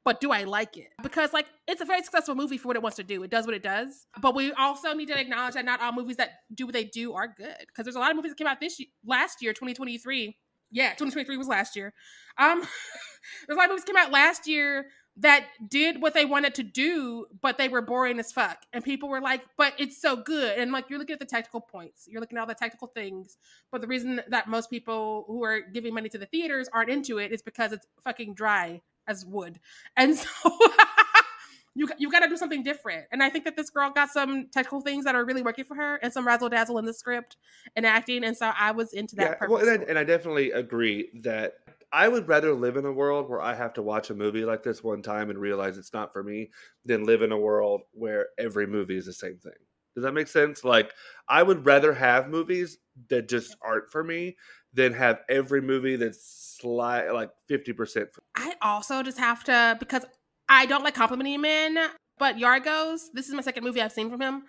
but 0.04 0.19
do 0.19 0.32
I 0.32 0.43
like 0.43 0.78
it? 0.78 0.89
Because 1.02 1.34
like 1.34 1.48
it's 1.67 1.82
a 1.82 1.86
very 1.86 2.02
successful 2.02 2.36
movie 2.36 2.58
for 2.58 2.69
what 2.69 2.76
it 2.76 2.82
wants 2.82 2.98
to 2.98 3.04
do. 3.04 3.21
It 3.24 3.32
does 3.32 3.45
what 3.45 3.56
it 3.56 3.63
does. 3.63 4.08
But 4.21 4.36
we 4.36 4.52
also 4.54 4.93
need 4.93 5.08
to 5.08 5.19
acknowledge 5.19 5.54
that 5.54 5.65
not 5.65 5.82
all 5.82 5.93
movies 5.93 6.17
that 6.17 6.32
do 6.54 6.65
what 6.65 6.74
they 6.74 6.84
do 6.84 7.13
are 7.13 7.28
good. 7.28 7.56
Because 7.60 7.86
there's 7.86 7.95
a 7.95 8.00
lot 8.00 8.10
of 8.10 8.15
movies 8.15 8.32
that 8.32 8.38
came 8.38 8.48
out 8.48 8.60
this 8.60 8.80
year, 8.80 8.89
last 9.06 9.41
year, 9.41 9.54
2023. 9.54 10.38
Yeah, 10.71 10.89
2023 10.89 11.38
was 11.38 11.48
last 11.48 11.76
year. 11.76 11.93
Um 12.38 12.60
there's 13.48 13.56
a 13.56 13.60
lot 13.60 13.65
of 13.65 13.71
movies 13.71 13.86
came 13.86 13.98
out 13.98 14.12
last 14.12 14.48
year 14.48 14.88
that 15.17 15.45
did 15.69 16.02
what 16.02 16.13
they 16.13 16.26
wanted 16.26 16.54
to 16.56 16.63
do, 16.63 17.26
but 17.41 17.58
they 17.58 17.69
were 17.69 17.82
boring 17.82 18.19
as 18.19 18.34
fuck. 18.34 18.58
And 18.74 18.84
people 18.84 19.08
were 19.08 19.21
like, 19.21 19.43
but 19.58 19.74
it's 19.78 20.02
so 20.02 20.17
good. 20.17 20.58
And 20.58 20.74
like 20.74 20.89
you're 20.89 21.00
looking 21.00 21.13
at 21.13 21.19
the 21.19 21.26
technical 21.26 21.62
points, 21.62 22.06
you're 22.10 22.19
looking 22.19 22.38
at 22.38 22.41
all 22.41 22.48
the 22.48 22.54
technical 22.54 22.89
things. 22.89 23.38
But 23.71 23.80
the 23.80 23.88
reason 23.88 24.21
that 24.28 24.50
most 24.50 24.69
people 24.69 25.24
who 25.28 25.43
are 25.45 25.62
giving 25.62 25.93
money 25.93 26.10
to 26.10 26.17
the 26.17 26.26
theaters 26.26 26.67
aren't 26.74 26.89
into 26.89 27.17
it 27.17 27.32
is 27.32 27.41
because 27.41 27.71
it's 27.71 27.88
fucking 28.04 28.34
dry 28.34 28.82
as 29.08 29.26
wood. 29.26 29.60
And 29.98 30.15
so 30.15 30.28
you 31.76 31.88
you 31.98 32.10
got 32.10 32.22
to 32.22 32.30
do 32.30 32.38
something 32.38 32.63
different. 32.63 33.06
And 33.12 33.22
I 33.22 33.30
think 33.30 33.46
that 33.46 33.56
this 33.56 33.70
girl 33.70 33.91
got 33.91 34.10
some 34.10 34.48
technical 34.52 34.82
things 34.82 35.06
that 35.06 35.15
are 35.15 35.26
really 35.26 35.41
working 35.41 35.65
for 35.65 35.76
her 35.76 35.96
and 35.98 36.12
some 36.12 36.26
razzle 36.26 36.50
dazzle 36.50 36.78
in 36.78 36.86
the 36.86 36.94
script 36.94 37.38
and 37.76 37.86
acting. 37.86 38.24
And 38.24 38.36
so 38.36 38.52
I 38.58 38.72
was 38.72 38.94
into 38.94 39.15
that. 39.18 39.38
Yeah, 39.41 39.48
well, 39.48 39.68
and 39.68 39.82
I, 39.84 39.86
and 39.86 40.00
I 40.00 40.04
definitely 40.04 40.52
agree 40.52 41.10
that 41.24 41.56
I 41.91 42.08
would 42.08 42.28
rather 42.28 42.54
live 42.54 42.78
in 42.78 42.86
a 42.86 42.91
world 42.91 43.30
where 43.30 43.41
I 43.41 43.54
have 43.54 43.74
to 43.74 43.82
watch 43.82 44.10
a 44.10 44.15
movie 44.15 44.46
like 44.46 44.63
this 44.63 44.84
one 44.84 45.02
time 45.02 45.30
and 45.30 45.39
realize 45.39 45.78
it's 45.78 45.94
not 45.94 46.13
for 46.13 46.24
me 46.24 46.50
than 46.86 47.06
live 47.06 47.22
in 47.22 47.32
a 47.32 47.39
world 47.39 47.82
where 47.91 48.28
every 48.38 48.68
movie 48.68 48.98
is 48.98 49.06
the 49.06 49.13
same 49.13 49.38
thing. 49.38 49.54
Does 49.96 50.04
that 50.04 50.13
make 50.13 50.28
sense? 50.28 50.65
Like, 50.65 50.91
I 51.30 51.41
would 51.41 51.65
rather 51.65 51.94
have 51.94 52.28
movies 52.28 52.78
that 53.10 53.30
just 53.30 53.56
aren't 53.62 53.89
for 53.89 54.04
me 54.04 54.36
than 54.75 54.93
have 54.93 55.21
every 55.29 55.61
movie 55.61 55.95
that's 55.95 56.59
like 56.63 57.29
50%. 57.49 58.07
I 58.35 58.53
also 58.61 59.03
just 59.03 59.17
have 59.17 59.43
to 59.45 59.77
because 59.79 60.05
I 60.47 60.65
don't 60.65 60.83
like 60.83 60.95
complimenting 60.95 61.41
men, 61.41 61.77
but 62.17 62.38
Yorgos, 62.38 63.07
this 63.13 63.27
is 63.27 63.33
my 63.33 63.41
second 63.41 63.63
movie 63.63 63.81
I've 63.81 63.91
seen 63.91 64.09
from 64.09 64.21
him. 64.21 64.43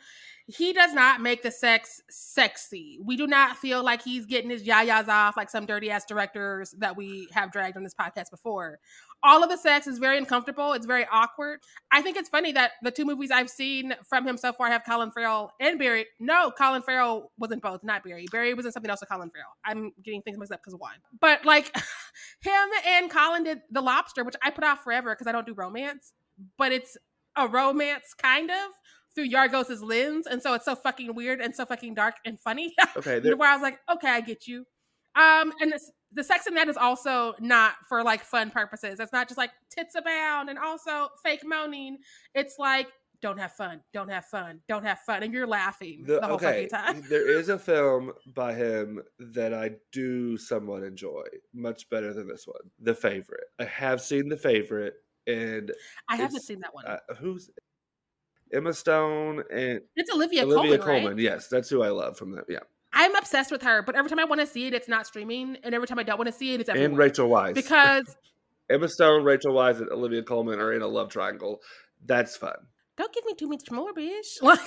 He 0.46 0.72
does 0.72 0.94
not 0.94 1.20
make 1.20 1.42
the 1.42 1.50
sex 1.50 2.00
sexy. 2.08 2.98
We 3.02 3.16
do 3.16 3.26
not 3.26 3.56
feel 3.56 3.82
like 3.82 4.02
he's 4.02 4.26
getting 4.26 4.50
his 4.50 4.62
yayas 4.62 5.08
off 5.08 5.36
like 5.36 5.50
some 5.50 5.66
dirty 5.66 5.90
ass 5.90 6.04
directors 6.04 6.72
that 6.78 6.96
we 6.96 7.28
have 7.32 7.50
dragged 7.50 7.76
on 7.76 7.82
this 7.82 7.94
podcast 7.94 8.30
before 8.30 8.78
all 9.22 9.42
of 9.42 9.50
the 9.50 9.56
sex 9.56 9.86
is 9.86 9.98
very 9.98 10.18
uncomfortable. 10.18 10.72
It's 10.72 10.86
very 10.86 11.06
awkward. 11.10 11.60
I 11.90 12.02
think 12.02 12.16
it's 12.16 12.28
funny 12.28 12.52
that 12.52 12.72
the 12.82 12.90
two 12.90 13.04
movies 13.04 13.30
I've 13.30 13.50
seen 13.50 13.94
from 14.08 14.26
him 14.26 14.36
so 14.36 14.52
far 14.52 14.68
have 14.68 14.84
Colin 14.84 15.10
Farrell 15.10 15.52
and 15.60 15.78
Barry. 15.78 16.06
No, 16.20 16.50
Colin 16.50 16.82
Farrell 16.82 17.32
was 17.38 17.50
in 17.50 17.58
both, 17.58 17.82
not 17.82 18.04
Barry. 18.04 18.26
Barry 18.30 18.54
was 18.54 18.66
in 18.66 18.72
something 18.72 18.90
else 18.90 19.00
with 19.00 19.08
Colin 19.08 19.30
Farrell. 19.30 19.50
I'm 19.64 19.92
getting 20.04 20.22
things 20.22 20.38
mixed 20.38 20.52
up 20.52 20.60
because 20.60 20.74
of 20.74 20.80
wine. 20.80 20.98
But 21.20 21.44
like 21.44 21.74
him 22.40 22.68
and 22.86 23.10
Colin 23.10 23.44
did 23.44 23.62
The 23.70 23.80
Lobster, 23.80 24.24
which 24.24 24.36
I 24.42 24.50
put 24.50 24.64
off 24.64 24.84
forever 24.84 25.12
because 25.12 25.26
I 25.26 25.32
don't 25.32 25.46
do 25.46 25.54
romance, 25.54 26.12
but 26.56 26.72
it's 26.72 26.96
a 27.36 27.48
romance 27.48 28.14
kind 28.14 28.50
of 28.50 28.70
through 29.16 29.28
Yorgos's 29.28 29.82
lens, 29.82 30.28
and 30.28 30.40
so 30.40 30.54
it's 30.54 30.64
so 30.64 30.76
fucking 30.76 31.14
weird 31.14 31.40
and 31.40 31.56
so 31.56 31.64
fucking 31.64 31.94
dark 31.94 32.14
and 32.24 32.38
funny. 32.38 32.74
Okay, 32.96 33.20
where 33.34 33.50
I 33.50 33.54
was 33.54 33.62
like, 33.62 33.78
okay, 33.90 34.08
I 34.08 34.20
get 34.20 34.46
you. 34.46 34.64
Um, 35.16 35.52
and 35.60 35.72
this, 35.72 35.90
the 36.12 36.22
sex 36.22 36.46
in 36.46 36.54
that 36.54 36.68
is 36.68 36.76
also 36.76 37.34
not 37.40 37.74
for 37.88 38.02
like 38.02 38.22
fun 38.22 38.50
purposes. 38.50 39.00
It's 39.00 39.12
not 39.12 39.28
just 39.28 39.38
like 39.38 39.50
tits 39.70 39.94
abound 39.94 40.48
and 40.48 40.58
also 40.58 41.08
fake 41.22 41.42
moaning. 41.44 41.98
It's 42.34 42.56
like 42.58 42.88
don't 43.22 43.38
have 43.38 43.52
fun, 43.52 43.80
don't 43.92 44.08
have 44.10 44.26
fun, 44.26 44.60
don't 44.68 44.84
have 44.84 45.00
fun, 45.00 45.22
and 45.22 45.32
you're 45.32 45.46
laughing 45.46 46.04
the, 46.06 46.20
the 46.20 46.26
whole 46.26 46.36
okay, 46.36 46.68
fucking 46.70 46.94
time. 47.02 47.02
there 47.08 47.28
is 47.28 47.48
a 47.48 47.58
film 47.58 48.12
by 48.34 48.52
him 48.52 49.02
that 49.18 49.54
I 49.54 49.72
do 49.92 50.36
somewhat 50.36 50.82
enjoy, 50.82 51.24
much 51.54 51.88
better 51.90 52.12
than 52.12 52.28
this 52.28 52.46
one. 52.46 52.70
The 52.80 52.94
Favorite. 52.94 53.46
I 53.58 53.64
have 53.64 54.00
seen 54.00 54.28
The 54.28 54.36
Favorite, 54.36 54.94
and 55.26 55.72
I 56.08 56.16
haven't 56.16 56.42
seen 56.42 56.60
that 56.60 56.74
one. 56.74 56.86
Uh, 56.86 56.98
who's 57.18 57.50
Emma 58.52 58.72
Stone 58.72 59.42
and 59.50 59.80
it's 59.96 60.10
Olivia, 60.12 60.44
Olivia 60.44 60.78
Coleman. 60.78 60.80
Colman. 60.80 61.16
Right? 61.16 61.22
Yes, 61.22 61.48
that's 61.48 61.68
who 61.68 61.82
I 61.82 61.88
love 61.88 62.16
from 62.16 62.32
that. 62.32 62.44
Yeah. 62.48 62.60
I'm 62.92 63.14
obsessed 63.14 63.50
with 63.50 63.62
her, 63.62 63.82
but 63.82 63.94
every 63.94 64.08
time 64.08 64.18
I 64.18 64.24
want 64.24 64.40
to 64.40 64.46
see 64.46 64.66
it, 64.66 64.72
it's 64.72 64.88
not 64.88 65.06
streaming, 65.06 65.58
and 65.62 65.74
every 65.74 65.86
time 65.86 65.98
I 65.98 66.02
don't 66.02 66.16
want 66.16 66.28
to 66.28 66.32
see 66.32 66.54
it, 66.54 66.60
it's 66.60 66.70
everywhere. 66.70 66.88
And 66.88 66.98
Rachel 66.98 67.28
Weisz 67.28 67.54
because 67.54 68.16
Emma 68.70 68.88
Stone, 68.88 69.24
Rachel 69.24 69.52
Weisz, 69.52 69.78
and 69.80 69.90
Olivia 69.90 70.22
Coleman 70.22 70.60
are 70.60 70.72
in 70.72 70.82
a 70.82 70.86
love 70.86 71.10
triangle. 71.10 71.60
That's 72.06 72.36
fun. 72.36 72.56
Don't 72.96 73.12
give 73.12 73.24
me 73.26 73.34
too 73.34 73.48
much 73.48 73.70
more, 73.70 73.92
bitch. 73.92 74.40
Like 74.42 74.60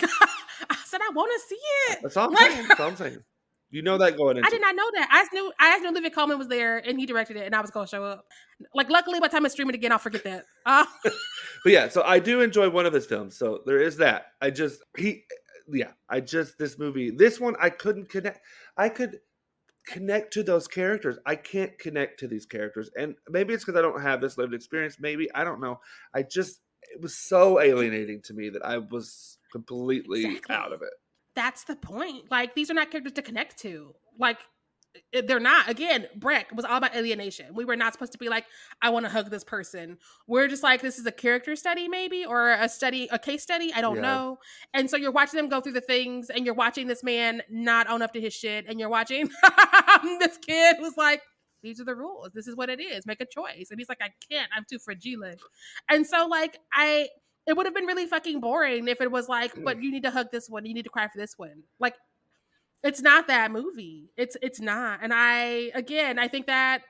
I 0.69 0.75
said, 0.85 1.01
I 1.01 1.11
want 1.13 1.31
to 1.31 1.47
see 1.47 1.61
it. 1.91 1.99
That's 2.03 2.17
all 2.17 2.27
I'm 2.27 2.33
like, 2.33 2.51
saying. 2.51 2.67
That's 2.67 2.79
all 2.79 2.89
I'm 2.89 2.95
saying. 2.95 3.23
You 3.71 3.81
know 3.81 3.97
that 3.97 4.17
going 4.17 4.37
into. 4.37 4.47
I 4.47 4.49
did 4.51 4.61
not 4.61 4.75
know 4.75 4.89
that. 4.93 5.09
I 5.11 5.21
just 5.21 5.33
knew 5.33 5.51
I 5.59 5.71
just 5.71 5.83
knew 5.83 5.89
Olivia 5.89 6.11
Coleman 6.11 6.37
was 6.37 6.47
there 6.47 6.77
and 6.77 6.99
he 6.99 7.05
directed 7.05 7.37
it, 7.37 7.45
and 7.45 7.55
I 7.55 7.61
was 7.61 7.71
going 7.71 7.85
to 7.85 7.89
show 7.89 8.03
up. 8.03 8.25
Like, 8.73 8.89
luckily, 8.89 9.19
by 9.19 9.27
the 9.27 9.31
time 9.31 9.45
I 9.45 9.49
stream 9.49 9.69
it 9.69 9.75
again, 9.75 9.91
I'll 9.91 9.99
forget 9.99 10.23
that. 10.25 10.45
Uh. 10.65 10.85
But 11.63 11.73
yeah, 11.73 11.87
so 11.89 12.03
I 12.03 12.19
do 12.19 12.41
enjoy 12.41 12.69
one 12.69 12.85
of 12.85 12.93
his 12.93 13.05
films. 13.05 13.37
So 13.37 13.61
there 13.65 13.81
is 13.81 13.97
that. 13.97 14.27
I 14.41 14.49
just 14.49 14.81
he, 14.97 15.23
yeah, 15.67 15.91
I 16.09 16.19
just 16.21 16.57
this 16.57 16.77
movie, 16.77 17.11
this 17.11 17.39
one, 17.39 17.55
I 17.59 17.69
couldn't 17.69 18.09
connect. 18.09 18.39
I 18.77 18.89
could 18.89 19.19
connect 19.85 20.33
to 20.33 20.43
those 20.43 20.67
characters. 20.67 21.17
I 21.25 21.35
can't 21.35 21.77
connect 21.79 22.19
to 22.19 22.27
these 22.27 22.45
characters, 22.45 22.89
and 22.97 23.15
maybe 23.29 23.53
it's 23.53 23.65
because 23.65 23.77
I 23.77 23.81
don't 23.81 24.01
have 24.01 24.21
this 24.21 24.37
lived 24.37 24.53
experience. 24.53 24.97
Maybe 24.99 25.31
I 25.33 25.43
don't 25.43 25.61
know. 25.61 25.79
I 26.13 26.23
just 26.23 26.61
it 26.81 27.01
was 27.01 27.17
so 27.17 27.59
alienating 27.59 28.21
to 28.23 28.33
me 28.33 28.49
that 28.49 28.65
I 28.65 28.77
was 28.77 29.37
completely 29.51 30.25
exactly. 30.25 30.55
out 30.55 30.73
of 30.73 30.81
it. 30.81 30.93
That's 31.35 31.63
the 31.63 31.75
point. 31.75 32.31
Like 32.31 32.55
these 32.55 32.69
are 32.69 32.73
not 32.73 32.91
characters 32.91 33.13
to 33.13 33.21
connect 33.21 33.57
to. 33.59 33.93
Like 34.17 34.39
they're 35.11 35.39
not. 35.39 35.69
Again, 35.69 36.07
Brecht 36.15 36.53
was 36.53 36.65
all 36.65 36.77
about 36.77 36.95
alienation. 36.95 37.53
We 37.53 37.65
were 37.65 37.75
not 37.75 37.93
supposed 37.93 38.11
to 38.13 38.17
be 38.17 38.29
like, 38.29 38.45
I 38.81 38.89
want 38.89 39.05
to 39.05 39.11
hug 39.11 39.29
this 39.29 39.43
person. 39.43 39.97
We're 40.27 40.47
just 40.47 40.63
like, 40.63 40.81
this 40.81 40.97
is 40.97 41.05
a 41.05 41.11
character 41.11 41.55
study, 41.55 41.87
maybe, 41.87 42.25
or 42.25 42.51
a 42.51 42.69
study, 42.69 43.07
a 43.11 43.19
case 43.19 43.43
study. 43.43 43.71
I 43.73 43.81
don't 43.81 43.97
yeah. 43.97 44.01
know. 44.01 44.39
And 44.73 44.89
so 44.89 44.97
you're 44.97 45.11
watching 45.11 45.37
them 45.37 45.49
go 45.49 45.61
through 45.61 45.73
the 45.73 45.81
things, 45.81 46.29
and 46.29 46.45
you're 46.45 46.55
watching 46.55 46.87
this 46.87 47.03
man 47.03 47.41
not 47.49 47.89
own 47.89 48.01
up 48.01 48.13
to 48.13 48.21
his 48.21 48.33
shit, 48.33 48.65
and 48.67 48.79
you're 48.79 48.89
watching 48.89 49.29
this 50.19 50.37
kid 50.37 50.77
who's 50.79 50.97
like, 50.97 51.21
these 51.61 51.79
are 51.81 51.85
the 51.85 51.95
rules. 51.95 52.29
This 52.33 52.47
is 52.47 52.55
what 52.55 52.69
it 52.69 52.79
is. 52.79 53.05
Make 53.05 53.21
a 53.21 53.25
choice. 53.25 53.67
And 53.69 53.79
he's 53.79 53.89
like, 53.89 54.01
I 54.01 54.09
can't. 54.31 54.49
I'm 54.55 54.65
too 54.69 54.79
fragile. 54.79 55.33
And 55.89 56.07
so, 56.07 56.27
like, 56.27 56.57
I 56.73 57.09
it 57.47 57.57
would 57.57 57.65
have 57.65 57.73
been 57.73 57.85
really 57.85 58.05
fucking 58.05 58.39
boring 58.39 58.87
if 58.87 59.01
it 59.01 59.11
was 59.11 59.27
like, 59.27 59.51
but 59.63 59.77
mm. 59.77 59.83
you 59.83 59.91
need 59.91 60.03
to 60.03 60.11
hug 60.11 60.27
this 60.31 60.47
one, 60.49 60.65
you 60.65 60.73
need 60.73 60.83
to 60.83 60.89
cry 60.89 61.07
for 61.07 61.17
this 61.17 61.33
one. 61.35 61.63
Like, 61.79 61.95
it's 62.83 63.01
not 63.01 63.27
that 63.27 63.51
movie. 63.51 64.11
It's 64.17 64.37
it's 64.41 64.59
not. 64.59 64.99
And 65.01 65.13
I 65.13 65.71
again, 65.75 66.19
I 66.19 66.27
think 66.27 66.47
that 66.47 66.81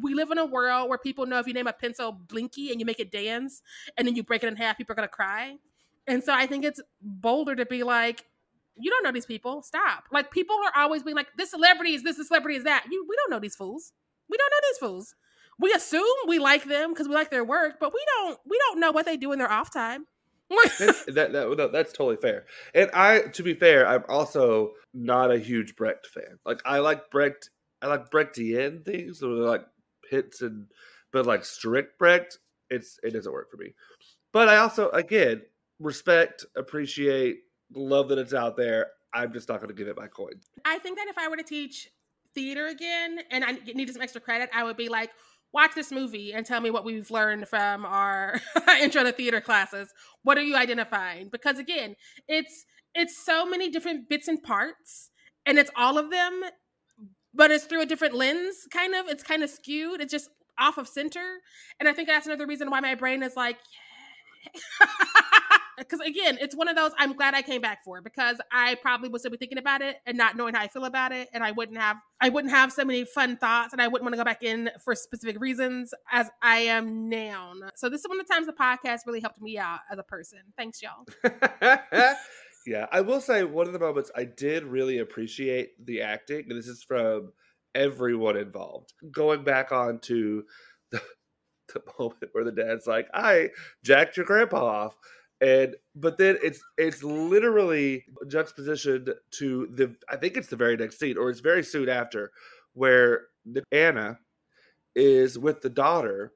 we 0.00 0.14
live 0.14 0.30
in 0.30 0.38
a 0.38 0.46
world 0.46 0.88
where 0.88 0.98
people 0.98 1.26
know 1.26 1.38
if 1.38 1.46
you 1.46 1.54
name 1.54 1.66
a 1.66 1.72
pencil 1.72 2.12
Blinky 2.12 2.70
and 2.70 2.80
you 2.80 2.86
make 2.86 3.00
it 3.00 3.10
dance 3.10 3.62
and 3.96 4.06
then 4.06 4.14
you 4.14 4.22
break 4.22 4.42
it 4.42 4.48
in 4.48 4.56
half, 4.56 4.76
people 4.76 4.92
are 4.92 4.96
gonna 4.96 5.08
cry. 5.08 5.56
And 6.06 6.22
so 6.22 6.32
I 6.32 6.46
think 6.46 6.64
it's 6.64 6.80
bolder 7.00 7.54
to 7.54 7.66
be 7.66 7.82
like, 7.82 8.24
you 8.76 8.90
don't 8.90 9.02
know 9.04 9.12
these 9.12 9.26
people. 9.26 9.62
Stop. 9.62 10.04
Like 10.12 10.30
people 10.30 10.56
are 10.56 10.82
always 10.82 11.02
being 11.02 11.16
like, 11.16 11.28
this 11.36 11.50
celebrity 11.50 11.94
is 11.94 12.02
this, 12.02 12.16
this 12.16 12.28
celebrity 12.28 12.58
is 12.58 12.64
that. 12.64 12.84
You 12.90 13.06
we 13.08 13.16
don't 13.16 13.30
know 13.30 13.40
these 13.40 13.56
fools. 13.56 13.92
We 14.28 14.36
don't 14.36 14.50
know 14.50 14.68
these 14.70 14.78
fools. 14.78 15.14
We 15.60 15.72
assume 15.72 16.04
we 16.26 16.38
like 16.38 16.64
them 16.64 16.92
because 16.92 17.08
we 17.08 17.14
like 17.14 17.30
their 17.30 17.44
work, 17.44 17.74
but 17.80 17.92
we 17.92 18.04
don't 18.16 18.38
we 18.46 18.58
don't 18.58 18.80
know 18.80 18.92
what 18.92 19.06
they 19.06 19.16
do 19.16 19.32
in 19.32 19.38
their 19.38 19.50
off 19.50 19.72
time. 19.72 20.06
that, 20.78 21.30
that, 21.32 21.70
that's 21.72 21.92
totally 21.92 22.16
fair. 22.16 22.46
And 22.74 22.90
I, 22.94 23.22
to 23.32 23.42
be 23.42 23.54
fair, 23.54 23.86
I'm 23.86 24.04
also 24.08 24.72
not 24.94 25.30
a 25.30 25.38
huge 25.38 25.76
Brecht 25.76 26.06
fan. 26.06 26.38
Like 26.44 26.60
I 26.64 26.78
like 26.78 27.10
Brecht, 27.10 27.50
I 27.82 27.86
like 27.86 28.10
Brechtian 28.10 28.84
things, 28.84 29.20
so 29.20 29.28
like 29.28 29.64
hits 30.10 30.40
and, 30.40 30.66
but 31.12 31.26
like 31.26 31.44
strict 31.44 31.98
Brecht, 31.98 32.38
it's 32.70 32.98
it 33.02 33.12
doesn't 33.12 33.32
work 33.32 33.50
for 33.50 33.56
me. 33.56 33.74
But 34.32 34.48
I 34.48 34.58
also, 34.58 34.90
again, 34.90 35.42
respect, 35.80 36.44
appreciate, 36.56 37.40
love 37.74 38.08
that 38.08 38.18
it's 38.18 38.34
out 38.34 38.56
there. 38.56 38.88
I'm 39.12 39.32
just 39.32 39.48
not 39.48 39.60
going 39.60 39.68
to 39.68 39.74
give 39.74 39.88
it 39.88 39.96
my 39.96 40.06
coin. 40.06 40.40
I 40.64 40.78
think 40.78 40.98
that 40.98 41.08
if 41.08 41.16
I 41.16 41.28
were 41.28 41.36
to 41.36 41.42
teach 41.42 41.88
theater 42.34 42.66
again 42.66 43.20
and 43.30 43.44
I 43.44 43.52
needed 43.52 43.92
some 43.92 44.02
extra 44.02 44.20
credit, 44.20 44.50
I 44.54 44.64
would 44.64 44.76
be 44.76 44.88
like, 44.88 45.10
watch 45.52 45.72
this 45.74 45.90
movie 45.90 46.32
and 46.32 46.44
tell 46.44 46.60
me 46.60 46.70
what 46.70 46.84
we've 46.84 47.10
learned 47.10 47.48
from 47.48 47.84
our 47.84 48.40
intro 48.80 49.04
to 49.04 49.12
theater 49.12 49.40
classes. 49.40 49.88
What 50.22 50.38
are 50.38 50.42
you 50.42 50.56
identifying? 50.56 51.28
Because 51.30 51.58
again, 51.58 51.96
it's 52.28 52.66
it's 52.94 53.24
so 53.24 53.46
many 53.46 53.70
different 53.70 54.08
bits 54.08 54.28
and 54.28 54.42
parts 54.42 55.10
and 55.46 55.58
it's 55.58 55.70
all 55.76 55.98
of 55.98 56.10
them 56.10 56.42
but 57.34 57.50
it's 57.50 57.64
through 57.64 57.82
a 57.82 57.86
different 57.86 58.14
lens 58.14 58.66
kind 58.72 58.94
of 58.94 59.06
it's 59.08 59.22
kind 59.22 59.42
of 59.42 59.50
skewed 59.50 60.00
it's 60.00 60.12
just 60.12 60.30
off 60.58 60.78
of 60.78 60.88
center 60.88 61.38
and 61.78 61.88
i 61.88 61.92
think 61.92 62.08
that's 62.08 62.26
another 62.26 62.46
reason 62.46 62.70
why 62.70 62.80
my 62.80 62.94
brain 62.94 63.22
is 63.22 63.36
like 63.36 63.58
because 65.78 66.00
again, 66.00 66.38
it's 66.40 66.56
one 66.56 66.68
of 66.68 66.76
those 66.76 66.92
I'm 66.98 67.14
glad 67.14 67.34
I 67.34 67.42
came 67.42 67.60
back 67.60 67.84
for 67.84 68.00
because 68.00 68.38
I 68.52 68.76
probably 68.76 69.08
would 69.08 69.20
still 69.20 69.30
be 69.30 69.36
thinking 69.36 69.58
about 69.58 69.82
it 69.82 69.96
and 70.06 70.18
not 70.18 70.36
knowing 70.36 70.54
how 70.54 70.62
I 70.62 70.68
feel 70.68 70.84
about 70.84 71.12
it, 71.12 71.28
and 71.32 71.42
I 71.44 71.52
wouldn't 71.52 71.78
have 71.78 71.96
I 72.20 72.28
wouldn't 72.28 72.52
have 72.52 72.72
so 72.72 72.84
many 72.84 73.04
fun 73.04 73.36
thoughts, 73.36 73.72
and 73.72 73.80
I 73.80 73.88
wouldn't 73.88 74.02
want 74.04 74.14
to 74.14 74.18
go 74.18 74.24
back 74.24 74.42
in 74.42 74.70
for 74.84 74.94
specific 74.94 75.40
reasons 75.40 75.94
as 76.10 76.28
I 76.42 76.58
am 76.58 77.08
now. 77.08 77.52
So 77.76 77.88
this 77.88 78.00
is 78.00 78.08
one 78.08 78.20
of 78.20 78.26
the 78.26 78.32
times 78.32 78.46
the 78.46 78.52
podcast 78.52 79.00
really 79.06 79.20
helped 79.20 79.40
me 79.40 79.58
out 79.58 79.80
as 79.90 79.98
a 79.98 80.02
person. 80.02 80.40
Thanks, 80.56 80.80
y'all. 80.82 81.06
yeah, 82.66 82.86
I 82.92 83.00
will 83.00 83.20
say 83.20 83.44
one 83.44 83.66
of 83.66 83.72
the 83.72 83.78
moments 83.78 84.10
I 84.14 84.24
did 84.24 84.64
really 84.64 84.98
appreciate 84.98 85.84
the 85.84 86.02
acting, 86.02 86.46
and 86.48 86.58
this 86.58 86.68
is 86.68 86.82
from 86.82 87.32
everyone 87.74 88.36
involved. 88.36 88.92
Going 89.10 89.44
back 89.44 89.72
on 89.72 90.00
to 90.00 90.44
the, 90.90 91.00
the 91.72 91.82
moment 91.98 92.30
where 92.32 92.44
the 92.44 92.52
dad's 92.52 92.86
like, 92.86 93.08
"I 93.14 93.50
jacked 93.84 94.16
your 94.16 94.26
grandpa 94.26 94.64
off." 94.64 94.96
And 95.40 95.76
but 95.94 96.18
then 96.18 96.36
it's 96.42 96.60
it's 96.76 97.02
literally 97.02 98.04
juxtapositioned 98.26 99.12
to 99.30 99.68
the 99.72 99.94
I 100.08 100.16
think 100.16 100.36
it's 100.36 100.48
the 100.48 100.56
very 100.56 100.76
next 100.76 100.98
scene 100.98 101.16
or 101.16 101.30
it's 101.30 101.40
very 101.40 101.62
soon 101.62 101.88
after 101.88 102.32
where 102.72 103.26
Anna 103.72 104.18
is 104.94 105.38
with 105.38 105.60
the 105.60 105.70
daughter 105.70 106.32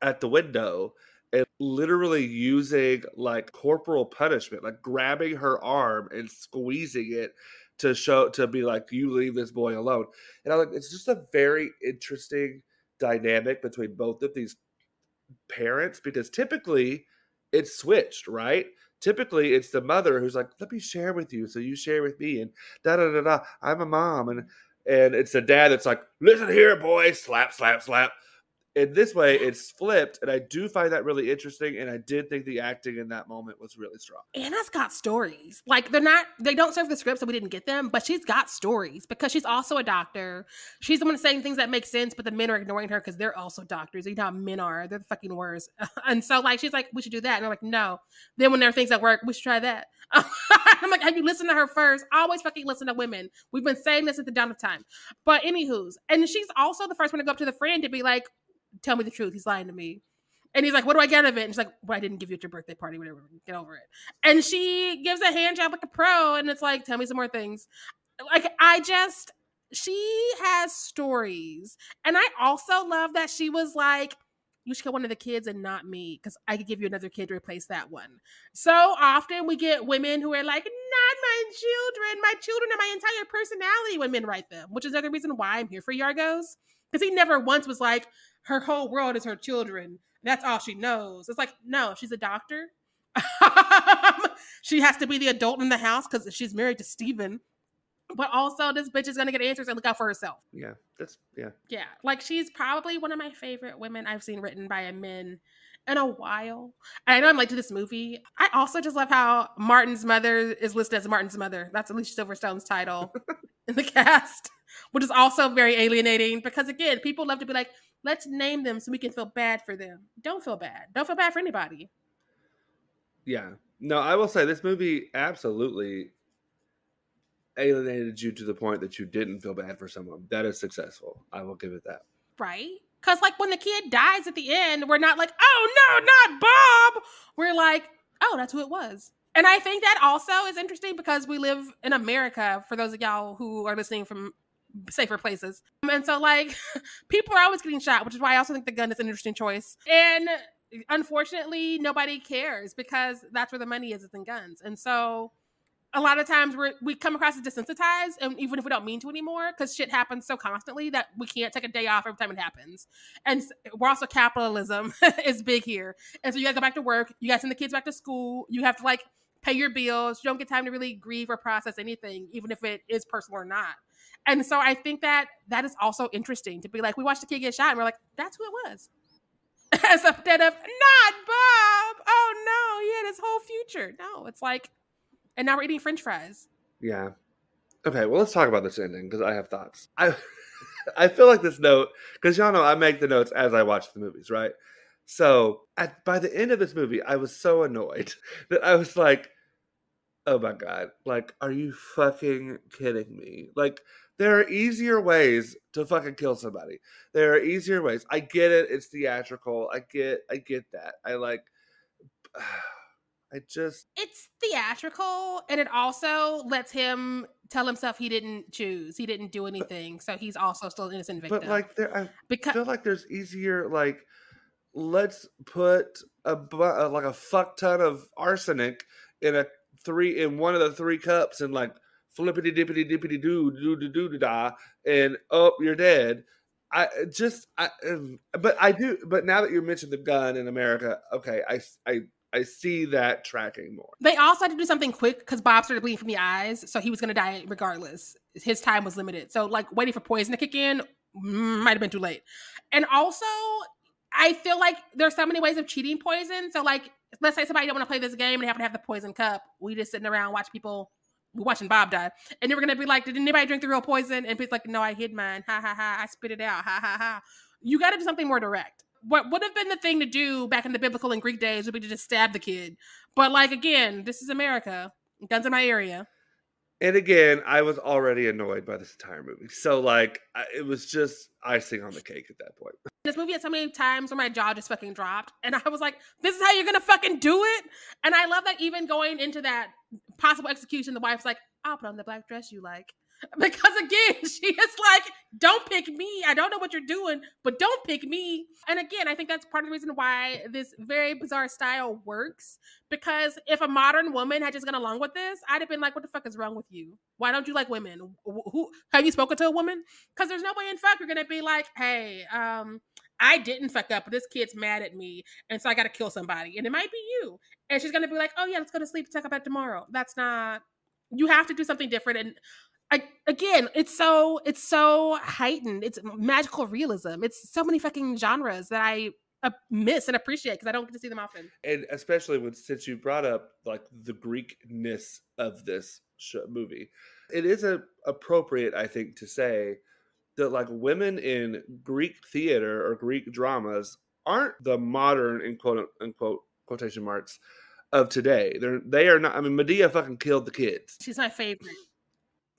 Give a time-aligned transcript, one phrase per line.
[0.00, 0.94] at the window
[1.32, 7.34] and literally using like corporal punishment like grabbing her arm and squeezing it
[7.78, 10.06] to show to be like you leave this boy alone.
[10.44, 12.62] And I like it's just a very interesting
[13.00, 14.56] dynamic between both of these
[15.48, 17.04] parents because typically
[17.54, 18.66] it's switched, right?
[19.00, 22.18] Typically, it's the mother who's like, "Let me share with you, so you share with
[22.20, 22.50] me," and
[22.84, 23.40] da da da da.
[23.62, 24.48] I'm a mom, and
[24.86, 28.12] and it's the dad that's like, "Listen here, boy, slap, slap, slap."
[28.76, 32.28] In this way it's flipped and i do find that really interesting and i did
[32.28, 34.22] think the acting in that moment was really strong.
[34.34, 35.62] Anna's got stories.
[35.66, 38.24] Like they're not they don't serve the script so we didn't get them but she's
[38.24, 40.46] got stories because she's also a doctor.
[40.80, 43.16] She's the one saying things that make sense but the men are ignoring her because
[43.16, 44.06] they're also doctors.
[44.06, 44.88] You know how men are.
[44.88, 45.70] They're the fucking worst.
[46.06, 47.36] And so like she's like we should do that.
[47.36, 47.98] And they're like no.
[48.36, 49.86] Then when there are things that work we should try that.
[50.12, 52.04] I'm like have you listened to her first?
[52.12, 53.30] Always fucking listen to women.
[53.52, 54.84] We've been saying this at the dawn of time.
[55.24, 57.88] But anywho's and she's also the first one to go up to the friend to
[57.88, 58.24] be like
[58.82, 59.32] tell me the truth.
[59.32, 60.02] He's lying to me.
[60.54, 61.42] And he's like, what do I get of it?
[61.42, 63.24] And she's like, well, I didn't give you at your birthday party, whatever.
[63.44, 63.82] Get over it.
[64.22, 66.36] And she gives a hand job like a pro.
[66.36, 67.66] And it's like, tell me some more things.
[68.32, 69.32] Like, I just,
[69.72, 71.76] she has stories.
[72.04, 74.14] And I also love that she was like,
[74.64, 76.86] you should get one of the kids and not me because I could give you
[76.86, 78.20] another kid to replace that one.
[78.54, 82.22] So often we get women who are like, not my children.
[82.22, 85.58] My children are my entire personality when men write them, which is another reason why
[85.58, 86.56] I'm here for Yorgos.
[86.90, 88.06] Because he never once was like,
[88.44, 89.98] her whole world is her children.
[90.22, 91.28] That's all she knows.
[91.28, 92.68] It's like, no, she's a doctor.
[94.62, 97.40] she has to be the adult in the house because she's married to Steven.
[98.16, 100.44] But also, this bitch is gonna get answers and look out for herself.
[100.52, 101.50] Yeah, that's yeah.
[101.68, 105.40] Yeah, like she's probably one of my favorite women I've seen written by a man
[105.88, 106.74] in a while.
[107.06, 108.22] I know I'm late to this movie.
[108.38, 111.70] I also just love how Martin's mother is listed as Martin's mother.
[111.72, 113.12] That's Alicia Silverstone's title
[113.68, 114.50] in the cast,
[114.92, 117.70] which is also very alienating because again, people love to be like,
[118.04, 120.02] Let's name them so we can feel bad for them.
[120.20, 120.88] Don't feel bad.
[120.94, 121.90] Don't feel bad for anybody.
[123.24, 123.52] Yeah.
[123.80, 126.10] No, I will say this movie absolutely
[127.58, 130.26] alienated you to the point that you didn't feel bad for someone.
[130.28, 131.24] That is successful.
[131.32, 132.02] I will give it that.
[132.38, 132.68] Right?
[133.00, 136.40] Because, like, when the kid dies at the end, we're not like, oh, no, not
[136.40, 137.02] Bob.
[137.36, 137.88] We're like,
[138.22, 139.12] oh, that's who it was.
[139.34, 143.00] And I think that also is interesting because we live in America, for those of
[143.00, 144.32] y'all who are listening from
[144.90, 145.62] safer places.
[145.90, 146.56] And so, like,
[147.08, 149.06] people are always getting shot, which is why I also think the gun is an
[149.06, 149.76] interesting choice.
[149.90, 150.28] And
[150.88, 154.60] unfortunately, nobody cares because that's where the money is, is in guns.
[154.64, 155.32] And so,
[155.96, 158.84] a lot of times we we come across as desensitized, and even if we don't
[158.84, 162.04] mean to anymore, because shit happens so constantly that we can't take a day off
[162.06, 162.88] every time it happens.
[163.24, 163.42] And
[163.78, 164.92] we're also capitalism
[165.24, 165.94] is big here,
[166.24, 167.14] and so you got to go back to work.
[167.20, 168.46] You got to send the kids back to school.
[168.50, 169.04] You have to like
[169.44, 170.20] pay your bills.
[170.22, 173.40] You don't get time to really grieve or process anything, even if it is personal
[173.40, 173.76] or not.
[174.26, 177.26] And so I think that that is also interesting to be like, we watched the
[177.26, 178.88] kid get shot, and we're like, that's who it was.
[179.72, 181.96] As instead of not Bob.
[182.06, 183.94] Oh no, he had his whole future.
[183.98, 184.70] No, it's like
[185.36, 186.48] and now we're eating French fries.
[186.80, 187.10] Yeah.
[187.86, 189.88] Okay, well, let's talk about this ending because I have thoughts.
[189.98, 190.14] I
[190.96, 193.92] I feel like this note because y'all know I make the notes as I watch
[193.92, 194.52] the movies, right?
[195.06, 198.14] So at by the end of this movie, I was so annoyed
[198.50, 199.30] that I was like,
[200.26, 200.88] "Oh my god!
[201.04, 203.50] Like, are you fucking kidding me?
[203.56, 203.80] Like."
[204.16, 206.78] There are easier ways to fucking kill somebody.
[207.14, 208.06] There are easier ways.
[208.08, 208.68] I get it.
[208.70, 209.68] It's theatrical.
[209.72, 210.20] I get.
[210.30, 210.94] I get that.
[211.04, 211.42] I like.
[213.34, 218.96] I just it's theatrical and it also lets him tell himself he didn't choose.
[218.96, 219.98] He didn't do anything.
[219.98, 221.40] So he's also still innocent victim.
[221.40, 224.06] But like there I because, feel like there's easier like
[224.72, 226.36] let's put a
[226.88, 228.84] like a fuck ton of arsenic
[229.20, 229.46] in a
[229.84, 231.72] three in one of the three cups and like
[232.16, 234.52] flippity dippity dippity doo doo doo doo da
[234.86, 236.24] and oh you're dead.
[236.72, 240.48] I just I um, but I do but now that you mentioned the gun in
[240.48, 242.00] America, okay, I I
[242.32, 243.90] I see that tracking more.
[244.00, 246.80] They also had to do something quick because Bob started bleeding from the eyes, so
[246.80, 248.16] he was going to die regardless.
[248.34, 250.82] His time was limited, so like waiting for poison to kick in
[251.14, 252.22] might have been too late.
[252.72, 253.26] And also,
[254.12, 256.50] I feel like there's so many ways of cheating poison.
[256.52, 258.64] So like, let's say somebody don't want to play this game and they happen to
[258.64, 259.42] have the poison cup.
[259.60, 260.90] We just sitting around watch people
[261.34, 264.24] watching Bob die, and they were gonna be like, "Did anybody drink the real poison?"
[264.26, 265.42] And he's like, "No, I hid mine.
[265.46, 265.98] Ha ha ha!
[266.00, 266.64] I spit it out.
[266.64, 267.20] Ha ha ha!"
[267.60, 270.48] You got to do something more direct what would have been the thing to do
[270.48, 272.76] back in the biblical and Greek days would be to just stab the kid.
[273.14, 274.92] But like again, this is America.
[275.28, 276.06] Guns in my area.
[276.80, 279.48] And again, I was already annoyed by this entire movie.
[279.48, 280.20] So like,
[280.54, 282.74] it was just icing on the cake at that point.
[283.04, 285.78] This movie had so many times where my jaw just fucking dropped, and I was
[285.78, 287.64] like, "This is how you're gonna fucking do it."
[288.02, 289.72] And I love that even going into that
[290.16, 292.94] possible execution, the wife's like, "I'll put on the black dress you like."
[293.38, 295.02] because again, she is like,
[295.36, 296.22] don't pick me.
[296.26, 298.46] I don't know what you're doing, but don't pick me.
[298.68, 302.58] And again, I think that's part of the reason why this very bizarre style works.
[302.90, 305.94] Because if a modern woman had just gone along with this, I'd have been like,
[305.94, 306.94] what the fuck is wrong with you?
[307.16, 308.14] Why don't you like women?
[308.24, 309.82] Who have you spoken to a woman?
[310.14, 312.80] Because there's no way in fuck you're gonna be like, hey, um,
[313.20, 316.10] I didn't fuck up, but this kid's mad at me, and so I gotta kill
[316.10, 316.58] somebody.
[316.58, 317.38] And it might be you.
[317.70, 319.86] And she's gonna be like, oh yeah, let's go to sleep, talk about tomorrow.
[319.90, 320.62] That's not
[321.16, 322.34] you have to do something different and
[323.26, 325.84] again, it's so it's so heightened.
[325.84, 327.22] It's magical realism.
[327.22, 329.10] It's so many fucking genres that I
[329.42, 331.50] uh, miss and appreciate because I don't get to see them often.
[331.62, 336.00] And especially when since you brought up like the Greekness of this
[336.48, 336.90] movie,
[337.32, 339.76] it is a, appropriate, I think, to say
[340.36, 346.40] that like women in Greek theater or Greek dramas aren't the modern in quote unquote
[346.66, 347.38] quotation marks
[347.92, 348.56] of today.
[348.60, 349.36] They're they are not.
[349.36, 350.96] I mean, Medea fucking killed the kids.
[351.00, 351.76] She's my favorite.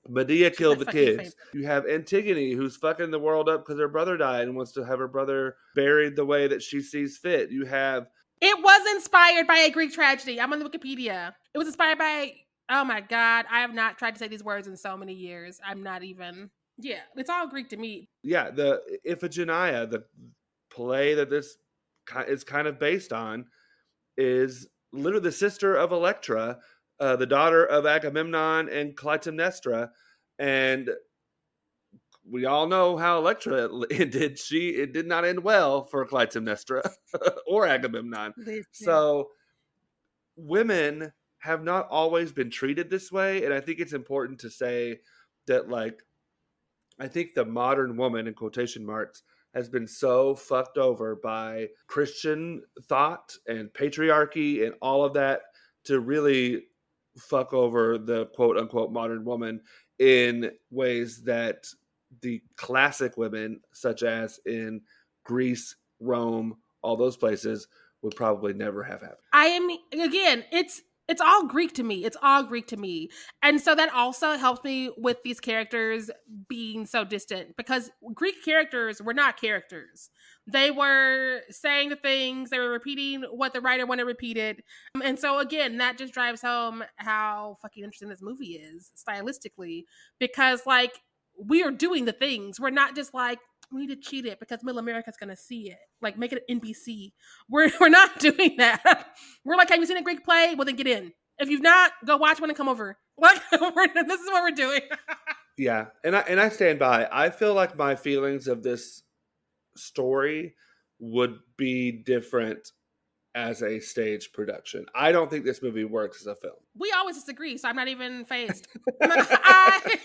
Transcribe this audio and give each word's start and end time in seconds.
Medea 0.07 0.51
killed 0.51 0.79
the 0.79 0.85
kids. 0.85 1.35
You 1.53 1.65
have 1.65 1.87
Antigone 1.87 2.53
who's 2.53 2.75
fucking 2.77 3.11
the 3.11 3.19
world 3.19 3.49
up 3.49 3.65
because 3.65 3.79
her 3.79 3.87
brother 3.87 4.17
died 4.17 4.43
and 4.43 4.55
wants 4.55 4.71
to 4.73 4.83
have 4.83 4.99
her 4.99 5.07
brother 5.07 5.55
buried 5.75 6.15
the 6.15 6.25
way 6.25 6.47
that 6.47 6.61
she 6.61 6.81
sees 6.81 7.17
fit. 7.17 7.51
You 7.51 7.65
have 7.65 8.07
It 8.41 8.61
was 8.61 8.95
inspired 8.95 9.47
by 9.47 9.57
a 9.57 9.69
Greek 9.69 9.93
tragedy. 9.93 10.39
I'm 10.39 10.53
on 10.53 10.59
the 10.59 10.69
Wikipedia. 10.69 11.33
It 11.53 11.57
was 11.57 11.67
inspired 11.67 11.97
by 11.97 12.33
oh 12.69 12.83
my 12.83 13.01
god, 13.01 13.45
I 13.51 13.61
have 13.61 13.73
not 13.73 13.97
tried 13.97 14.15
to 14.15 14.19
say 14.19 14.27
these 14.27 14.43
words 14.43 14.67
in 14.67 14.77
so 14.77 14.97
many 14.97 15.13
years. 15.13 15.59
I'm 15.65 15.83
not 15.83 16.03
even 16.03 16.49
yeah, 16.77 16.99
it's 17.15 17.29
all 17.29 17.47
Greek 17.47 17.69
to 17.69 17.77
me. 17.77 18.09
Yeah, 18.23 18.51
the 18.51 18.81
Iphigenia, 19.07 19.89
the 19.89 20.03
play 20.69 21.13
that 21.13 21.29
this 21.29 21.57
is 22.27 22.43
kind 22.43 22.67
of 22.67 22.79
based 22.79 23.13
on, 23.13 23.45
is 24.17 24.67
literally 24.91 25.23
the 25.23 25.31
sister 25.31 25.75
of 25.75 25.91
Electra 25.91 26.57
uh, 26.99 27.15
the 27.15 27.25
daughter 27.25 27.65
of 27.65 27.85
Agamemnon 27.85 28.69
and 28.69 28.95
Clytemnestra, 28.95 29.89
and 30.39 30.89
we 32.29 32.45
all 32.45 32.67
know 32.67 32.97
how 32.97 33.17
Electra 33.17 33.69
ended. 33.91 34.39
She 34.39 34.69
it 34.69 34.93
did 34.93 35.07
not 35.07 35.25
end 35.25 35.43
well 35.43 35.85
for 35.85 36.05
Clytemnestra 36.05 36.89
or 37.47 37.67
Agamemnon. 37.67 38.33
So 38.71 39.29
women 40.35 41.11
have 41.39 41.63
not 41.63 41.87
always 41.89 42.31
been 42.31 42.49
treated 42.49 42.89
this 42.89 43.11
way, 43.11 43.45
and 43.45 43.53
I 43.53 43.59
think 43.59 43.79
it's 43.79 43.93
important 43.93 44.39
to 44.39 44.49
say 44.49 44.99
that 45.47 45.69
like 45.69 46.01
I 46.99 47.07
think 47.07 47.33
the 47.33 47.45
modern 47.45 47.97
woman 47.97 48.27
in 48.27 48.33
quotation 48.33 48.85
marks 48.85 49.23
has 49.53 49.69
been 49.69 49.87
so 49.87 50.35
fucked 50.35 50.77
over 50.77 51.15
by 51.15 51.67
Christian 51.87 52.61
thought 52.89 53.33
and 53.47 53.71
patriarchy 53.71 54.65
and 54.65 54.75
all 54.81 55.05
of 55.05 55.13
that 55.13 55.41
to 55.85 55.99
really 55.99 56.63
fuck 57.17 57.53
over 57.53 57.97
the 57.97 58.27
quote 58.27 58.57
unquote 58.57 58.91
modern 58.91 59.23
woman 59.25 59.61
in 59.99 60.51
ways 60.71 61.23
that 61.23 61.65
the 62.21 62.41
classic 62.57 63.17
women, 63.17 63.59
such 63.73 64.03
as 64.03 64.39
in 64.45 64.81
Greece, 65.23 65.75
Rome, 65.99 66.57
all 66.81 66.97
those 66.97 67.17
places, 67.17 67.67
would 68.01 68.15
probably 68.15 68.53
never 68.53 68.83
have 68.83 69.01
happened. 69.01 69.19
I 69.33 69.47
am 69.47 69.69
again, 69.99 70.43
it's 70.51 70.81
it's 71.07 71.21
all 71.21 71.45
Greek 71.45 71.73
to 71.73 71.83
me. 71.83 72.03
It's 72.03 72.17
all 72.21 72.43
Greek 72.43 72.67
to 72.67 72.77
me. 72.77 73.09
And 73.43 73.61
so 73.61 73.75
that 73.75 73.93
also 73.93 74.37
helps 74.37 74.63
me 74.63 74.89
with 74.97 75.17
these 75.23 75.39
characters 75.39 76.09
being 76.49 76.85
so 76.85 77.03
distant 77.03 77.55
because 77.57 77.91
Greek 78.13 78.43
characters 78.43 79.01
were 79.01 79.13
not 79.13 79.39
characters. 79.39 80.09
They 80.47 80.69
were 80.69 81.41
saying 81.49 81.89
the 81.89 81.95
things, 81.95 82.51
they 82.51 82.59
were 82.59 82.69
repeating 82.69 83.23
what 83.31 83.53
the 83.53 83.61
writer 83.61 83.85
wanted 83.85 84.03
repeated. 84.03 84.61
Um, 84.93 85.01
and 85.01 85.17
so 85.19 85.39
again, 85.39 85.77
that 85.77 85.97
just 85.97 86.13
drives 86.13 86.41
home 86.41 86.83
how 86.97 87.57
fucking 87.61 87.83
interesting 87.83 88.09
this 88.09 88.21
movie 88.21 88.53
is 88.53 88.91
stylistically 88.95 89.85
because 90.19 90.61
like 90.67 90.93
we 91.43 91.63
are 91.63 91.71
doing 91.71 92.05
the 92.05 92.13
things. 92.13 92.59
We're 92.59 92.69
not 92.69 92.95
just 92.95 93.13
like 93.13 93.39
we 93.71 93.81
need 93.81 93.95
to 93.95 94.09
cheat 94.09 94.25
it 94.25 94.39
because 94.39 94.63
middle 94.63 94.79
America's 94.79 95.17
gonna 95.19 95.35
see 95.35 95.71
it. 95.71 95.79
Like 96.01 96.17
make 96.17 96.31
it 96.31 96.43
NBC. 96.49 97.13
We're 97.49 97.71
we're 97.79 97.89
not 97.89 98.19
doing 98.19 98.55
that. 98.57 99.07
We're 99.43 99.55
like, 99.55 99.69
have 99.69 99.79
you 99.79 99.85
seen 99.85 99.97
a 99.97 100.03
Greek 100.03 100.23
play? 100.23 100.53
Well 100.55 100.65
then 100.65 100.75
get 100.75 100.87
in. 100.87 101.11
If 101.39 101.49
you've 101.49 101.61
not, 101.63 101.91
go 102.05 102.17
watch 102.17 102.39
one 102.39 102.49
and 102.49 102.57
come 102.57 102.69
over. 102.69 102.97
Like 103.17 103.41
this 103.51 104.19
is 104.19 104.27
what 104.27 104.43
we're 104.43 104.51
doing. 104.51 104.81
yeah, 105.57 105.85
and 106.03 106.15
I 106.17 106.19
and 106.21 106.39
I 106.39 106.49
stand 106.49 106.79
by. 106.79 107.07
I 107.09 107.29
feel 107.29 107.53
like 107.53 107.77
my 107.77 107.95
feelings 107.95 108.47
of 108.49 108.61
this 108.61 109.03
story 109.75 110.55
would 110.99 111.39
be 111.57 111.91
different 111.91 112.71
as 113.35 113.61
a 113.61 113.79
stage 113.79 114.31
production. 114.31 114.85
I 114.95 115.11
don't 115.11 115.29
think 115.29 115.43
this 115.43 115.61
movie 115.61 115.83
works 115.83 116.21
as 116.21 116.27
a 116.27 116.35
film. 116.35 116.55
We 116.77 116.91
always 116.97 117.17
disagree, 117.17 117.57
so 117.57 117.67
I'm 117.67 117.75
not 117.75 117.89
even 117.89 118.23
fazed. 118.23 118.67
I, 119.03 119.99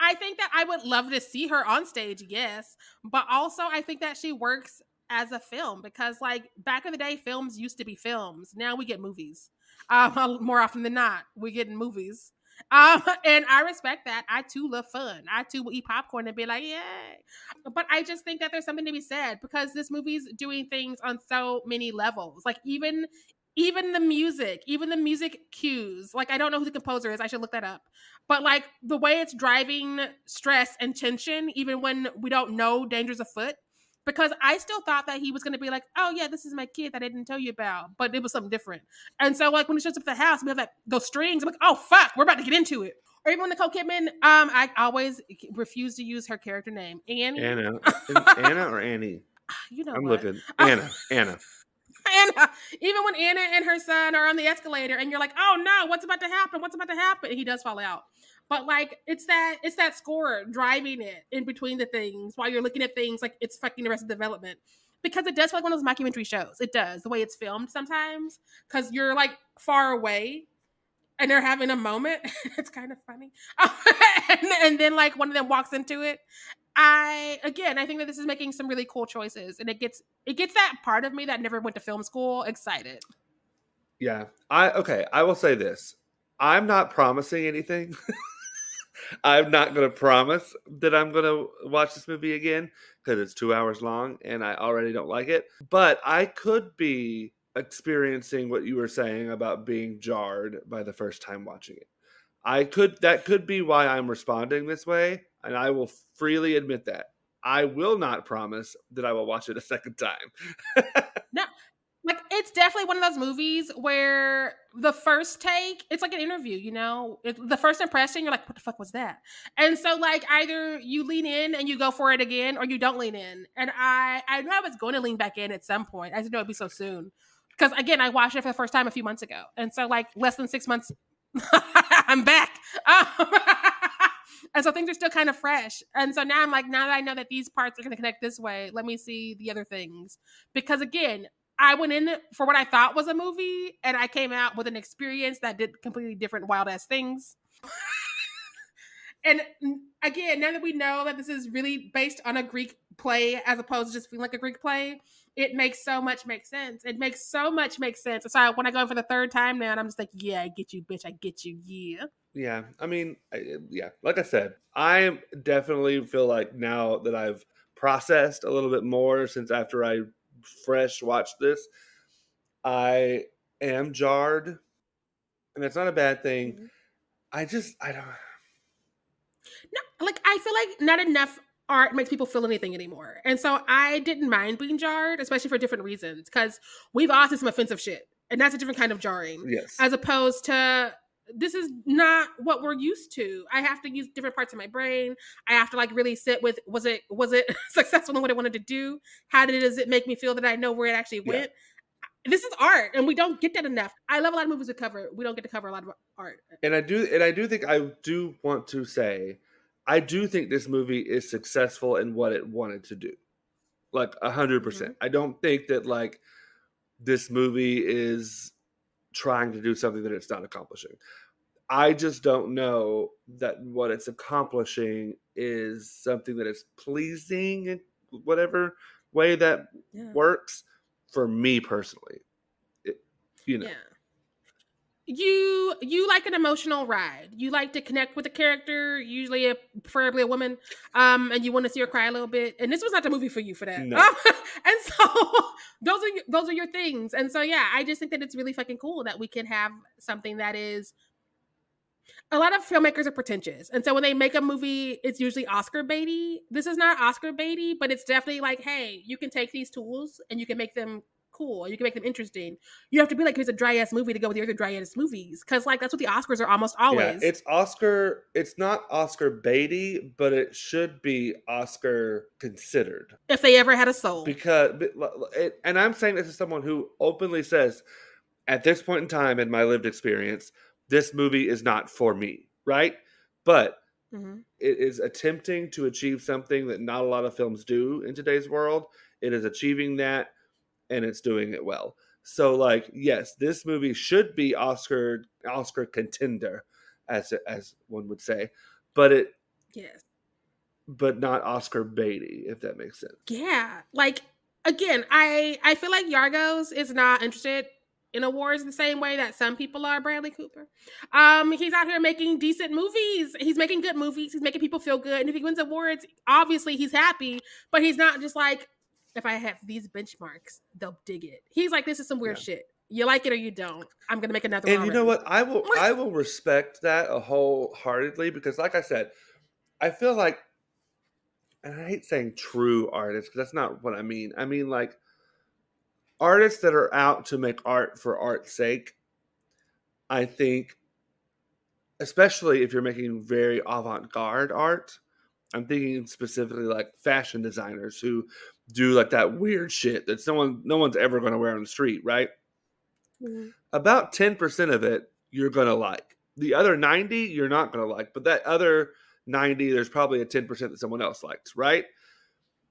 I 0.00 0.14
think 0.14 0.38
that 0.38 0.50
I 0.54 0.64
would 0.64 0.84
love 0.84 1.10
to 1.10 1.20
see 1.20 1.48
her 1.48 1.66
on 1.66 1.84
stage, 1.84 2.22
yes, 2.28 2.76
but 3.02 3.26
also 3.28 3.64
I 3.64 3.80
think 3.80 4.00
that 4.00 4.16
she 4.16 4.32
works 4.32 4.80
as 5.10 5.32
a 5.32 5.40
film 5.40 5.82
because, 5.82 6.16
like, 6.20 6.44
back 6.58 6.86
in 6.86 6.92
the 6.92 6.98
day, 6.98 7.16
films 7.16 7.58
used 7.58 7.78
to 7.78 7.84
be 7.84 7.96
films. 7.96 8.52
Now 8.54 8.76
we 8.76 8.84
get 8.84 9.00
movies. 9.00 9.50
Um, 9.90 10.38
more 10.40 10.60
often 10.60 10.82
than 10.82 10.94
not, 10.94 11.24
we 11.34 11.50
get 11.50 11.68
movies. 11.68 12.32
Um, 12.70 13.02
and 13.24 13.44
I 13.48 13.62
respect 13.62 14.04
that. 14.06 14.24
I 14.28 14.42
too 14.42 14.68
love 14.70 14.86
fun. 14.92 15.24
I 15.30 15.44
too 15.44 15.62
will 15.62 15.72
eat 15.72 15.84
popcorn 15.86 16.26
and 16.26 16.36
be 16.36 16.46
like, 16.46 16.62
yay. 16.64 16.78
But 17.72 17.86
I 17.90 18.02
just 18.02 18.24
think 18.24 18.40
that 18.40 18.50
there's 18.52 18.64
something 18.64 18.84
to 18.86 18.92
be 18.92 19.00
said 19.00 19.38
because 19.42 19.72
this 19.72 19.90
movie's 19.90 20.28
doing 20.36 20.66
things 20.66 20.98
on 21.02 21.18
so 21.28 21.62
many 21.66 21.92
levels. 21.92 22.42
Like 22.44 22.58
even 22.64 23.06
even 23.56 23.90
the 23.92 24.00
music, 24.00 24.62
even 24.68 24.88
the 24.88 24.96
music 24.96 25.40
cues. 25.50 26.12
Like 26.14 26.30
I 26.30 26.38
don't 26.38 26.52
know 26.52 26.58
who 26.58 26.64
the 26.64 26.70
composer 26.70 27.10
is. 27.10 27.20
I 27.20 27.26
should 27.26 27.40
look 27.40 27.52
that 27.52 27.64
up. 27.64 27.82
But 28.28 28.42
like 28.42 28.64
the 28.82 28.96
way 28.96 29.20
it's 29.20 29.34
driving 29.34 30.00
stress 30.26 30.76
and 30.80 30.94
tension, 30.94 31.50
even 31.54 31.80
when 31.80 32.08
we 32.20 32.30
don't 32.30 32.52
know 32.56 32.86
dangers 32.86 33.20
afoot. 33.20 33.54
Because 34.08 34.32
I 34.40 34.56
still 34.56 34.80
thought 34.80 35.06
that 35.06 35.20
he 35.20 35.32
was 35.32 35.42
going 35.42 35.52
to 35.52 35.58
be 35.58 35.68
like, 35.68 35.82
"Oh 35.94 36.10
yeah, 36.16 36.28
this 36.28 36.46
is 36.46 36.54
my 36.54 36.64
kid 36.64 36.94
that 36.94 37.02
I 37.02 37.08
didn't 37.08 37.26
tell 37.26 37.38
you 37.38 37.50
about," 37.50 37.90
but 37.98 38.14
it 38.14 38.22
was 38.22 38.32
something 38.32 38.48
different. 38.48 38.82
And 39.20 39.36
so, 39.36 39.50
like 39.50 39.68
when 39.68 39.76
he 39.76 39.82
shows 39.82 39.98
up 39.98 40.00
at 40.00 40.06
the 40.06 40.14
house, 40.14 40.42
we 40.42 40.48
have 40.48 40.56
like 40.56 40.70
those 40.86 41.06
strings. 41.06 41.42
I'm 41.42 41.48
like, 41.48 41.58
"Oh 41.60 41.74
fuck, 41.74 42.12
we're 42.16 42.24
about 42.24 42.38
to 42.38 42.44
get 42.44 42.54
into 42.54 42.84
it." 42.84 42.94
Or 43.26 43.32
even 43.32 43.42
when 43.42 43.50
Nicole 43.50 43.68
Kidman, 43.68 44.06
um, 44.08 44.50
I 44.54 44.70
always 44.78 45.20
refuse 45.52 45.96
to 45.96 46.02
use 46.02 46.26
her 46.28 46.38
character 46.38 46.70
name, 46.70 47.02
Annie. 47.06 47.42
Anna, 47.42 47.72
Anna 48.38 48.68
or 48.68 48.80
Annie. 48.80 49.20
You 49.70 49.84
know, 49.84 49.92
I'm 49.92 50.04
what? 50.04 50.24
looking. 50.24 50.40
Anna, 50.58 50.88
Anna. 51.10 51.38
Anna, 52.10 52.50
even 52.80 53.04
when 53.04 53.16
Anna 53.16 53.40
and 53.52 53.66
her 53.66 53.78
son 53.78 54.14
are 54.14 54.28
on 54.28 54.36
the 54.36 54.46
escalator 54.46 54.96
and 54.96 55.10
you're 55.10 55.20
like, 55.20 55.34
oh 55.38 55.62
no, 55.62 55.86
what's 55.88 56.06
about 56.06 56.20
to 56.20 56.26
happen? 56.26 56.62
What's 56.62 56.74
about 56.74 56.88
to 56.88 56.94
happen? 56.94 57.30
And 57.30 57.38
he 57.38 57.44
does 57.44 57.62
fall 57.62 57.78
out. 57.78 58.04
But 58.48 58.66
like 58.66 58.98
it's 59.06 59.26
that 59.26 59.56
it's 59.62 59.76
that 59.76 59.96
score 59.96 60.44
driving 60.50 61.02
it 61.02 61.24
in 61.30 61.44
between 61.44 61.78
the 61.78 61.86
things 61.86 62.32
while 62.36 62.48
you're 62.48 62.62
looking 62.62 62.82
at 62.82 62.94
things 62.94 63.22
like 63.22 63.34
it's 63.40 63.56
fucking 63.56 63.84
the 63.84 63.90
Arrested 63.90 64.08
Development. 64.08 64.58
Because 65.02 65.26
it 65.26 65.36
does 65.36 65.50
feel 65.50 65.58
like 65.58 65.64
one 65.64 65.72
of 65.72 65.78
those 65.78 65.86
documentary 65.86 66.24
shows. 66.24 66.56
It 66.60 66.72
does, 66.72 67.02
the 67.02 67.08
way 67.08 67.22
it's 67.22 67.36
filmed 67.36 67.70
sometimes. 67.70 68.40
Because 68.68 68.90
you're 68.92 69.14
like 69.14 69.30
far 69.58 69.92
away 69.92 70.44
and 71.20 71.30
they're 71.30 71.40
having 71.40 71.70
a 71.70 71.76
moment. 71.76 72.20
it's 72.58 72.70
kind 72.70 72.90
of 72.90 72.98
funny. 73.06 73.30
and, 74.28 74.50
and 74.64 74.80
then 74.80 74.96
like 74.96 75.16
one 75.16 75.28
of 75.28 75.34
them 75.34 75.48
walks 75.48 75.72
into 75.72 76.02
it 76.02 76.18
I 76.80 77.40
again, 77.42 77.76
I 77.76 77.86
think 77.86 77.98
that 77.98 78.06
this 78.06 78.18
is 78.18 78.26
making 78.26 78.52
some 78.52 78.68
really 78.68 78.86
cool 78.88 79.04
choices, 79.04 79.58
and 79.58 79.68
it 79.68 79.80
gets 79.80 80.00
it 80.26 80.34
gets 80.34 80.54
that 80.54 80.76
part 80.84 81.04
of 81.04 81.12
me 81.12 81.24
that 81.26 81.42
never 81.42 81.58
went 81.58 81.74
to 81.74 81.80
film 81.80 82.04
school 82.04 82.44
excited. 82.44 83.02
Yeah, 83.98 84.26
I 84.48 84.70
okay. 84.70 85.04
I 85.12 85.24
will 85.24 85.34
say 85.34 85.56
this: 85.56 85.96
I'm 86.38 86.68
not 86.68 86.90
promising 86.90 87.46
anything. 87.46 87.96
I'm 89.24 89.50
not 89.50 89.74
going 89.74 89.88
to 89.88 89.96
promise 89.96 90.54
that 90.80 90.94
I'm 90.94 91.12
going 91.12 91.24
to 91.24 91.48
watch 91.64 91.94
this 91.94 92.08
movie 92.08 92.34
again 92.34 92.70
because 93.04 93.20
it's 93.20 93.34
two 93.34 93.54
hours 93.54 93.82
long 93.82 94.18
and 94.24 94.44
I 94.44 94.54
already 94.54 94.92
don't 94.92 95.08
like 95.08 95.28
it. 95.28 95.46
But 95.70 96.00
I 96.04 96.26
could 96.26 96.76
be 96.76 97.32
experiencing 97.56 98.48
what 98.48 98.64
you 98.64 98.76
were 98.76 98.88
saying 98.88 99.30
about 99.30 99.66
being 99.66 100.00
jarred 100.00 100.58
by 100.66 100.82
the 100.82 100.92
first 100.92 101.22
time 101.22 101.44
watching 101.44 101.76
it. 101.76 101.88
I 102.44 102.64
could 102.64 102.96
that 103.02 103.24
could 103.24 103.46
be 103.46 103.62
why 103.62 103.86
I'm 103.86 104.08
responding 104.08 104.66
this 104.66 104.86
way, 104.86 105.22
and 105.42 105.56
I 105.56 105.70
will 105.70 105.90
freely 106.14 106.56
admit 106.56 106.86
that. 106.86 107.06
I 107.42 107.64
will 107.64 107.98
not 107.98 108.26
promise 108.26 108.76
that 108.92 109.04
I 109.04 109.12
will 109.12 109.26
watch 109.26 109.48
it 109.48 109.56
a 109.56 109.60
second 109.60 109.96
time. 109.96 110.84
like 112.08 112.18
it's 112.32 112.50
definitely 112.50 112.86
one 112.86 112.96
of 112.96 113.02
those 113.02 113.18
movies 113.18 113.70
where 113.76 114.54
the 114.74 114.92
first 114.92 115.40
take, 115.40 115.84
it's 115.90 116.02
like 116.02 116.12
an 116.12 116.20
interview, 116.20 116.56
you 116.56 116.72
know, 116.72 117.20
it, 117.22 117.36
the 117.48 117.56
first 117.56 117.80
impression, 117.80 118.22
you're 118.22 118.30
like, 118.30 118.48
what 118.48 118.54
the 118.54 118.60
fuck 118.60 118.78
was 118.78 118.92
that? 118.92 119.18
And 119.56 119.78
so, 119.78 119.96
like, 119.96 120.24
either 120.30 120.78
you 120.78 121.04
lean 121.04 121.26
in 121.26 121.54
and 121.54 121.68
you 121.68 121.78
go 121.78 121.90
for 121.90 122.12
it 122.12 122.20
again, 122.20 122.56
or 122.56 122.64
you 122.64 122.78
don't 122.78 122.98
lean 122.98 123.14
in. 123.14 123.46
And 123.56 123.70
I, 123.76 124.22
I 124.28 124.42
knew 124.42 124.50
I 124.52 124.60
was 124.60 124.76
going 124.76 124.94
to 124.94 125.00
lean 125.00 125.16
back 125.16 125.38
in 125.38 125.52
at 125.52 125.64
some 125.64 125.84
point. 125.84 126.14
I 126.14 126.18
didn't 126.18 126.32
know 126.32 126.38
it'd 126.38 126.48
be 126.48 126.54
so 126.54 126.68
soon 126.68 127.12
because 127.56 127.72
again, 127.78 128.00
I 128.00 128.08
watched 128.08 128.36
it 128.36 128.42
for 128.42 128.48
the 128.48 128.54
first 128.54 128.72
time 128.72 128.86
a 128.86 128.90
few 128.90 129.04
months 129.04 129.22
ago, 129.22 129.42
and 129.56 129.72
so 129.72 129.86
like 129.86 130.06
less 130.16 130.36
than 130.36 130.48
six 130.48 130.66
months 130.66 130.90
I'm 132.08 132.24
back. 132.24 132.50
Um, 132.86 133.06
and 134.54 134.64
so 134.64 134.72
things 134.72 134.90
are 134.90 134.94
still 134.94 135.10
kind 135.10 135.28
of 135.28 135.36
fresh. 135.36 135.82
And 135.94 136.14
so 136.14 136.22
now 136.22 136.42
I'm 136.42 136.50
like, 136.50 136.66
now 136.68 136.86
that 136.86 136.94
I 136.94 137.00
know 137.00 137.14
that 137.14 137.28
these 137.28 137.48
parts 137.48 137.78
are 137.78 137.82
going 137.82 137.90
to 137.90 137.96
connect 137.96 138.20
this 138.20 138.38
way, 138.38 138.70
let 138.72 138.84
me 138.84 138.96
see 138.96 139.36
the 139.38 139.50
other 139.50 139.64
things. 139.64 140.18
Because 140.54 140.80
again, 140.80 141.26
I 141.58 141.74
went 141.74 141.92
in 141.92 142.08
for 142.34 142.46
what 142.46 142.56
I 142.56 142.64
thought 142.64 142.94
was 142.94 143.08
a 143.08 143.14
movie, 143.14 143.78
and 143.82 143.96
I 143.96 144.06
came 144.06 144.32
out 144.32 144.56
with 144.56 144.66
an 144.66 144.76
experience 144.76 145.40
that 145.40 145.58
did 145.58 145.82
completely 145.82 146.14
different 146.14 146.48
wild 146.48 146.68
ass 146.68 146.86
things. 146.86 147.36
and 149.24 149.40
again, 150.02 150.40
now 150.40 150.52
that 150.52 150.62
we 150.62 150.72
know 150.72 151.04
that 151.04 151.16
this 151.16 151.28
is 151.28 151.48
really 151.52 151.90
based 151.92 152.20
on 152.24 152.36
a 152.36 152.42
Greek 152.42 152.76
play 152.96 153.40
as 153.44 153.58
opposed 153.58 153.88
to 153.88 153.94
just 153.94 154.08
feeling 154.08 154.22
like 154.22 154.34
a 154.34 154.38
Greek 154.38 154.60
play, 154.60 155.00
it 155.36 155.54
makes 155.54 155.84
so 155.84 156.00
much 156.00 156.26
make 156.26 156.46
sense. 156.46 156.84
It 156.84 156.98
makes 156.98 157.28
so 157.28 157.50
much 157.50 157.78
make 157.78 157.96
sense. 157.96 158.24
So 158.28 158.52
when 158.54 158.66
I 158.66 158.70
go 158.70 158.86
for 158.86 158.94
the 158.94 159.04
third 159.04 159.30
time 159.30 159.58
now, 159.58 159.72
and 159.72 159.80
I'm 159.80 159.86
just 159.86 159.98
like, 159.98 160.10
yeah, 160.14 160.42
I 160.42 160.48
get 160.48 160.72
you, 160.72 160.82
bitch. 160.82 161.04
I 161.04 161.10
get 161.10 161.44
you. 161.44 161.58
Yeah. 161.64 162.04
Yeah. 162.34 162.62
I 162.78 162.86
mean, 162.86 163.16
I, 163.32 163.38
uh, 163.38 163.58
yeah. 163.68 163.88
Like 164.02 164.18
I 164.18 164.22
said, 164.22 164.54
I 164.74 165.18
definitely 165.42 166.04
feel 166.06 166.26
like 166.26 166.54
now 166.54 166.98
that 166.98 167.14
I've 167.14 167.44
processed 167.74 168.44
a 168.44 168.50
little 168.50 168.70
bit 168.70 168.84
more 168.84 169.26
since 169.26 169.50
after 169.50 169.84
I 169.84 170.00
fresh 170.64 171.02
watch 171.02 171.30
this, 171.40 171.66
I 172.64 173.24
am 173.60 173.92
jarred, 173.92 174.58
and 175.56 175.64
it's 175.64 175.76
not 175.76 175.88
a 175.88 175.92
bad 175.92 176.22
thing. 176.22 176.52
Mm-hmm. 176.52 176.64
I 177.32 177.44
just, 177.44 177.74
I 177.80 177.92
don't. 177.92 178.04
No, 179.72 179.80
like 180.06 180.20
I 180.24 180.38
feel 180.38 180.54
like 180.54 180.80
not 180.80 181.06
enough 181.06 181.38
art 181.68 181.94
makes 181.94 182.08
people 182.08 182.26
feel 182.26 182.46
anything 182.46 182.74
anymore. 182.74 183.18
And 183.24 183.38
so 183.38 183.60
I 183.68 183.98
didn't 184.00 184.30
mind 184.30 184.58
being 184.58 184.78
jarred, 184.78 185.20
especially 185.20 185.50
for 185.50 185.58
different 185.58 185.84
reasons, 185.84 186.24
because 186.24 186.60
we've 186.94 187.10
all 187.10 187.28
seen 187.28 187.38
some 187.38 187.48
offensive 187.48 187.80
shit. 187.80 188.08
And 188.30 188.40
that's 188.40 188.54
a 188.54 188.58
different 188.58 188.78
kind 188.78 188.92
of 188.92 188.98
jarring. 188.98 189.42
Yes. 189.46 189.76
As 189.78 189.92
opposed 189.92 190.44
to 190.46 190.94
this 191.34 191.54
is 191.54 191.70
not 191.86 192.28
what 192.38 192.62
we're 192.62 192.74
used 192.74 193.12
to. 193.14 193.44
I 193.52 193.60
have 193.60 193.80
to 193.82 193.90
use 193.90 194.08
different 194.14 194.34
parts 194.34 194.52
of 194.52 194.58
my 194.58 194.66
brain. 194.66 195.14
I 195.48 195.54
have 195.54 195.70
to 195.70 195.76
like 195.76 195.92
really 195.92 196.16
sit 196.16 196.42
with 196.42 196.58
was 196.66 196.84
it 196.84 197.02
was 197.10 197.32
it 197.32 197.46
successful 197.70 198.16
in 198.16 198.22
what 198.22 198.30
I 198.30 198.34
wanted 198.34 198.52
to 198.54 198.58
do? 198.58 199.00
How 199.28 199.46
did 199.46 199.60
does 199.60 199.78
it 199.78 199.88
make 199.88 200.06
me 200.06 200.14
feel 200.14 200.34
that 200.34 200.44
I 200.44 200.56
know 200.56 200.72
where 200.72 200.88
it 200.88 200.96
actually 200.96 201.20
went? 201.20 201.50
Yeah. 201.50 202.30
This 202.30 202.42
is 202.42 202.52
art, 202.60 202.90
and 202.94 203.06
we 203.06 203.14
don't 203.14 203.40
get 203.40 203.54
that 203.54 203.64
enough. 203.64 203.94
I 204.08 204.20
love 204.20 204.34
a 204.34 204.36
lot 204.36 204.42
of 204.42 204.50
movies 204.50 204.68
we 204.68 204.74
cover. 204.74 205.08
We 205.14 205.24
don't 205.24 205.34
get 205.34 205.42
to 205.42 205.48
cover 205.48 205.68
a 205.68 205.72
lot 205.72 205.84
of 205.84 205.90
art. 206.18 206.40
And 206.62 206.74
I 206.74 206.80
do, 206.80 207.08
and 207.10 207.22
I 207.22 207.30
do 207.30 207.46
think 207.46 207.64
I 207.66 207.90
do 208.02 208.34
want 208.42 208.68
to 208.68 208.84
say 208.84 209.38
I 209.88 210.00
do 210.00 210.26
think 210.26 210.50
this 210.50 210.68
movie 210.68 211.00
is 211.00 211.30
successful 211.30 211.96
in 211.96 212.14
what 212.14 212.34
it 212.34 212.46
wanted 212.46 212.84
to 212.84 212.94
do. 212.94 213.12
Like 213.92 214.14
a 214.20 214.30
hundred 214.30 214.62
percent. 214.62 214.92
Mm-hmm. 214.92 215.04
I 215.04 215.08
don't 215.08 215.40
think 215.40 215.68
that 215.68 215.86
like 215.86 216.20
this 217.00 217.30
movie 217.30 217.78
is 217.78 218.52
trying 219.14 219.52
to 219.52 219.62
do 219.62 219.74
something 219.74 220.02
that 220.02 220.12
it's 220.12 220.28
not 220.28 220.44
accomplishing. 220.44 220.92
I 221.70 221.92
just 221.92 222.22
don't 222.22 222.54
know 222.54 223.10
that 223.38 223.60
what 223.60 223.90
it's 223.90 224.08
accomplishing 224.08 225.14
is 225.36 225.90
something 225.90 226.36
that 226.36 226.46
is 226.46 226.64
pleasing 226.78 227.66
in 227.66 227.80
whatever 228.24 228.76
way 229.12 229.36
that 229.36 229.66
yeah. 229.92 230.12
works 230.12 230.64
for 231.12 231.28
me 231.28 231.60
personally. 231.60 232.20
It, 232.84 232.96
you 233.46 233.58
know. 233.58 233.66
Yeah 233.66 233.74
you 235.08 235.74
you 235.80 236.06
like 236.06 236.26
an 236.26 236.34
emotional 236.34 236.86
ride. 236.86 237.30
You 237.34 237.50
like 237.50 237.72
to 237.72 237.80
connect 237.80 238.14
with 238.14 238.26
a 238.26 238.30
character, 238.30 239.00
usually 239.00 239.46
a 239.46 239.54
preferably 239.82 240.20
a 240.20 240.26
woman, 240.26 240.58
um, 240.94 241.32
and 241.32 241.42
you 241.42 241.50
want 241.50 241.64
to 241.64 241.72
see 241.72 241.80
her 241.80 241.86
cry 241.86 242.08
a 242.08 242.12
little 242.12 242.26
bit. 242.26 242.56
And 242.60 242.70
this 242.70 242.82
was 242.82 242.92
not 242.92 243.02
the 243.02 243.08
movie 243.08 243.30
for 243.30 243.40
you 243.40 243.54
for 243.54 243.64
that. 243.64 243.86
No. 243.86 243.96
Um, 243.96 244.14
and 244.66 244.76
so 244.82 245.04
those 245.82 246.00
are 246.02 246.22
those 246.28 246.48
are 246.50 246.52
your 246.52 246.66
things. 246.66 247.14
And 247.14 247.32
so 247.32 247.40
yeah, 247.40 247.68
I 247.72 247.84
just 247.84 247.98
think 247.98 248.10
that 248.10 248.20
it's 248.20 248.36
really 248.36 248.52
fucking 248.52 248.76
cool 248.76 249.02
that 249.04 249.18
we 249.18 249.26
can 249.26 249.46
have 249.46 249.72
something 249.98 250.36
that 250.36 250.54
is 250.54 250.92
a 252.30 252.38
lot 252.38 252.54
of 252.54 252.64
filmmakers 252.66 253.06
are 253.06 253.10
pretentious. 253.10 253.70
And 253.70 253.84
so 253.84 253.94
when 253.94 254.02
they 254.02 254.14
make 254.14 254.34
a 254.34 254.40
movie, 254.40 254.98
it's 255.02 255.18
usually 255.18 255.46
Oscar 255.46 255.82
baity. 255.82 256.38
This 256.50 256.66
is 256.66 256.76
not 256.76 257.00
Oscar 257.00 257.32
baity, 257.32 257.74
but 257.78 257.90
it's 257.90 258.04
definitely 258.04 258.40
like, 258.40 258.60
hey, 258.60 259.02
you 259.04 259.16
can 259.16 259.30
take 259.30 259.50
these 259.50 259.70
tools 259.70 260.20
and 260.30 260.38
you 260.38 260.46
can 260.46 260.58
make 260.58 260.74
them 260.74 261.02
cool. 261.32 261.68
You 261.68 261.76
can 261.76 261.84
make 261.84 261.94
them 261.94 262.04
interesting. 262.04 262.56
You 262.90 263.00
have 263.00 263.08
to 263.10 263.14
be 263.14 263.24
like, 263.24 263.36
here's 263.36 263.48
a 263.48 263.52
dry 263.52 263.76
ass 263.76 263.92
movie 263.92 264.12
to 264.12 264.18
go 264.18 264.28
with 264.28 264.36
your 264.36 264.44
other 264.44 264.52
dry 264.52 264.74
ass 264.74 264.94
movies. 264.96 265.42
Cause 265.44 265.64
like 265.64 265.80
that's 265.80 265.94
what 265.94 266.00
the 266.00 266.06
Oscars 266.06 266.40
are 266.40 266.48
almost 266.48 266.74
always. 266.78 267.22
Yeah, 267.22 267.28
it's 267.28 267.42
Oscar, 267.46 268.24
it's 268.34 268.58
not 268.58 268.82
Oscar 268.90 269.40
baity, 269.42 270.10
but 270.16 270.32
it 270.32 270.54
should 270.54 271.00
be 271.00 271.34
Oscar 271.48 272.26
considered. 272.40 273.16
If 273.28 273.40
they 273.40 273.56
ever 273.56 273.76
had 273.76 273.88
a 273.88 273.94
soul. 273.94 274.24
Because, 274.24 274.82
and 275.64 275.78
I'm 275.78 275.94
saying 275.94 276.16
this 276.16 276.28
as 276.28 276.36
someone 276.36 276.62
who 276.62 276.88
openly 277.00 277.42
says, 277.42 277.82
at 278.48 278.64
this 278.64 278.82
point 278.82 279.02
in 279.02 279.08
time 279.08 279.38
in 279.38 279.50
my 279.50 279.62
lived 279.62 279.86
experience, 279.86 280.52
this 280.88 281.14
movie 281.14 281.48
is 281.48 281.62
not 281.62 281.90
for 281.90 282.14
me, 282.14 282.48
right? 282.64 282.96
But 283.44 283.78
mm-hmm. 284.12 284.38
it 284.58 284.78
is 284.78 284.98
attempting 285.00 285.70
to 285.72 285.86
achieve 285.86 286.22
something 286.22 286.66
that 286.68 286.80
not 286.80 287.02
a 287.02 287.08
lot 287.08 287.24
of 287.24 287.36
films 287.36 287.64
do 287.64 288.02
in 288.02 288.14
today's 288.14 288.48
world. 288.48 288.86
It 289.20 289.32
is 289.32 289.44
achieving 289.44 289.96
that 289.96 290.28
and 290.90 291.04
it's 291.04 291.20
doing 291.20 291.52
it 291.52 291.64
well. 291.64 291.96
So 292.22 292.54
like, 292.54 292.90
yes, 292.92 293.34
this 293.34 293.64
movie 293.64 293.94
should 293.94 294.34
be 294.36 294.54
Oscar 294.54 295.24
Oscar 295.48 295.86
contender 295.86 296.64
as 297.08 297.32
as 297.46 297.74
one 297.88 298.08
would 298.08 298.20
say. 298.20 298.50
But 298.94 299.12
it 299.12 299.28
Yes. 299.74 300.04
But 300.86 301.20
not 301.20 301.42
Oscar 301.42 301.84
baity, 301.84 302.44
if 302.46 302.60
that 302.60 302.78
makes 302.78 303.00
sense. 303.00 303.16
Yeah. 303.28 303.80
Like 303.92 304.20
again, 304.64 305.04
I 305.10 305.58
I 305.62 305.74
feel 305.74 305.90
like 305.90 306.06
Yorgos 306.06 306.72
is 306.72 306.92
not 306.92 307.22
interested 307.22 307.66
in 308.14 308.24
awards 308.24 308.64
the 308.64 308.72
same 308.72 309.00
way 309.00 309.16
that 309.16 309.34
some 309.34 309.56
people 309.56 309.84
are 309.84 310.00
Bradley 310.00 310.30
Cooper. 310.30 310.66
Um, 311.12 311.52
he's 311.52 311.72
out 311.72 311.86
here 311.86 312.00
making 312.00 312.38
decent 312.38 312.72
movies. 312.72 313.34
He's 313.38 313.56
making 313.56 313.82
good 313.82 313.96
movies. 313.96 314.32
He's 314.32 314.42
making 314.42 314.60
people 314.60 314.78
feel 314.78 314.98
good. 314.98 315.20
And 315.20 315.28
if 315.28 315.34
he 315.34 315.42
wins 315.42 315.58
awards, 315.58 316.06
obviously 316.26 316.76
he's 316.76 316.92
happy, 316.92 317.40
but 317.70 317.82
he's 317.82 317.96
not 317.96 318.20
just 318.20 318.34
like, 318.34 318.68
if 319.14 319.26
I 319.26 319.34
have 319.34 319.58
these 319.64 319.88
benchmarks, 319.88 320.60
they'll 320.78 320.98
dig 321.04 321.24
it. 321.24 321.40
He's 321.50 321.70
like, 321.70 321.84
this 321.84 322.00
is 322.00 322.08
some 322.08 322.20
weird 322.20 322.38
yeah. 322.38 322.42
shit. 322.42 322.62
You 322.88 323.04
like 323.04 323.26
it 323.26 323.32
or 323.32 323.36
you 323.36 323.50
don't. 323.50 323.86
I'm 324.08 324.20
gonna 324.20 324.32
make 324.32 324.44
another. 324.44 324.68
And 324.70 324.86
you 324.86 324.92
know 324.92 325.04
what? 325.04 325.22
I 325.26 325.42
will. 325.42 325.62
I 325.78 325.92
will 325.92 326.10
respect 326.10 326.80
that 326.82 327.10
a 327.10 327.20
wholeheartedly 327.20 328.30
because, 328.30 328.56
like 328.56 328.74
I 328.74 328.80
said, 328.80 329.10
I 329.78 329.90
feel 329.90 330.14
like, 330.14 330.38
and 331.62 331.78
I 331.78 331.86
hate 331.86 332.06
saying 332.06 332.36
true 332.38 332.90
artists 332.90 333.28
because 333.28 333.46
that's 333.46 333.54
not 333.54 333.84
what 333.84 333.94
I 333.94 334.00
mean. 334.00 334.32
I 334.38 334.46
mean 334.46 334.70
like 334.70 334.96
artists 336.20 336.60
that 336.62 336.74
are 336.74 336.92
out 336.94 337.26
to 337.26 337.38
make 337.38 337.60
art 337.64 337.98
for 337.98 338.18
art's 338.18 338.52
sake, 338.52 338.94
I 340.10 340.24
think, 340.24 340.76
especially 342.00 342.62
if 342.62 342.72
you're 342.72 342.82
making 342.82 343.22
very 343.22 343.60
avant 343.66 344.12
garde 344.12 344.52
art, 344.52 344.98
I'm 345.54 345.66
thinking 345.66 346.06
specifically 346.06 346.64
like 346.64 346.94
fashion 347.02 347.42
designers 347.42 347.98
who 347.98 348.26
do 348.72 348.92
like 348.92 349.10
that 349.10 349.38
weird 349.38 349.72
shit 349.72 350.06
that 350.06 350.20
someone 350.20 350.60
no 350.64 350.76
one's 350.76 350.96
ever 350.96 351.20
going 351.20 351.32
to 351.32 351.38
wear 351.38 351.54
on 351.54 351.62
the 351.62 351.66
street, 351.66 352.02
right? 352.04 352.28
Mm-hmm. 353.22 353.48
About 353.72 354.12
10% 354.12 354.74
of 354.74 354.84
it 354.84 355.10
you're 355.30 355.50
going 355.50 355.66
to 355.66 355.74
like. 355.74 356.16
The 356.36 356.54
other 356.54 356.76
90 356.76 357.16
you're 357.16 357.48
not 357.48 357.72
going 357.72 357.86
to 357.86 357.92
like, 357.92 358.12
but 358.12 358.24
that 358.24 358.44
other 358.44 358.90
90 359.26 359.72
there's 359.72 359.88
probably 359.88 360.20
a 360.20 360.26
10% 360.26 360.46
that 360.58 360.78
someone 360.78 361.02
else 361.02 361.22
likes, 361.22 361.56
right? 361.56 361.84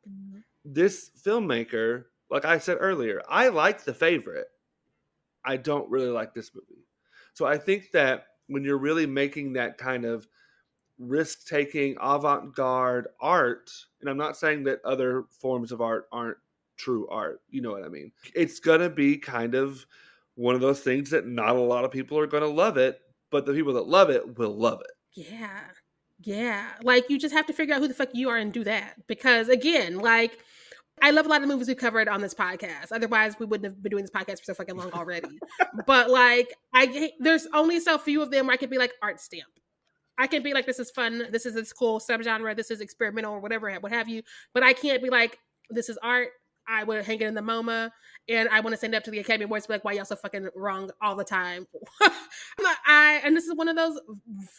Mm-hmm. 0.07 0.39
This 0.63 1.09
filmmaker 1.25 2.05
like 2.29 2.45
I 2.45 2.57
said 2.57 2.77
earlier, 2.79 3.21
I 3.29 3.47
like 3.49 3.83
the 3.83 3.93
favorite. 3.93 4.47
I 5.45 5.57
don't 5.57 5.89
really 5.89 6.09
like 6.09 6.33
this 6.33 6.51
movie. 6.53 6.85
So 7.33 7.45
I 7.45 7.57
think 7.57 7.91
that 7.91 8.25
when 8.47 8.63
you're 8.63 8.77
really 8.77 9.05
making 9.05 9.53
that 9.53 9.77
kind 9.77 10.05
of 10.05 10.27
risk 10.99 11.45
taking 11.47 11.95
avant 12.01 12.55
garde 12.55 13.07
art, 13.21 13.71
and 14.01 14.09
I'm 14.09 14.17
not 14.17 14.35
saying 14.37 14.63
that 14.63 14.83
other 14.83 15.25
forms 15.29 15.71
of 15.71 15.81
art 15.81 16.07
aren't 16.11 16.37
true 16.75 17.07
art, 17.09 17.41
you 17.49 17.61
know 17.61 17.71
what 17.71 17.83
I 17.83 17.89
mean? 17.89 18.11
It's 18.35 18.59
going 18.59 18.81
to 18.81 18.89
be 18.89 19.17
kind 19.17 19.55
of 19.55 19.85
one 20.35 20.55
of 20.55 20.61
those 20.61 20.81
things 20.81 21.09
that 21.11 21.27
not 21.27 21.55
a 21.55 21.59
lot 21.59 21.85
of 21.85 21.91
people 21.91 22.17
are 22.19 22.27
going 22.27 22.43
to 22.43 22.49
love 22.49 22.77
it, 22.77 22.99
but 23.31 23.45
the 23.45 23.53
people 23.53 23.73
that 23.73 23.87
love 23.87 24.09
it 24.09 24.37
will 24.37 24.55
love 24.55 24.81
it. 24.81 24.91
Yeah. 25.13 25.61
Yeah. 26.21 26.67
Like 26.83 27.09
you 27.09 27.17
just 27.17 27.33
have 27.33 27.45
to 27.47 27.53
figure 27.53 27.75
out 27.75 27.81
who 27.81 27.87
the 27.87 27.93
fuck 27.93 28.09
you 28.13 28.29
are 28.29 28.37
and 28.37 28.51
do 28.51 28.63
that. 28.63 28.95
Because 29.07 29.49
again, 29.49 29.99
like, 29.99 30.39
I 31.01 31.11
love 31.11 31.25
a 31.25 31.29
lot 31.29 31.41
of 31.41 31.47
movies 31.47 31.67
we 31.67 31.75
covered 31.75 32.07
on 32.07 32.21
this 32.21 32.33
podcast. 32.33 32.91
Otherwise, 32.91 33.35
we 33.39 33.45
wouldn't 33.45 33.65
have 33.65 33.81
been 33.81 33.91
doing 33.91 34.03
this 34.03 34.11
podcast 34.11 34.39
for 34.39 34.45
so 34.45 34.53
fucking 34.55 34.75
long 34.75 34.91
already. 34.93 35.39
but 35.85 36.09
like, 36.09 36.53
I 36.73 37.11
there's 37.19 37.47
only 37.53 37.79
so 37.79 37.97
few 37.97 38.21
of 38.21 38.31
them 38.31 38.47
where 38.47 38.53
I 38.53 38.57
could 38.57 38.69
be 38.69 38.77
like 38.77 38.93
art 39.01 39.19
stamp. 39.19 39.47
I 40.17 40.27
can 40.27 40.41
be 40.41 40.53
like, 40.53 40.65
this 40.65 40.79
is 40.79 40.89
fun. 40.89 41.27
This 41.31 41.45
is 41.45 41.53
this 41.53 41.71
cool 41.71 41.99
subgenre. 41.99 42.55
This 42.55 42.71
is 42.71 42.81
experimental 42.81 43.33
or 43.33 43.39
whatever, 43.39 43.71
what 43.79 43.91
have 43.91 44.09
you. 44.09 44.23
But 44.53 44.63
I 44.63 44.73
can't 44.73 45.03
be 45.03 45.09
like, 45.09 45.37
this 45.69 45.89
is 45.89 45.97
art. 46.01 46.29
I 46.67 46.83
would 46.83 47.05
hang 47.05 47.21
it 47.21 47.27
in 47.27 47.33
the 47.33 47.41
MoMA, 47.41 47.91
and 48.29 48.49
I 48.49 48.59
want 48.59 48.73
to 48.73 48.79
send 48.79 48.93
it 48.93 48.97
up 48.97 49.03
to 49.05 49.11
the 49.11 49.19
Academy 49.19 49.45
Awards. 49.45 49.67
Be 49.67 49.73
like, 49.73 49.85
why 49.85 49.93
y'all 49.93 50.05
so 50.05 50.15
fucking 50.15 50.49
wrong 50.55 50.91
all 51.01 51.15
the 51.15 51.23
time? 51.23 51.67
I 52.85 53.21
and 53.23 53.35
this 53.35 53.45
is 53.45 53.55
one 53.55 53.67
of 53.67 53.75
those 53.75 53.99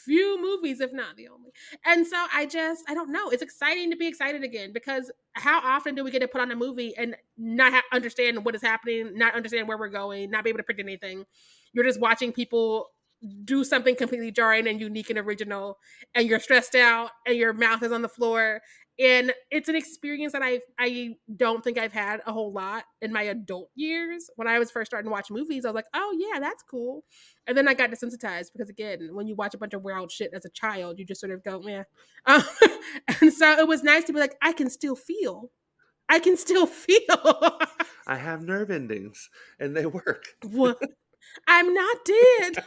few 0.04 0.40
movies, 0.40 0.80
if 0.80 0.92
not 0.92 1.16
the 1.16 1.28
only. 1.28 1.50
And 1.84 2.06
so 2.06 2.16
I 2.32 2.46
just, 2.46 2.84
I 2.88 2.94
don't 2.94 3.10
know. 3.10 3.30
It's 3.30 3.42
exciting 3.42 3.90
to 3.90 3.96
be 3.96 4.06
excited 4.06 4.44
again 4.44 4.72
because 4.72 5.10
how 5.32 5.60
often 5.60 5.94
do 5.94 6.04
we 6.04 6.10
get 6.10 6.20
to 6.20 6.28
put 6.28 6.40
on 6.40 6.50
a 6.50 6.56
movie 6.56 6.94
and 6.96 7.16
not 7.36 7.72
ha- 7.72 7.82
understand 7.92 8.44
what 8.44 8.54
is 8.54 8.62
happening, 8.62 9.16
not 9.16 9.34
understand 9.34 9.68
where 9.68 9.78
we're 9.78 9.88
going, 9.88 10.30
not 10.30 10.44
be 10.44 10.50
able 10.50 10.58
to 10.58 10.64
predict 10.64 10.86
anything? 10.86 11.24
You're 11.72 11.84
just 11.84 12.00
watching 12.00 12.32
people 12.32 12.88
do 13.44 13.64
something 13.64 13.96
completely 13.96 14.30
jarring 14.30 14.68
and 14.68 14.80
unique 14.80 15.10
and 15.10 15.18
original, 15.18 15.78
and 16.14 16.28
you're 16.28 16.38
stressed 16.38 16.74
out, 16.74 17.10
and 17.26 17.36
your 17.36 17.52
mouth 17.52 17.82
is 17.82 17.90
on 17.90 18.02
the 18.02 18.08
floor, 18.08 18.60
and 18.98 19.32
it's 19.50 19.68
an 19.68 19.76
experience 19.76 20.32
that 20.32 20.42
I 20.42 20.60
I 20.78 21.14
don't 21.36 21.62
think 21.62 21.78
I've 21.78 21.92
had 21.92 22.20
a 22.26 22.32
whole 22.32 22.52
lot 22.52 22.84
in 23.00 23.12
my 23.12 23.22
adult 23.22 23.70
years. 23.74 24.28
When 24.36 24.48
I 24.48 24.58
was 24.58 24.70
first 24.70 24.90
starting 24.90 25.08
to 25.08 25.12
watch 25.12 25.30
movies, 25.30 25.64
I 25.64 25.68
was 25.68 25.74
like, 25.74 25.86
"Oh 25.94 26.16
yeah, 26.18 26.40
that's 26.40 26.62
cool," 26.62 27.04
and 27.46 27.56
then 27.56 27.68
I 27.68 27.74
got 27.74 27.90
desensitized 27.90 28.52
because 28.52 28.68
again, 28.68 29.10
when 29.12 29.26
you 29.26 29.34
watch 29.34 29.54
a 29.54 29.58
bunch 29.58 29.74
of 29.74 29.82
wild 29.82 30.10
shit 30.10 30.30
as 30.34 30.44
a 30.44 30.50
child, 30.50 30.98
you 30.98 31.04
just 31.04 31.20
sort 31.20 31.32
of 31.32 31.44
go, 31.44 31.60
"Yeah," 31.64 31.84
um, 32.26 32.42
and 33.20 33.32
so 33.32 33.58
it 33.58 33.68
was 33.68 33.82
nice 33.82 34.04
to 34.04 34.12
be 34.12 34.20
like, 34.20 34.36
"I 34.42 34.52
can 34.52 34.70
still 34.70 34.96
feel." 34.96 35.50
I 36.08 36.18
can 36.20 36.36
still 36.36 36.66
feel. 36.66 37.58
I 38.06 38.16
have 38.16 38.42
nerve 38.42 38.70
endings 38.70 39.28
and 39.60 39.76
they 39.76 39.86
work. 39.86 40.24
I'm 41.46 41.74
not 41.74 41.96
dead. 42.04 42.64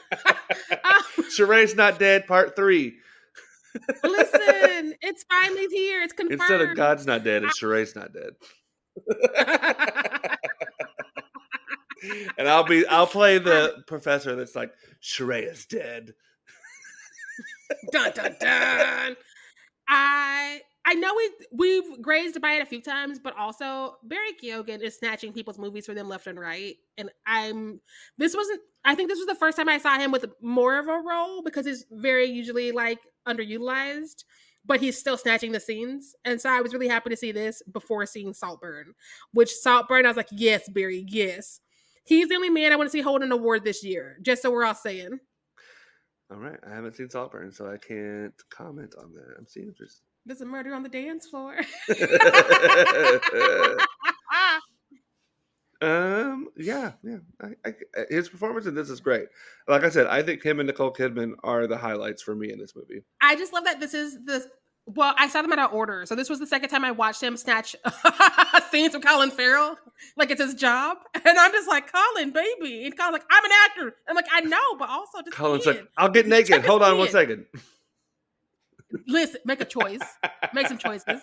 um, 0.85 1.25
Sharai's 1.35 1.75
not 1.75 1.97
dead, 1.97 2.27
part 2.27 2.55
three. 2.55 2.97
Listen, 4.03 4.93
it's 5.01 5.23
finally 5.23 5.67
here. 5.67 6.01
It's 6.01 6.13
confirmed. 6.13 6.41
Instead 6.41 6.61
of 6.61 6.75
God's 6.75 7.05
not 7.05 7.23
dead, 7.23 7.43
it's 7.43 7.59
Sharai's 7.59 7.95
not 7.95 8.13
dead. 8.13 8.31
and 12.37 12.47
I'll 12.47 12.63
be 12.63 12.85
I'll 12.87 13.07
play 13.07 13.37
the 13.37 13.83
professor 13.87 14.35
that's 14.35 14.55
like, 14.55 14.73
Sheree 15.01 15.49
is 15.49 15.65
dead. 15.65 16.13
dun 17.91 18.11
dun 18.13 18.35
dun. 18.39 19.15
I 19.87 20.61
I 20.85 20.93
know 20.95 21.13
we 21.15 21.31
we've 21.51 22.01
grazed 22.01 22.41
by 22.41 22.53
it 22.53 22.61
a 22.61 22.65
few 22.65 22.81
times, 22.81 23.19
but 23.19 23.35
also 23.37 23.97
Barry 24.03 24.33
Keoghan 24.41 24.81
is 24.81 24.97
snatching 24.97 25.31
people's 25.31 25.59
movies 25.59 25.85
for 25.85 25.93
them 25.93 26.09
left 26.09 26.27
and 26.27 26.39
right. 26.39 26.75
And 26.97 27.09
I'm 27.25 27.79
this 28.17 28.35
wasn't 28.35 28.61
I 28.83 28.95
think 28.95 29.09
this 29.09 29.19
was 29.19 29.27
the 29.27 29.35
first 29.35 29.57
time 29.57 29.69
I 29.69 29.77
saw 29.77 29.97
him 29.99 30.11
with 30.11 30.25
more 30.41 30.79
of 30.79 30.87
a 30.87 30.99
role 30.99 31.43
because 31.43 31.65
he's 31.65 31.85
very 31.91 32.25
usually 32.25 32.71
like 32.71 32.99
underutilized, 33.27 34.23
but 34.65 34.79
he's 34.79 34.97
still 34.97 35.17
snatching 35.17 35.51
the 35.51 35.59
scenes. 35.59 36.15
And 36.25 36.39
so 36.39 36.49
I 36.49 36.61
was 36.61 36.73
really 36.73 36.87
happy 36.87 37.09
to 37.09 37.17
see 37.17 37.31
this 37.31 37.61
before 37.71 38.05
seeing 38.05 38.33
Saltburn, 38.33 38.93
which 39.33 39.51
Saltburn 39.51 40.05
I 40.05 40.09
was 40.09 40.17
like, 40.17 40.29
yes, 40.31 40.69
Barry, 40.69 41.05
yes. 41.07 41.59
He's 42.05 42.29
the 42.29 42.35
only 42.35 42.49
man 42.49 42.71
I 42.71 42.75
want 42.75 42.87
to 42.87 42.91
see 42.91 43.01
hold 43.01 43.21
an 43.21 43.31
award 43.31 43.63
this 43.63 43.83
year, 43.83 44.17
just 44.21 44.41
so 44.41 44.51
we're 44.51 44.65
all 44.65 44.75
saying. 44.75 45.19
All 46.31 46.37
right. 46.37 46.59
I 46.65 46.73
haven't 46.73 46.95
seen 46.95 47.09
Saltburn, 47.09 47.51
so 47.51 47.71
I 47.71 47.77
can't 47.77 48.33
comment 48.49 48.95
on 48.97 49.13
that. 49.13 49.35
I'm 49.37 49.47
seeing 49.47 49.73
just 49.77 50.01
there's 50.25 50.41
a 50.41 50.45
murder 50.45 50.73
on 50.73 50.83
the 50.83 50.89
dance 50.89 51.27
floor. 51.27 51.55
um. 55.81 56.47
Yeah. 56.57 56.91
Yeah. 57.03 57.17
I, 57.41 57.47
I, 57.65 57.73
his 58.09 58.29
performance 58.29 58.65
in 58.65 58.75
this 58.75 58.89
is 58.89 58.99
great. 58.99 59.27
Like 59.67 59.83
I 59.83 59.89
said, 59.89 60.07
I 60.07 60.21
think 60.21 60.43
him 60.43 60.59
and 60.59 60.67
Nicole 60.67 60.93
Kidman 60.93 61.33
are 61.43 61.67
the 61.67 61.77
highlights 61.77 62.21
for 62.21 62.35
me 62.35 62.51
in 62.51 62.59
this 62.59 62.75
movie. 62.75 63.03
I 63.21 63.35
just 63.35 63.53
love 63.53 63.65
that 63.65 63.79
this 63.79 63.93
is 63.93 64.17
the. 64.25 64.45
Well, 64.87 65.13
I 65.17 65.27
saw 65.27 65.43
them 65.43 65.53
out 65.53 65.59
of 65.59 65.73
order, 65.73 66.05
so 66.07 66.15
this 66.15 66.27
was 66.27 66.39
the 66.39 66.47
second 66.47 66.69
time 66.69 66.83
I 66.83 66.91
watched 66.91 67.21
him 67.21 67.37
snatch 67.37 67.75
scenes 68.71 68.93
with 68.95 69.05
Colin 69.05 69.29
Farrell, 69.29 69.77
like 70.17 70.31
it's 70.31 70.41
his 70.41 70.55
job, 70.55 70.97
and 71.13 71.37
I'm 71.37 71.51
just 71.51 71.69
like, 71.69 71.91
Colin, 71.91 72.31
baby, 72.31 72.85
and 72.85 72.97
Colin's 72.97 73.13
like, 73.13 73.25
I'm 73.29 73.45
an 73.45 73.51
actor. 73.65 73.95
I'm 74.09 74.15
like, 74.15 74.25
I 74.31 74.41
know, 74.41 74.75
but 74.79 74.89
also 74.89 75.19
just 75.23 75.37
Colin's 75.37 75.67
like, 75.67 75.85
I'll 75.97 76.09
get 76.09 76.27
naked. 76.27 76.65
Hold 76.65 76.81
on 76.81 76.97
one 76.97 77.09
second. 77.09 77.45
Listen, 79.07 79.39
make 79.45 79.61
a 79.61 79.65
choice. 79.65 80.01
make 80.53 80.67
some 80.67 80.79
choices. 80.79 81.21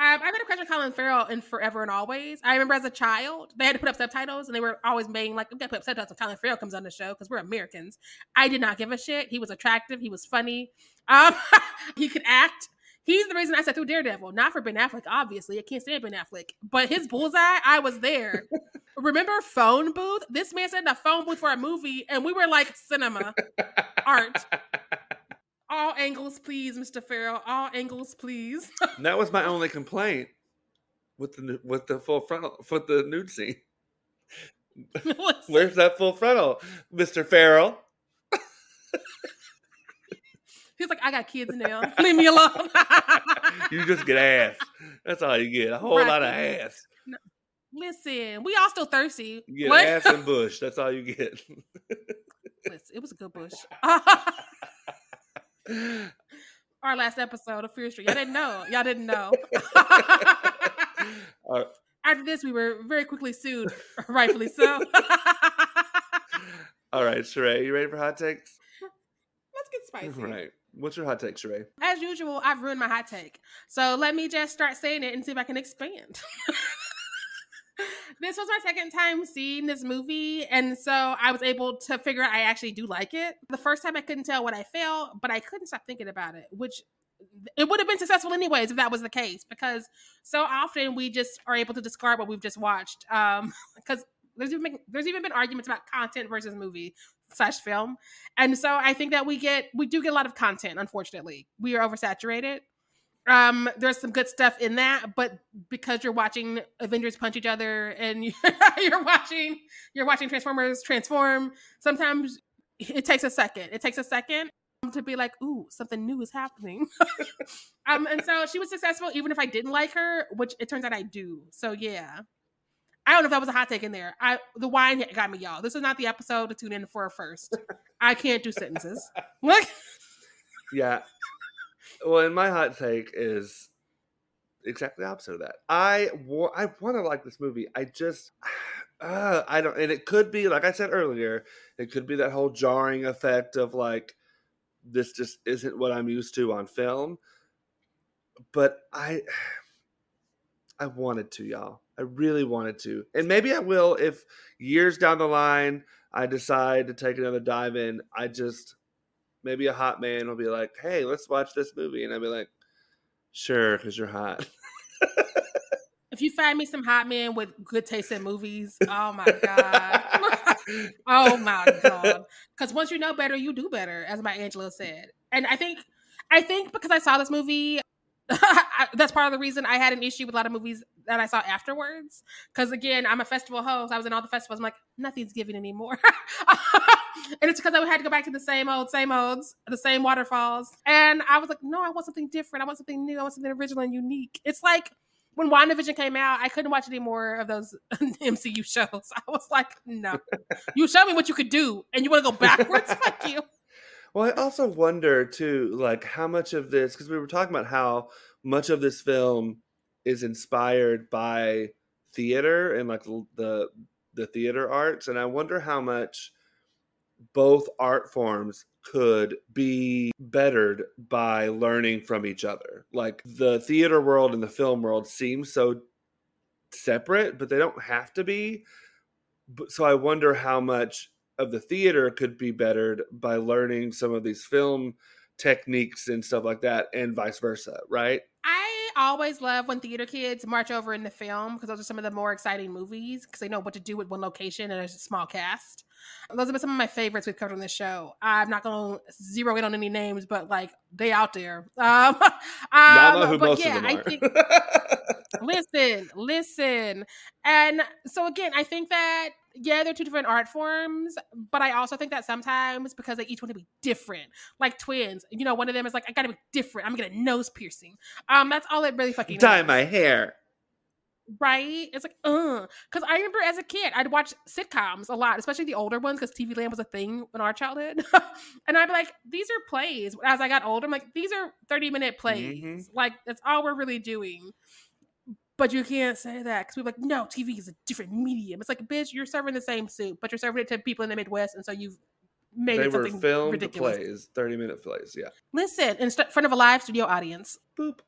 Um, 0.00 0.20
I 0.22 0.30
got 0.30 0.40
a 0.40 0.44
crush 0.44 0.60
on 0.60 0.66
Colin 0.66 0.92
Farrell 0.92 1.26
in 1.26 1.40
Forever 1.40 1.82
and 1.82 1.90
Always. 1.90 2.40
I 2.44 2.52
remember 2.52 2.74
as 2.74 2.84
a 2.84 2.90
child, 2.90 3.52
they 3.56 3.64
had 3.64 3.72
to 3.72 3.80
put 3.80 3.88
up 3.88 3.96
subtitles, 3.96 4.46
and 4.46 4.54
they 4.54 4.60
were 4.60 4.78
always 4.84 5.08
being 5.08 5.34
like, 5.34 5.50
"We 5.50 5.58
got 5.58 5.66
to 5.66 5.70
put 5.70 5.78
up 5.78 5.84
subtitles 5.84 6.10
when 6.10 6.16
Colin 6.18 6.36
Farrell 6.36 6.56
comes 6.56 6.72
on 6.72 6.84
the 6.84 6.90
show 6.90 7.08
because 7.08 7.28
we're 7.28 7.38
Americans." 7.38 7.98
I 8.36 8.46
did 8.46 8.60
not 8.60 8.78
give 8.78 8.92
a 8.92 8.96
shit. 8.96 9.28
He 9.28 9.40
was 9.40 9.50
attractive. 9.50 10.00
He 10.00 10.08
was 10.08 10.24
funny. 10.24 10.70
Um, 11.08 11.34
he 11.96 12.08
could 12.08 12.22
act. 12.24 12.68
He's 13.02 13.26
the 13.26 13.34
reason 13.34 13.56
I 13.56 13.62
said 13.62 13.74
through 13.74 13.86
Daredevil, 13.86 14.32
not 14.32 14.52
for 14.52 14.60
Ben 14.60 14.76
Affleck. 14.76 15.04
Obviously, 15.08 15.58
I 15.58 15.62
can't 15.62 15.82
stand 15.82 16.02
Ben 16.02 16.12
Affleck, 16.12 16.50
but 16.62 16.88
his 16.88 17.08
bullseye, 17.08 17.58
I 17.64 17.80
was 17.82 17.98
there. 17.98 18.44
Remember 18.96 19.32
phone 19.40 19.92
booth? 19.92 20.22
This 20.30 20.54
man 20.54 20.68
said 20.68 20.86
the 20.86 20.94
phone 20.94 21.24
booth 21.24 21.38
for 21.38 21.50
a 21.50 21.56
movie, 21.56 22.04
and 22.08 22.24
we 22.24 22.32
were 22.32 22.46
like 22.46 22.76
cinema 22.76 23.34
art. 24.06 24.44
All 25.70 25.94
angles, 25.98 26.38
please, 26.38 26.78
Mr. 26.78 27.02
Farrell. 27.02 27.42
All 27.46 27.70
angles, 27.74 28.14
please. 28.14 28.70
that 29.00 29.18
was 29.18 29.30
my 29.32 29.44
only 29.44 29.68
complaint 29.68 30.28
with 31.18 31.36
the 31.36 31.60
with 31.62 31.86
the 31.86 31.98
full 31.98 32.22
frontal 32.22 32.64
with 32.70 32.86
the 32.86 33.02
nude 33.04 33.30
scene. 33.30 33.56
Where's 35.48 35.74
that 35.74 35.98
full 35.98 36.14
frontal, 36.14 36.60
Mr. 36.94 37.26
Farrell? 37.26 37.78
He's 40.78 40.88
like, 40.88 41.00
I 41.02 41.10
got 41.10 41.26
kids 41.26 41.52
now. 41.56 41.92
Leave 41.98 42.14
me 42.14 42.26
alone. 42.26 42.68
you 43.72 43.84
just 43.84 44.06
get 44.06 44.16
ass. 44.16 44.56
That's 45.04 45.22
all 45.22 45.36
you 45.36 45.50
get. 45.50 45.72
A 45.72 45.78
whole 45.78 45.98
right. 45.98 46.06
lot 46.06 46.22
of 46.22 46.28
ass. 46.28 46.86
No. 47.04 47.18
Listen, 47.72 48.44
we 48.44 48.54
all 48.54 48.70
still 48.70 48.84
thirsty. 48.86 49.42
You 49.48 49.58
get 49.58 49.68
what? 49.70 49.84
ass 49.84 50.06
and 50.06 50.24
bush. 50.24 50.60
That's 50.60 50.78
all 50.78 50.92
you 50.92 51.02
get. 51.02 51.42
Listen, 52.64 52.94
it 52.94 53.02
was 53.02 53.10
a 53.10 53.16
good 53.16 53.32
bush. 53.32 53.54
Our 56.82 56.96
last 56.96 57.18
episode 57.18 57.64
of 57.64 57.74
Fierce 57.74 57.94
Street. 57.94 58.06
Y'all 58.06 58.14
didn't 58.14 58.32
know. 58.32 58.64
Y'all 58.70 58.84
didn't 58.84 59.06
know. 59.06 59.32
uh, 61.52 61.64
After 62.04 62.24
this, 62.24 62.42
we 62.44 62.52
were 62.52 62.76
very 62.86 63.04
quickly 63.04 63.32
sued, 63.32 63.72
rightfully 64.08 64.48
so. 64.48 64.80
All 66.92 67.04
right, 67.04 67.18
Sharai, 67.18 67.64
you 67.66 67.74
ready 67.74 67.90
for 67.90 67.98
hot 67.98 68.16
takes? 68.16 68.56
Let's 69.54 69.68
get 69.70 69.86
spicy. 69.86 70.22
All 70.22 70.28
right. 70.28 70.50
What's 70.72 70.96
your 70.96 71.04
hot 71.04 71.20
take, 71.20 71.36
Sharai? 71.36 71.66
As 71.82 72.00
usual, 72.00 72.40
I've 72.44 72.62
ruined 72.62 72.80
my 72.80 72.88
hot 72.88 73.08
take. 73.08 73.40
So 73.66 73.96
let 73.98 74.14
me 74.14 74.28
just 74.28 74.52
start 74.52 74.76
saying 74.76 75.02
it 75.02 75.12
and 75.12 75.24
see 75.24 75.32
if 75.32 75.38
I 75.38 75.42
can 75.42 75.56
expand 75.56 76.20
this 78.20 78.36
was 78.36 78.48
my 78.48 78.58
second 78.64 78.90
time 78.90 79.24
seeing 79.24 79.66
this 79.66 79.84
movie, 79.84 80.44
and 80.46 80.76
so 80.76 80.92
I 80.92 81.32
was 81.32 81.42
able 81.42 81.76
to 81.86 81.98
figure 81.98 82.22
out 82.22 82.32
I 82.32 82.42
actually 82.42 82.72
do 82.72 82.86
like 82.86 83.14
it. 83.14 83.36
The 83.50 83.58
first 83.58 83.82
time 83.82 83.96
I 83.96 84.00
couldn't 84.00 84.24
tell 84.24 84.44
what 84.44 84.54
I 84.54 84.64
felt, 84.64 85.20
but 85.20 85.30
I 85.30 85.40
couldn't 85.40 85.66
stop 85.66 85.82
thinking 85.86 86.08
about 86.08 86.34
it, 86.34 86.46
which 86.50 86.82
it 87.56 87.68
would 87.68 87.80
have 87.80 87.88
been 87.88 87.98
successful 87.98 88.32
anyways 88.32 88.70
if 88.70 88.76
that 88.76 88.90
was 88.90 89.02
the 89.02 89.08
case, 89.08 89.44
because 89.48 89.88
so 90.22 90.42
often 90.42 90.94
we 90.94 91.10
just 91.10 91.40
are 91.46 91.54
able 91.54 91.74
to 91.74 91.80
discard 91.80 92.18
what 92.18 92.28
we've 92.28 92.40
just 92.40 92.58
watched. 92.58 93.04
Um, 93.10 93.52
because 93.76 94.04
there's 94.36 94.50
even 94.50 94.62
been, 94.62 94.78
there's 94.88 95.06
even 95.06 95.22
been 95.22 95.32
arguments 95.32 95.68
about 95.68 95.80
content 95.92 96.28
versus 96.28 96.54
movie 96.54 96.94
slash 97.32 97.58
film, 97.60 97.96
and 98.36 98.56
so 98.56 98.76
I 98.80 98.94
think 98.94 99.12
that 99.12 99.26
we 99.26 99.36
get 99.36 99.66
we 99.74 99.86
do 99.86 100.02
get 100.02 100.12
a 100.12 100.14
lot 100.14 100.26
of 100.26 100.34
content. 100.34 100.78
Unfortunately, 100.78 101.46
we 101.60 101.76
are 101.76 101.88
oversaturated. 101.88 102.60
Um, 103.28 103.68
there's 103.76 103.98
some 103.98 104.10
good 104.10 104.28
stuff 104.28 104.58
in 104.58 104.76
that, 104.76 105.14
but 105.14 105.38
because 105.68 106.02
you're 106.02 106.12
watching 106.12 106.60
Avengers 106.80 107.16
punch 107.16 107.36
each 107.36 107.46
other 107.46 107.90
and 107.90 108.24
you're 108.78 109.02
watching 109.04 109.58
you're 109.94 110.06
watching 110.06 110.28
Transformers 110.28 110.82
transform, 110.82 111.52
sometimes 111.80 112.38
it 112.78 113.04
takes 113.04 113.24
a 113.24 113.30
second. 113.30 113.70
It 113.72 113.82
takes 113.82 113.98
a 113.98 114.04
second 114.04 114.50
to 114.92 115.02
be 115.02 115.16
like, 115.16 115.32
ooh, 115.42 115.66
something 115.70 116.06
new 116.06 116.22
is 116.22 116.32
happening. 116.32 116.86
um, 117.86 118.06
and 118.06 118.24
so 118.24 118.46
she 118.46 118.58
was 118.58 118.70
successful, 118.70 119.10
even 119.12 119.30
if 119.30 119.38
I 119.38 119.46
didn't 119.46 119.72
like 119.72 119.92
her, 119.92 120.26
which 120.36 120.54
it 120.58 120.68
turns 120.68 120.84
out 120.84 120.92
I 120.92 121.02
do. 121.02 121.42
So 121.50 121.72
yeah. 121.72 122.20
I 123.06 123.12
don't 123.12 123.22
know 123.22 123.26
if 123.26 123.30
that 123.30 123.40
was 123.40 123.48
a 123.48 123.52
hot 123.52 123.70
take 123.70 123.82
in 123.82 123.92
there. 123.92 124.14
I 124.20 124.38
the 124.56 124.68
wine 124.68 125.02
got 125.14 125.30
me, 125.30 125.38
y'all. 125.38 125.62
This 125.62 125.74
is 125.74 125.80
not 125.80 125.96
the 125.96 126.06
episode 126.06 126.50
to 126.50 126.54
tune 126.54 126.72
in 126.72 126.86
for 126.86 127.08
first. 127.08 127.56
I 128.02 128.14
can't 128.14 128.42
do 128.42 128.52
sentences. 128.52 129.02
Look. 129.42 129.64
Yeah, 130.74 131.00
well, 132.06 132.24
and 132.24 132.34
my 132.34 132.48
hot 132.50 132.76
take 132.76 133.10
is 133.14 133.70
exactly 134.64 135.04
the 135.04 135.10
opposite 135.10 135.34
of 135.34 135.40
that. 135.40 135.56
I 135.68 136.10
I 136.56 136.70
want 136.80 136.96
to 136.96 137.02
like 137.02 137.24
this 137.24 137.40
movie. 137.40 137.66
I 137.74 137.84
just 137.84 138.32
uh, 139.00 139.42
I 139.48 139.60
don't, 139.60 139.78
and 139.78 139.92
it 139.92 140.06
could 140.06 140.30
be 140.30 140.48
like 140.48 140.64
I 140.64 140.72
said 140.72 140.90
earlier. 140.92 141.44
It 141.78 141.92
could 141.92 142.06
be 142.06 142.16
that 142.16 142.32
whole 142.32 142.50
jarring 142.50 143.06
effect 143.06 143.56
of 143.56 143.74
like 143.74 144.14
this 144.84 145.12
just 145.12 145.38
isn't 145.46 145.78
what 145.78 145.92
I'm 145.92 146.08
used 146.08 146.34
to 146.36 146.52
on 146.52 146.66
film. 146.66 147.18
But 148.52 148.78
I 148.92 149.22
I 150.80 150.86
wanted 150.86 151.32
to, 151.32 151.44
y'all. 151.44 151.80
I 151.98 152.02
really 152.02 152.44
wanted 152.44 152.78
to. 152.80 153.04
And 153.12 153.26
maybe 153.26 153.52
I 153.52 153.58
will 153.58 153.96
if 153.96 154.22
years 154.60 154.98
down 154.98 155.18
the 155.18 155.26
line 155.26 155.82
I 156.12 156.26
decide 156.26 156.86
to 156.86 156.94
take 156.94 157.18
another 157.18 157.40
dive 157.40 157.76
in. 157.76 158.00
I 158.16 158.28
just 158.28 158.76
maybe 159.42 159.66
a 159.66 159.72
hot 159.72 160.00
man 160.00 160.28
will 160.28 160.36
be 160.36 160.48
like, 160.48 160.70
"Hey, 160.80 161.04
let's 161.04 161.28
watch 161.28 161.54
this 161.54 161.72
movie," 161.76 162.04
and 162.04 162.12
I'll 162.12 162.20
be 162.20 162.26
like, 162.26 162.48
"Sure," 163.32 163.76
because 163.76 163.96
you're 163.96 164.06
hot. 164.06 164.46
if 166.12 166.20
you 166.20 166.30
find 166.30 166.58
me 166.58 166.66
some 166.66 166.84
hot 166.84 167.08
men 167.08 167.34
with 167.34 167.50
good 167.64 167.86
taste 167.86 168.12
in 168.12 168.22
movies, 168.22 168.76
oh 168.88 169.12
my 169.12 169.26
god, 169.42 170.02
oh 171.06 171.36
my 171.36 171.66
god, 171.82 172.24
because 172.56 172.72
once 172.72 172.90
you 172.90 172.98
know 172.98 173.14
better, 173.14 173.36
you 173.36 173.52
do 173.52 173.68
better, 173.68 174.04
as 174.04 174.22
Maya 174.22 174.38
Angelou 174.38 174.70
said. 174.70 175.08
And 175.30 175.46
I 175.46 175.56
think, 175.56 175.78
I 176.30 176.40
think 176.42 176.72
because 176.72 176.90
I 176.90 176.98
saw 176.98 177.18
this 177.18 177.30
movie, 177.30 177.80
that's 178.94 179.12
part 179.12 179.26
of 179.26 179.32
the 179.32 179.38
reason 179.38 179.64
I 179.64 179.76
had 179.76 179.92
an 179.92 180.02
issue 180.02 180.26
with 180.26 180.34
a 180.34 180.36
lot 180.36 180.46
of 180.46 180.52
movies 180.52 180.82
that 181.06 181.20
I 181.20 181.26
saw 181.26 181.38
afterwards. 181.38 182.22
Because 182.52 182.72
again, 182.72 183.06
I'm 183.06 183.20
a 183.20 183.24
festival 183.24 183.62
host. 183.62 183.92
I 183.92 183.96
was 183.96 184.06
in 184.06 184.12
all 184.12 184.22
the 184.22 184.28
festivals. 184.28 184.58
I'm 184.58 184.64
like, 184.64 184.74
nothing's 184.96 185.32
giving 185.32 185.56
anymore. 185.56 185.98
and 187.42 187.50
it's 187.50 187.60
because 187.60 187.74
I 187.74 187.84
had 187.86 187.98
to 187.98 188.04
go 188.04 188.10
back 188.10 188.24
to 188.24 188.30
the 188.30 188.40
same 188.40 188.68
old, 188.68 188.90
same 188.90 189.12
olds, 189.12 189.56
the 189.66 189.76
same 189.76 190.02
waterfalls. 190.02 190.70
And 190.86 191.22
I 191.28 191.38
was 191.38 191.48
like, 191.48 191.58
no, 191.62 191.82
I 191.82 191.90
want 191.90 192.06
something 192.06 192.28
different. 192.28 192.62
I 192.62 192.66
want 192.66 192.78
something 192.78 193.04
new. 193.04 193.18
I 193.18 193.22
want 193.22 193.34
something 193.34 193.52
original 193.52 193.82
and 193.82 193.92
unique. 193.92 194.40
It's 194.44 194.62
like 194.62 194.90
when 195.34 195.50
WandaVision 195.50 195.94
came 195.94 196.16
out, 196.16 196.40
I 196.42 196.48
couldn't 196.48 196.70
watch 196.70 196.88
any 196.88 196.98
more 196.98 197.36
of 197.36 197.46
those 197.46 197.74
MCU 197.94 198.64
shows. 198.64 199.10
I 199.16 199.22
was 199.28 199.46
like, 199.50 199.70
no. 199.86 200.18
you 200.74 200.88
show 200.88 201.04
me 201.04 201.14
what 201.14 201.28
you 201.28 201.34
could 201.34 201.48
do, 201.48 201.84
and 201.92 202.04
you 202.04 202.10
want 202.10 202.24
to 202.24 202.30
go 202.30 202.36
backwards? 202.36 202.92
Fuck 202.92 203.28
you. 203.28 203.42
Well, 204.14 204.26
I 204.26 204.30
also 204.32 204.66
wonder 204.66 205.24
too, 205.24 205.70
like 205.74 206.02
how 206.02 206.26
much 206.26 206.54
of 206.54 206.70
this, 206.70 206.94
because 206.94 207.08
we 207.08 207.18
were 207.18 207.26
talking 207.26 207.54
about 207.54 207.66
how 207.68 208.08
much 208.42 208.70
of 208.70 208.80
this 208.80 209.00
film 209.00 209.58
is 210.04 210.22
inspired 210.22 211.10
by 211.10 211.68
theater 212.14 212.74
and 212.74 212.88
like 212.88 213.04
the 213.04 213.68
the 214.14 214.26
theater 214.26 214.68
arts, 214.70 215.06
and 215.06 215.18
I 215.18 215.26
wonder 215.26 215.60
how 215.60 215.80
much 215.80 216.32
both 217.34 217.68
art 217.78 218.12
forms 218.12 218.64
could 218.82 219.36
be 219.52 220.10
bettered 220.18 220.84
by 221.08 221.48
learning 221.48 222.00
from 222.00 222.24
each 222.24 222.44
other. 222.44 222.86
Like 222.92 223.22
the 223.24 223.60
theater 223.60 224.00
world 224.00 224.34
and 224.34 224.42
the 224.42 224.48
film 224.48 224.82
world 224.82 225.06
seem 225.06 225.44
so 225.44 225.82
separate, 226.72 227.38
but 227.38 227.48
they 227.48 227.58
don't 227.58 227.82
have 227.82 228.12
to 228.14 228.24
be. 228.24 228.64
So 229.68 229.84
I 229.84 229.94
wonder 229.94 230.34
how 230.34 230.60
much 230.60 231.10
of 231.38 231.50
the 231.50 231.60
theater 231.60 232.10
could 232.10 232.36
be 232.36 232.50
bettered 232.50 233.02
by 233.12 233.36
learning 233.36 233.92
some 233.92 234.12
of 234.12 234.24
these 234.24 234.44
film 234.44 234.94
techniques 235.38 236.08
and 236.08 236.24
stuff 236.24 236.44
like 236.44 236.60
that, 236.62 236.86
and 236.94 237.14
vice 237.14 237.38
versa, 237.38 237.78
right? 237.88 238.22
Always 238.98 239.40
love 239.40 239.68
when 239.68 239.78
theater 239.78 240.06
kids 240.06 240.44
march 240.44 240.72
over 240.72 240.92
in 240.92 241.04
the 241.04 241.10
film 241.10 241.54
because 241.54 241.68
those 241.68 241.78
are 241.78 241.84
some 241.84 241.98
of 241.98 242.02
the 242.02 242.10
more 242.10 242.32
exciting 242.32 242.72
movies 242.72 243.24
because 243.24 243.38
they 243.38 243.48
know 243.48 243.60
what 243.60 243.74
to 243.74 243.80
do 243.80 243.96
with 243.96 244.08
one 244.08 244.20
location 244.20 244.72
and 244.72 244.84
a 244.84 244.88
small 244.88 245.24
cast. 245.24 245.84
Those 246.34 246.48
have 246.48 246.52
been 246.52 246.58
some 246.60 246.70
of 246.70 246.76
my 246.76 246.88
favorites 246.88 247.26
we've 247.26 247.36
covered 247.36 247.54
on 247.54 247.60
this 247.60 247.70
show. 247.72 248.14
I'm 248.20 248.50
not 248.50 248.64
going 248.64 248.98
to 248.98 249.12
zero 249.12 249.54
in 249.54 249.64
on 249.64 249.72
any 249.72 249.88
names, 249.88 250.26
but 250.26 250.48
like 250.48 250.72
they 250.92 251.12
out 251.12 251.32
there. 251.32 251.68
Um, 251.78 252.16
um, 252.72 253.20
know 253.20 253.26
who 253.26 253.38
but 253.38 253.48
most 253.50 253.64
yeah, 253.64 253.76
of 253.76 253.82
them 253.82 253.96
are. 253.96 254.00
I 254.00 254.02
think, 254.02 254.22
listen, 255.42 256.10
listen, 256.16 257.04
and 257.44 257.82
so 258.06 258.26
again, 258.26 258.50
I 258.54 258.64
think 258.64 258.90
that 258.90 259.30
yeah, 259.60 259.84
they're 259.84 259.94
two 259.94 260.04
different 260.04 260.26
art 260.26 260.48
forms, 260.48 261.16
but 261.50 261.62
I 261.62 261.72
also 261.72 261.96
think 261.96 262.10
that 262.10 262.24
sometimes 262.24 262.94
because 262.94 263.18
they 263.18 263.26
each 263.26 263.42
want 263.42 263.50
to 263.50 263.54
be 263.54 263.66
different, 263.82 264.28
like 264.60 264.78
twins, 264.78 265.24
you 265.30 265.44
know, 265.44 265.54
one 265.54 265.68
of 265.68 265.74
them 265.74 265.86
is 265.86 265.94
like, 265.94 266.04
I 266.08 266.12
gotta 266.12 266.28
be 266.28 266.36
different. 266.52 266.86
I'm 266.86 266.96
gonna 266.96 267.14
nose 267.14 267.50
piercing. 267.50 267.96
Um, 268.28 268.48
that's 268.48 268.66
all 268.70 268.84
it 268.84 268.96
really 268.96 269.12
fucking 269.12 269.38
dye 269.38 269.62
my 269.62 269.84
hair 269.84 270.34
right? 271.40 271.88
It's 271.92 272.04
like, 272.04 272.16
uh, 272.24 272.66
because 272.90 273.06
I 273.08 273.16
remember 273.16 273.38
as 273.44 273.58
a 273.58 273.62
kid, 273.62 273.92
I'd 273.94 274.10
watch 274.10 274.34
sitcoms 274.48 275.08
a 275.08 275.14
lot, 275.14 275.38
especially 275.38 275.66
the 275.66 275.74
older 275.74 275.98
ones, 275.98 276.20
because 276.20 276.34
TV 276.34 276.56
Land 276.56 276.70
was 276.70 276.78
a 276.78 276.84
thing 276.84 277.26
in 277.34 277.40
our 277.40 277.52
childhood. 277.52 278.02
and 278.68 278.76
I'd 278.76 278.86
be 278.86 278.92
like, 278.92 279.12
these 279.28 279.46
are 279.50 279.60
plays. 279.68 280.16
As 280.24 280.40
I 280.40 280.48
got 280.48 280.64
older, 280.64 280.86
I'm 280.86 280.90
like, 280.90 281.12
these 281.14 281.32
are 281.32 281.52
30 281.68 281.90
minute 281.90 282.18
plays. 282.18 282.64
Mm-hmm. 282.64 282.96
Like, 282.96 283.12
that's 283.26 283.42
all 283.44 283.62
we're 283.62 283.76
really 283.76 283.98
doing. 283.98 284.52
But 285.58 285.72
you 285.72 285.82
can't 285.84 286.16
say 286.16 286.42
that 286.44 286.66
because 286.66 286.76
we're 286.76 286.84
like, 286.84 286.98
no, 286.98 287.24
TV 287.24 287.58
is 287.58 287.68
a 287.68 287.72
different 287.86 288.12
medium. 288.12 288.60
It's 288.60 288.68
like, 288.68 288.86
bitch, 288.86 289.12
you're 289.12 289.26
serving 289.26 289.54
the 289.54 289.60
same 289.60 289.88
soup, 289.88 290.18
but 290.22 290.30
you're 290.30 290.38
serving 290.38 290.62
it 290.62 290.68
to 290.68 290.78
people 290.78 291.02
in 291.02 291.10
the 291.10 291.16
Midwest. 291.16 291.56
And 291.56 291.64
so 291.64 291.72
you've 291.72 291.98
made 292.54 292.78
they 292.78 292.84
it 292.84 292.92
were 292.92 293.02
something 293.04 293.20
filmed 293.20 293.52
ridiculous. 293.52 293.96
plays, 293.96 294.28
30 294.34 294.56
minute 294.56 294.82
plays. 294.82 295.14
Yeah. 295.18 295.28
Listen, 295.52 295.96
in 295.96 296.10
st- 296.10 296.32
front 296.32 296.46
of 296.46 296.52
a 296.52 296.56
live 296.56 296.82
studio 296.82 297.06
audience. 297.06 297.58
Boop. 297.78 297.98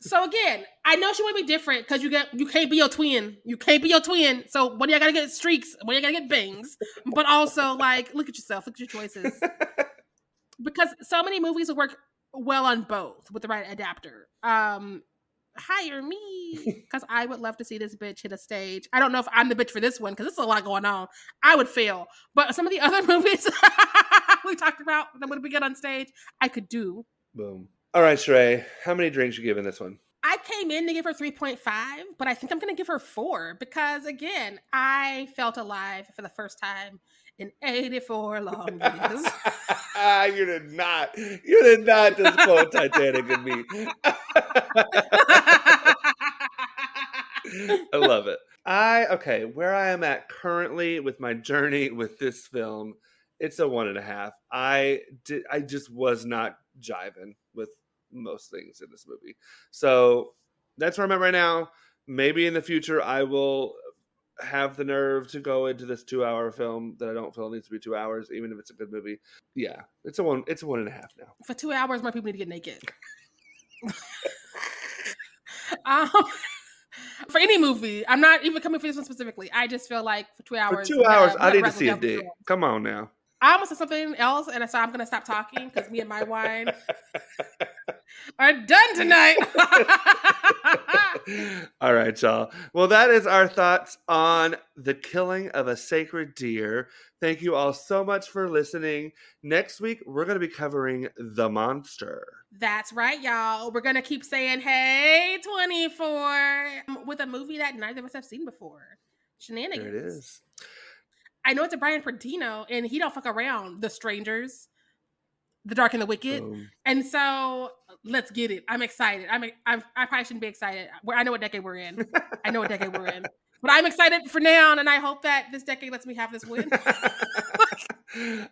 So 0.00 0.24
again, 0.24 0.64
I 0.84 0.96
know 0.96 1.12
she 1.12 1.22
want 1.22 1.36
to 1.36 1.42
be 1.42 1.46
different 1.46 1.86
because 1.86 2.02
you 2.02 2.10
get 2.10 2.28
you 2.32 2.46
can't 2.46 2.70
be 2.70 2.76
your 2.76 2.88
twin. 2.88 3.36
You 3.44 3.56
can't 3.56 3.82
be 3.82 3.88
your 3.88 4.00
twin. 4.00 4.44
So 4.48 4.76
when 4.76 4.88
do 4.88 4.94
you 4.94 5.00
gotta 5.00 5.12
get 5.12 5.30
streaks, 5.30 5.76
when 5.84 5.94
do 5.94 6.00
you 6.00 6.02
gotta 6.02 6.26
get 6.26 6.30
bangs, 6.30 6.76
but 7.06 7.26
also 7.26 7.74
like 7.74 8.14
look 8.14 8.28
at 8.28 8.36
yourself, 8.36 8.66
look 8.66 8.76
at 8.76 8.80
your 8.80 8.88
choices. 8.88 9.40
because 10.62 10.88
so 11.02 11.22
many 11.22 11.40
movies 11.40 11.68
will 11.68 11.76
work 11.76 11.96
well 12.32 12.64
on 12.64 12.82
both 12.82 13.30
with 13.30 13.42
the 13.42 13.48
right 13.48 13.66
adapter. 13.68 14.28
Um, 14.42 15.02
hire 15.56 16.02
me 16.02 16.58
because 16.64 17.04
I 17.08 17.26
would 17.26 17.40
love 17.40 17.56
to 17.58 17.64
see 17.64 17.78
this 17.78 17.96
bitch 17.96 18.22
hit 18.22 18.32
a 18.32 18.38
stage. 18.38 18.88
I 18.92 19.00
don't 19.00 19.12
know 19.12 19.20
if 19.20 19.28
I'm 19.32 19.48
the 19.48 19.54
bitch 19.54 19.70
for 19.70 19.80
this 19.80 20.00
one 20.00 20.12
because 20.12 20.26
there's 20.26 20.44
a 20.44 20.48
lot 20.48 20.64
going 20.64 20.84
on. 20.84 21.08
I 21.42 21.56
would 21.56 21.68
fail, 21.68 22.06
but 22.34 22.54
some 22.54 22.66
of 22.66 22.72
the 22.72 22.80
other 22.80 23.02
movies 23.06 23.48
we 24.44 24.56
talked 24.56 24.80
about 24.80 25.06
that 25.18 25.28
would 25.28 25.42
be 25.42 25.50
good 25.50 25.62
on 25.62 25.74
stage, 25.74 26.08
I 26.40 26.48
could 26.48 26.68
do. 26.68 27.04
Boom. 27.34 27.68
All 27.94 28.02
right, 28.02 28.18
Sharai, 28.18 28.64
how 28.84 28.94
many 28.94 29.10
drinks 29.10 29.36
you 29.36 29.44
giving 29.44 29.64
this 29.64 29.80
one? 29.80 29.98
I 30.24 30.36
came 30.44 30.70
in 30.70 30.86
to 30.86 30.92
give 30.92 31.04
her 31.04 31.12
3.5, 31.12 31.58
but 32.16 32.28
I 32.28 32.34
think 32.34 32.52
I'm 32.52 32.58
going 32.58 32.74
to 32.74 32.78
give 32.78 32.86
her 32.86 33.00
four 33.00 33.56
because, 33.58 34.06
again, 34.06 34.60
I 34.72 35.28
felt 35.34 35.56
alive 35.56 36.06
for 36.14 36.22
the 36.22 36.28
first 36.28 36.58
time 36.62 37.00
in 37.42 37.52
84 37.62 38.40
long 38.40 38.68
years. 38.80 39.26
you 40.36 40.46
did 40.46 40.72
not. 40.72 41.16
You 41.18 41.62
did 41.62 41.84
not 41.84 42.16
just 42.16 42.38
quote 42.38 42.72
Titanic 42.72 43.28
and 43.28 43.44
me. 43.44 43.64
I 47.92 47.96
love 47.96 48.28
it. 48.28 48.38
I 48.64 49.06
okay, 49.06 49.44
where 49.44 49.74
I 49.74 49.88
am 49.88 50.04
at 50.04 50.28
currently 50.28 51.00
with 51.00 51.18
my 51.18 51.34
journey 51.34 51.90
with 51.90 52.18
this 52.18 52.46
film, 52.46 52.94
it's 53.40 53.58
a 53.58 53.68
one 53.68 53.88
and 53.88 53.98
a 53.98 54.02
half. 54.02 54.32
I 54.52 55.00
did 55.24 55.42
I 55.50 55.60
just 55.60 55.92
was 55.92 56.24
not 56.24 56.56
jiving 56.80 57.34
with 57.54 57.70
most 58.12 58.50
things 58.50 58.80
in 58.80 58.88
this 58.90 59.06
movie. 59.08 59.36
So 59.72 60.34
that's 60.78 60.96
where 60.96 61.04
I'm 61.04 61.12
at 61.12 61.20
right 61.20 61.32
now. 61.32 61.70
Maybe 62.06 62.46
in 62.46 62.54
the 62.54 62.62
future 62.62 63.02
I 63.02 63.24
will 63.24 63.74
have 64.44 64.76
the 64.76 64.84
nerve 64.84 65.28
to 65.32 65.40
go 65.40 65.66
into 65.66 65.86
this 65.86 66.04
two 66.04 66.24
hour 66.24 66.50
film 66.50 66.96
that 66.98 67.08
I 67.08 67.12
don't 67.14 67.34
feel 67.34 67.50
needs 67.50 67.66
to 67.66 67.72
be 67.72 67.78
two 67.78 67.94
hours, 67.96 68.30
even 68.34 68.52
if 68.52 68.58
it's 68.58 68.70
a 68.70 68.74
good 68.74 68.92
movie. 68.92 69.18
Yeah. 69.54 69.82
It's 70.04 70.18
a 70.18 70.22
one 70.22 70.44
it's 70.46 70.62
a 70.62 70.66
one 70.66 70.78
and 70.80 70.88
a 70.88 70.92
half 70.92 71.12
now. 71.18 71.32
for 71.46 71.54
two 71.54 71.72
hours, 71.72 72.02
more 72.02 72.12
people 72.12 72.26
need 72.26 72.32
to 72.32 72.38
get 72.38 72.48
naked. 72.48 72.78
um, 75.86 76.08
for 77.28 77.38
any 77.38 77.58
movie, 77.58 78.06
I'm 78.06 78.20
not 78.20 78.44
even 78.44 78.62
coming 78.62 78.80
for 78.80 78.86
this 78.86 78.96
one 78.96 79.04
specifically. 79.04 79.50
I 79.52 79.66
just 79.66 79.88
feel 79.88 80.02
like 80.04 80.26
for 80.36 80.42
two 80.42 80.56
hours, 80.56 80.88
For 80.88 80.94
two 80.94 80.94
hours, 80.94 80.94
two 80.94 80.96
we 80.98 81.04
gotta- 81.04 81.18
hours, 81.20 81.32
we 81.34 81.40
I 81.40 81.52
need 81.52 81.64
to 81.64 81.72
see 81.72 81.88
a 81.88 81.96
dick. 81.96 82.26
Come 82.46 82.64
on 82.64 82.82
now. 82.82 83.10
I 83.40 83.54
almost 83.54 83.70
said 83.70 83.78
something 83.78 84.14
else, 84.16 84.46
and 84.46 84.70
so 84.70 84.78
I'm 84.78 84.92
gonna 84.92 85.04
stop 85.06 85.24
talking 85.24 85.68
because 85.68 85.90
me 85.90 85.98
and 85.98 86.08
my 86.08 86.22
wine 86.22 86.66
are 88.38 88.52
done 88.52 88.94
tonight. 88.94 89.36
all 91.80 91.94
right, 91.94 92.20
y'all. 92.20 92.50
Well, 92.72 92.88
that 92.88 93.10
is 93.10 93.26
our 93.26 93.48
thoughts 93.48 93.98
on 94.08 94.56
the 94.76 94.94
killing 94.94 95.50
of 95.50 95.68
a 95.68 95.76
sacred 95.76 96.34
deer. 96.34 96.88
Thank 97.20 97.42
you 97.42 97.54
all 97.54 97.72
so 97.72 98.04
much 98.04 98.28
for 98.28 98.48
listening. 98.48 99.12
Next 99.42 99.80
week, 99.80 100.02
we're 100.06 100.24
going 100.24 100.40
to 100.40 100.46
be 100.46 100.52
covering 100.52 101.08
The 101.16 101.48
Monster. 101.48 102.26
That's 102.58 102.92
right, 102.92 103.20
y'all. 103.20 103.70
We're 103.70 103.80
gonna 103.80 104.02
keep 104.02 104.24
saying 104.24 104.60
"Hey, 104.60 105.38
24" 105.42 106.66
um, 106.88 107.06
with 107.06 107.20
a 107.20 107.26
movie 107.26 107.58
that 107.58 107.76
neither 107.76 108.00
of 108.00 108.06
us 108.06 108.12
have 108.12 108.26
seen 108.26 108.44
before. 108.44 108.98
Shenanigans. 109.38 109.84
There 109.84 109.96
it 109.96 110.06
is. 110.06 110.42
I 111.44 111.54
know 111.54 111.64
it's 111.64 111.74
a 111.74 111.78
Bryan 111.78 112.02
Bertino, 112.02 112.64
and 112.70 112.86
he 112.86 112.98
don't 112.98 113.12
fuck 113.12 113.26
around. 113.26 113.80
The 113.80 113.90
Strangers, 113.90 114.68
The 115.64 115.74
Dark 115.74 115.94
and 115.94 116.02
the 116.02 116.06
Wicked, 116.06 116.42
Boom. 116.42 116.68
and 116.84 117.04
so 117.04 117.70
let's 118.04 118.30
get 118.30 118.50
it. 118.50 118.64
I'm 118.68 118.82
excited. 118.82 119.26
I'm, 119.30 119.44
I'm 119.66 119.82
I 119.96 120.06
probably 120.06 120.24
shouldn't 120.24 120.40
be 120.42 120.46
excited. 120.48 120.88
I 121.14 121.22
know 121.22 121.32
what 121.32 121.40
decade 121.40 121.64
we're 121.64 121.76
in. 121.76 122.06
I 122.44 122.50
know 122.50 122.60
what 122.60 122.68
decade 122.68 122.96
we're 122.96 123.06
in, 123.06 123.22
but 123.62 123.70
I'm 123.70 123.86
excited 123.86 124.30
for 124.30 124.40
now, 124.40 124.76
and 124.76 124.88
I 124.88 124.96
hope 124.96 125.22
that 125.22 125.48
this 125.52 125.62
decade 125.62 125.92
lets 125.92 126.06
me 126.06 126.14
have 126.14 126.32
this 126.32 126.44
win. 126.44 126.70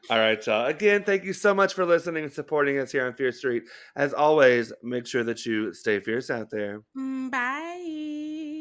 All 0.09 0.19
right, 0.19 0.45
y'all. 0.47 0.67
Again, 0.67 1.05
thank 1.05 1.25
you 1.25 1.35
so 1.35 1.55
much 1.55 1.75
for 1.75 1.85
listening 1.85 2.25
and 2.25 2.33
supporting 2.33 2.79
us 2.79 2.93
here 2.93 3.07
on 3.07 3.13
Fierce 3.15 3.39
Street. 3.39 3.65
As 3.95 4.15
always, 4.15 4.73
make 4.83 5.07
sure 5.07 5.23
that 5.25 5.45
you 5.45 5.75
stay 5.75 6.01
fierce 6.01 6.31
out 6.31 6.49
there. 6.51 6.83
Mm, 6.97 7.31
Bye. 7.31 8.60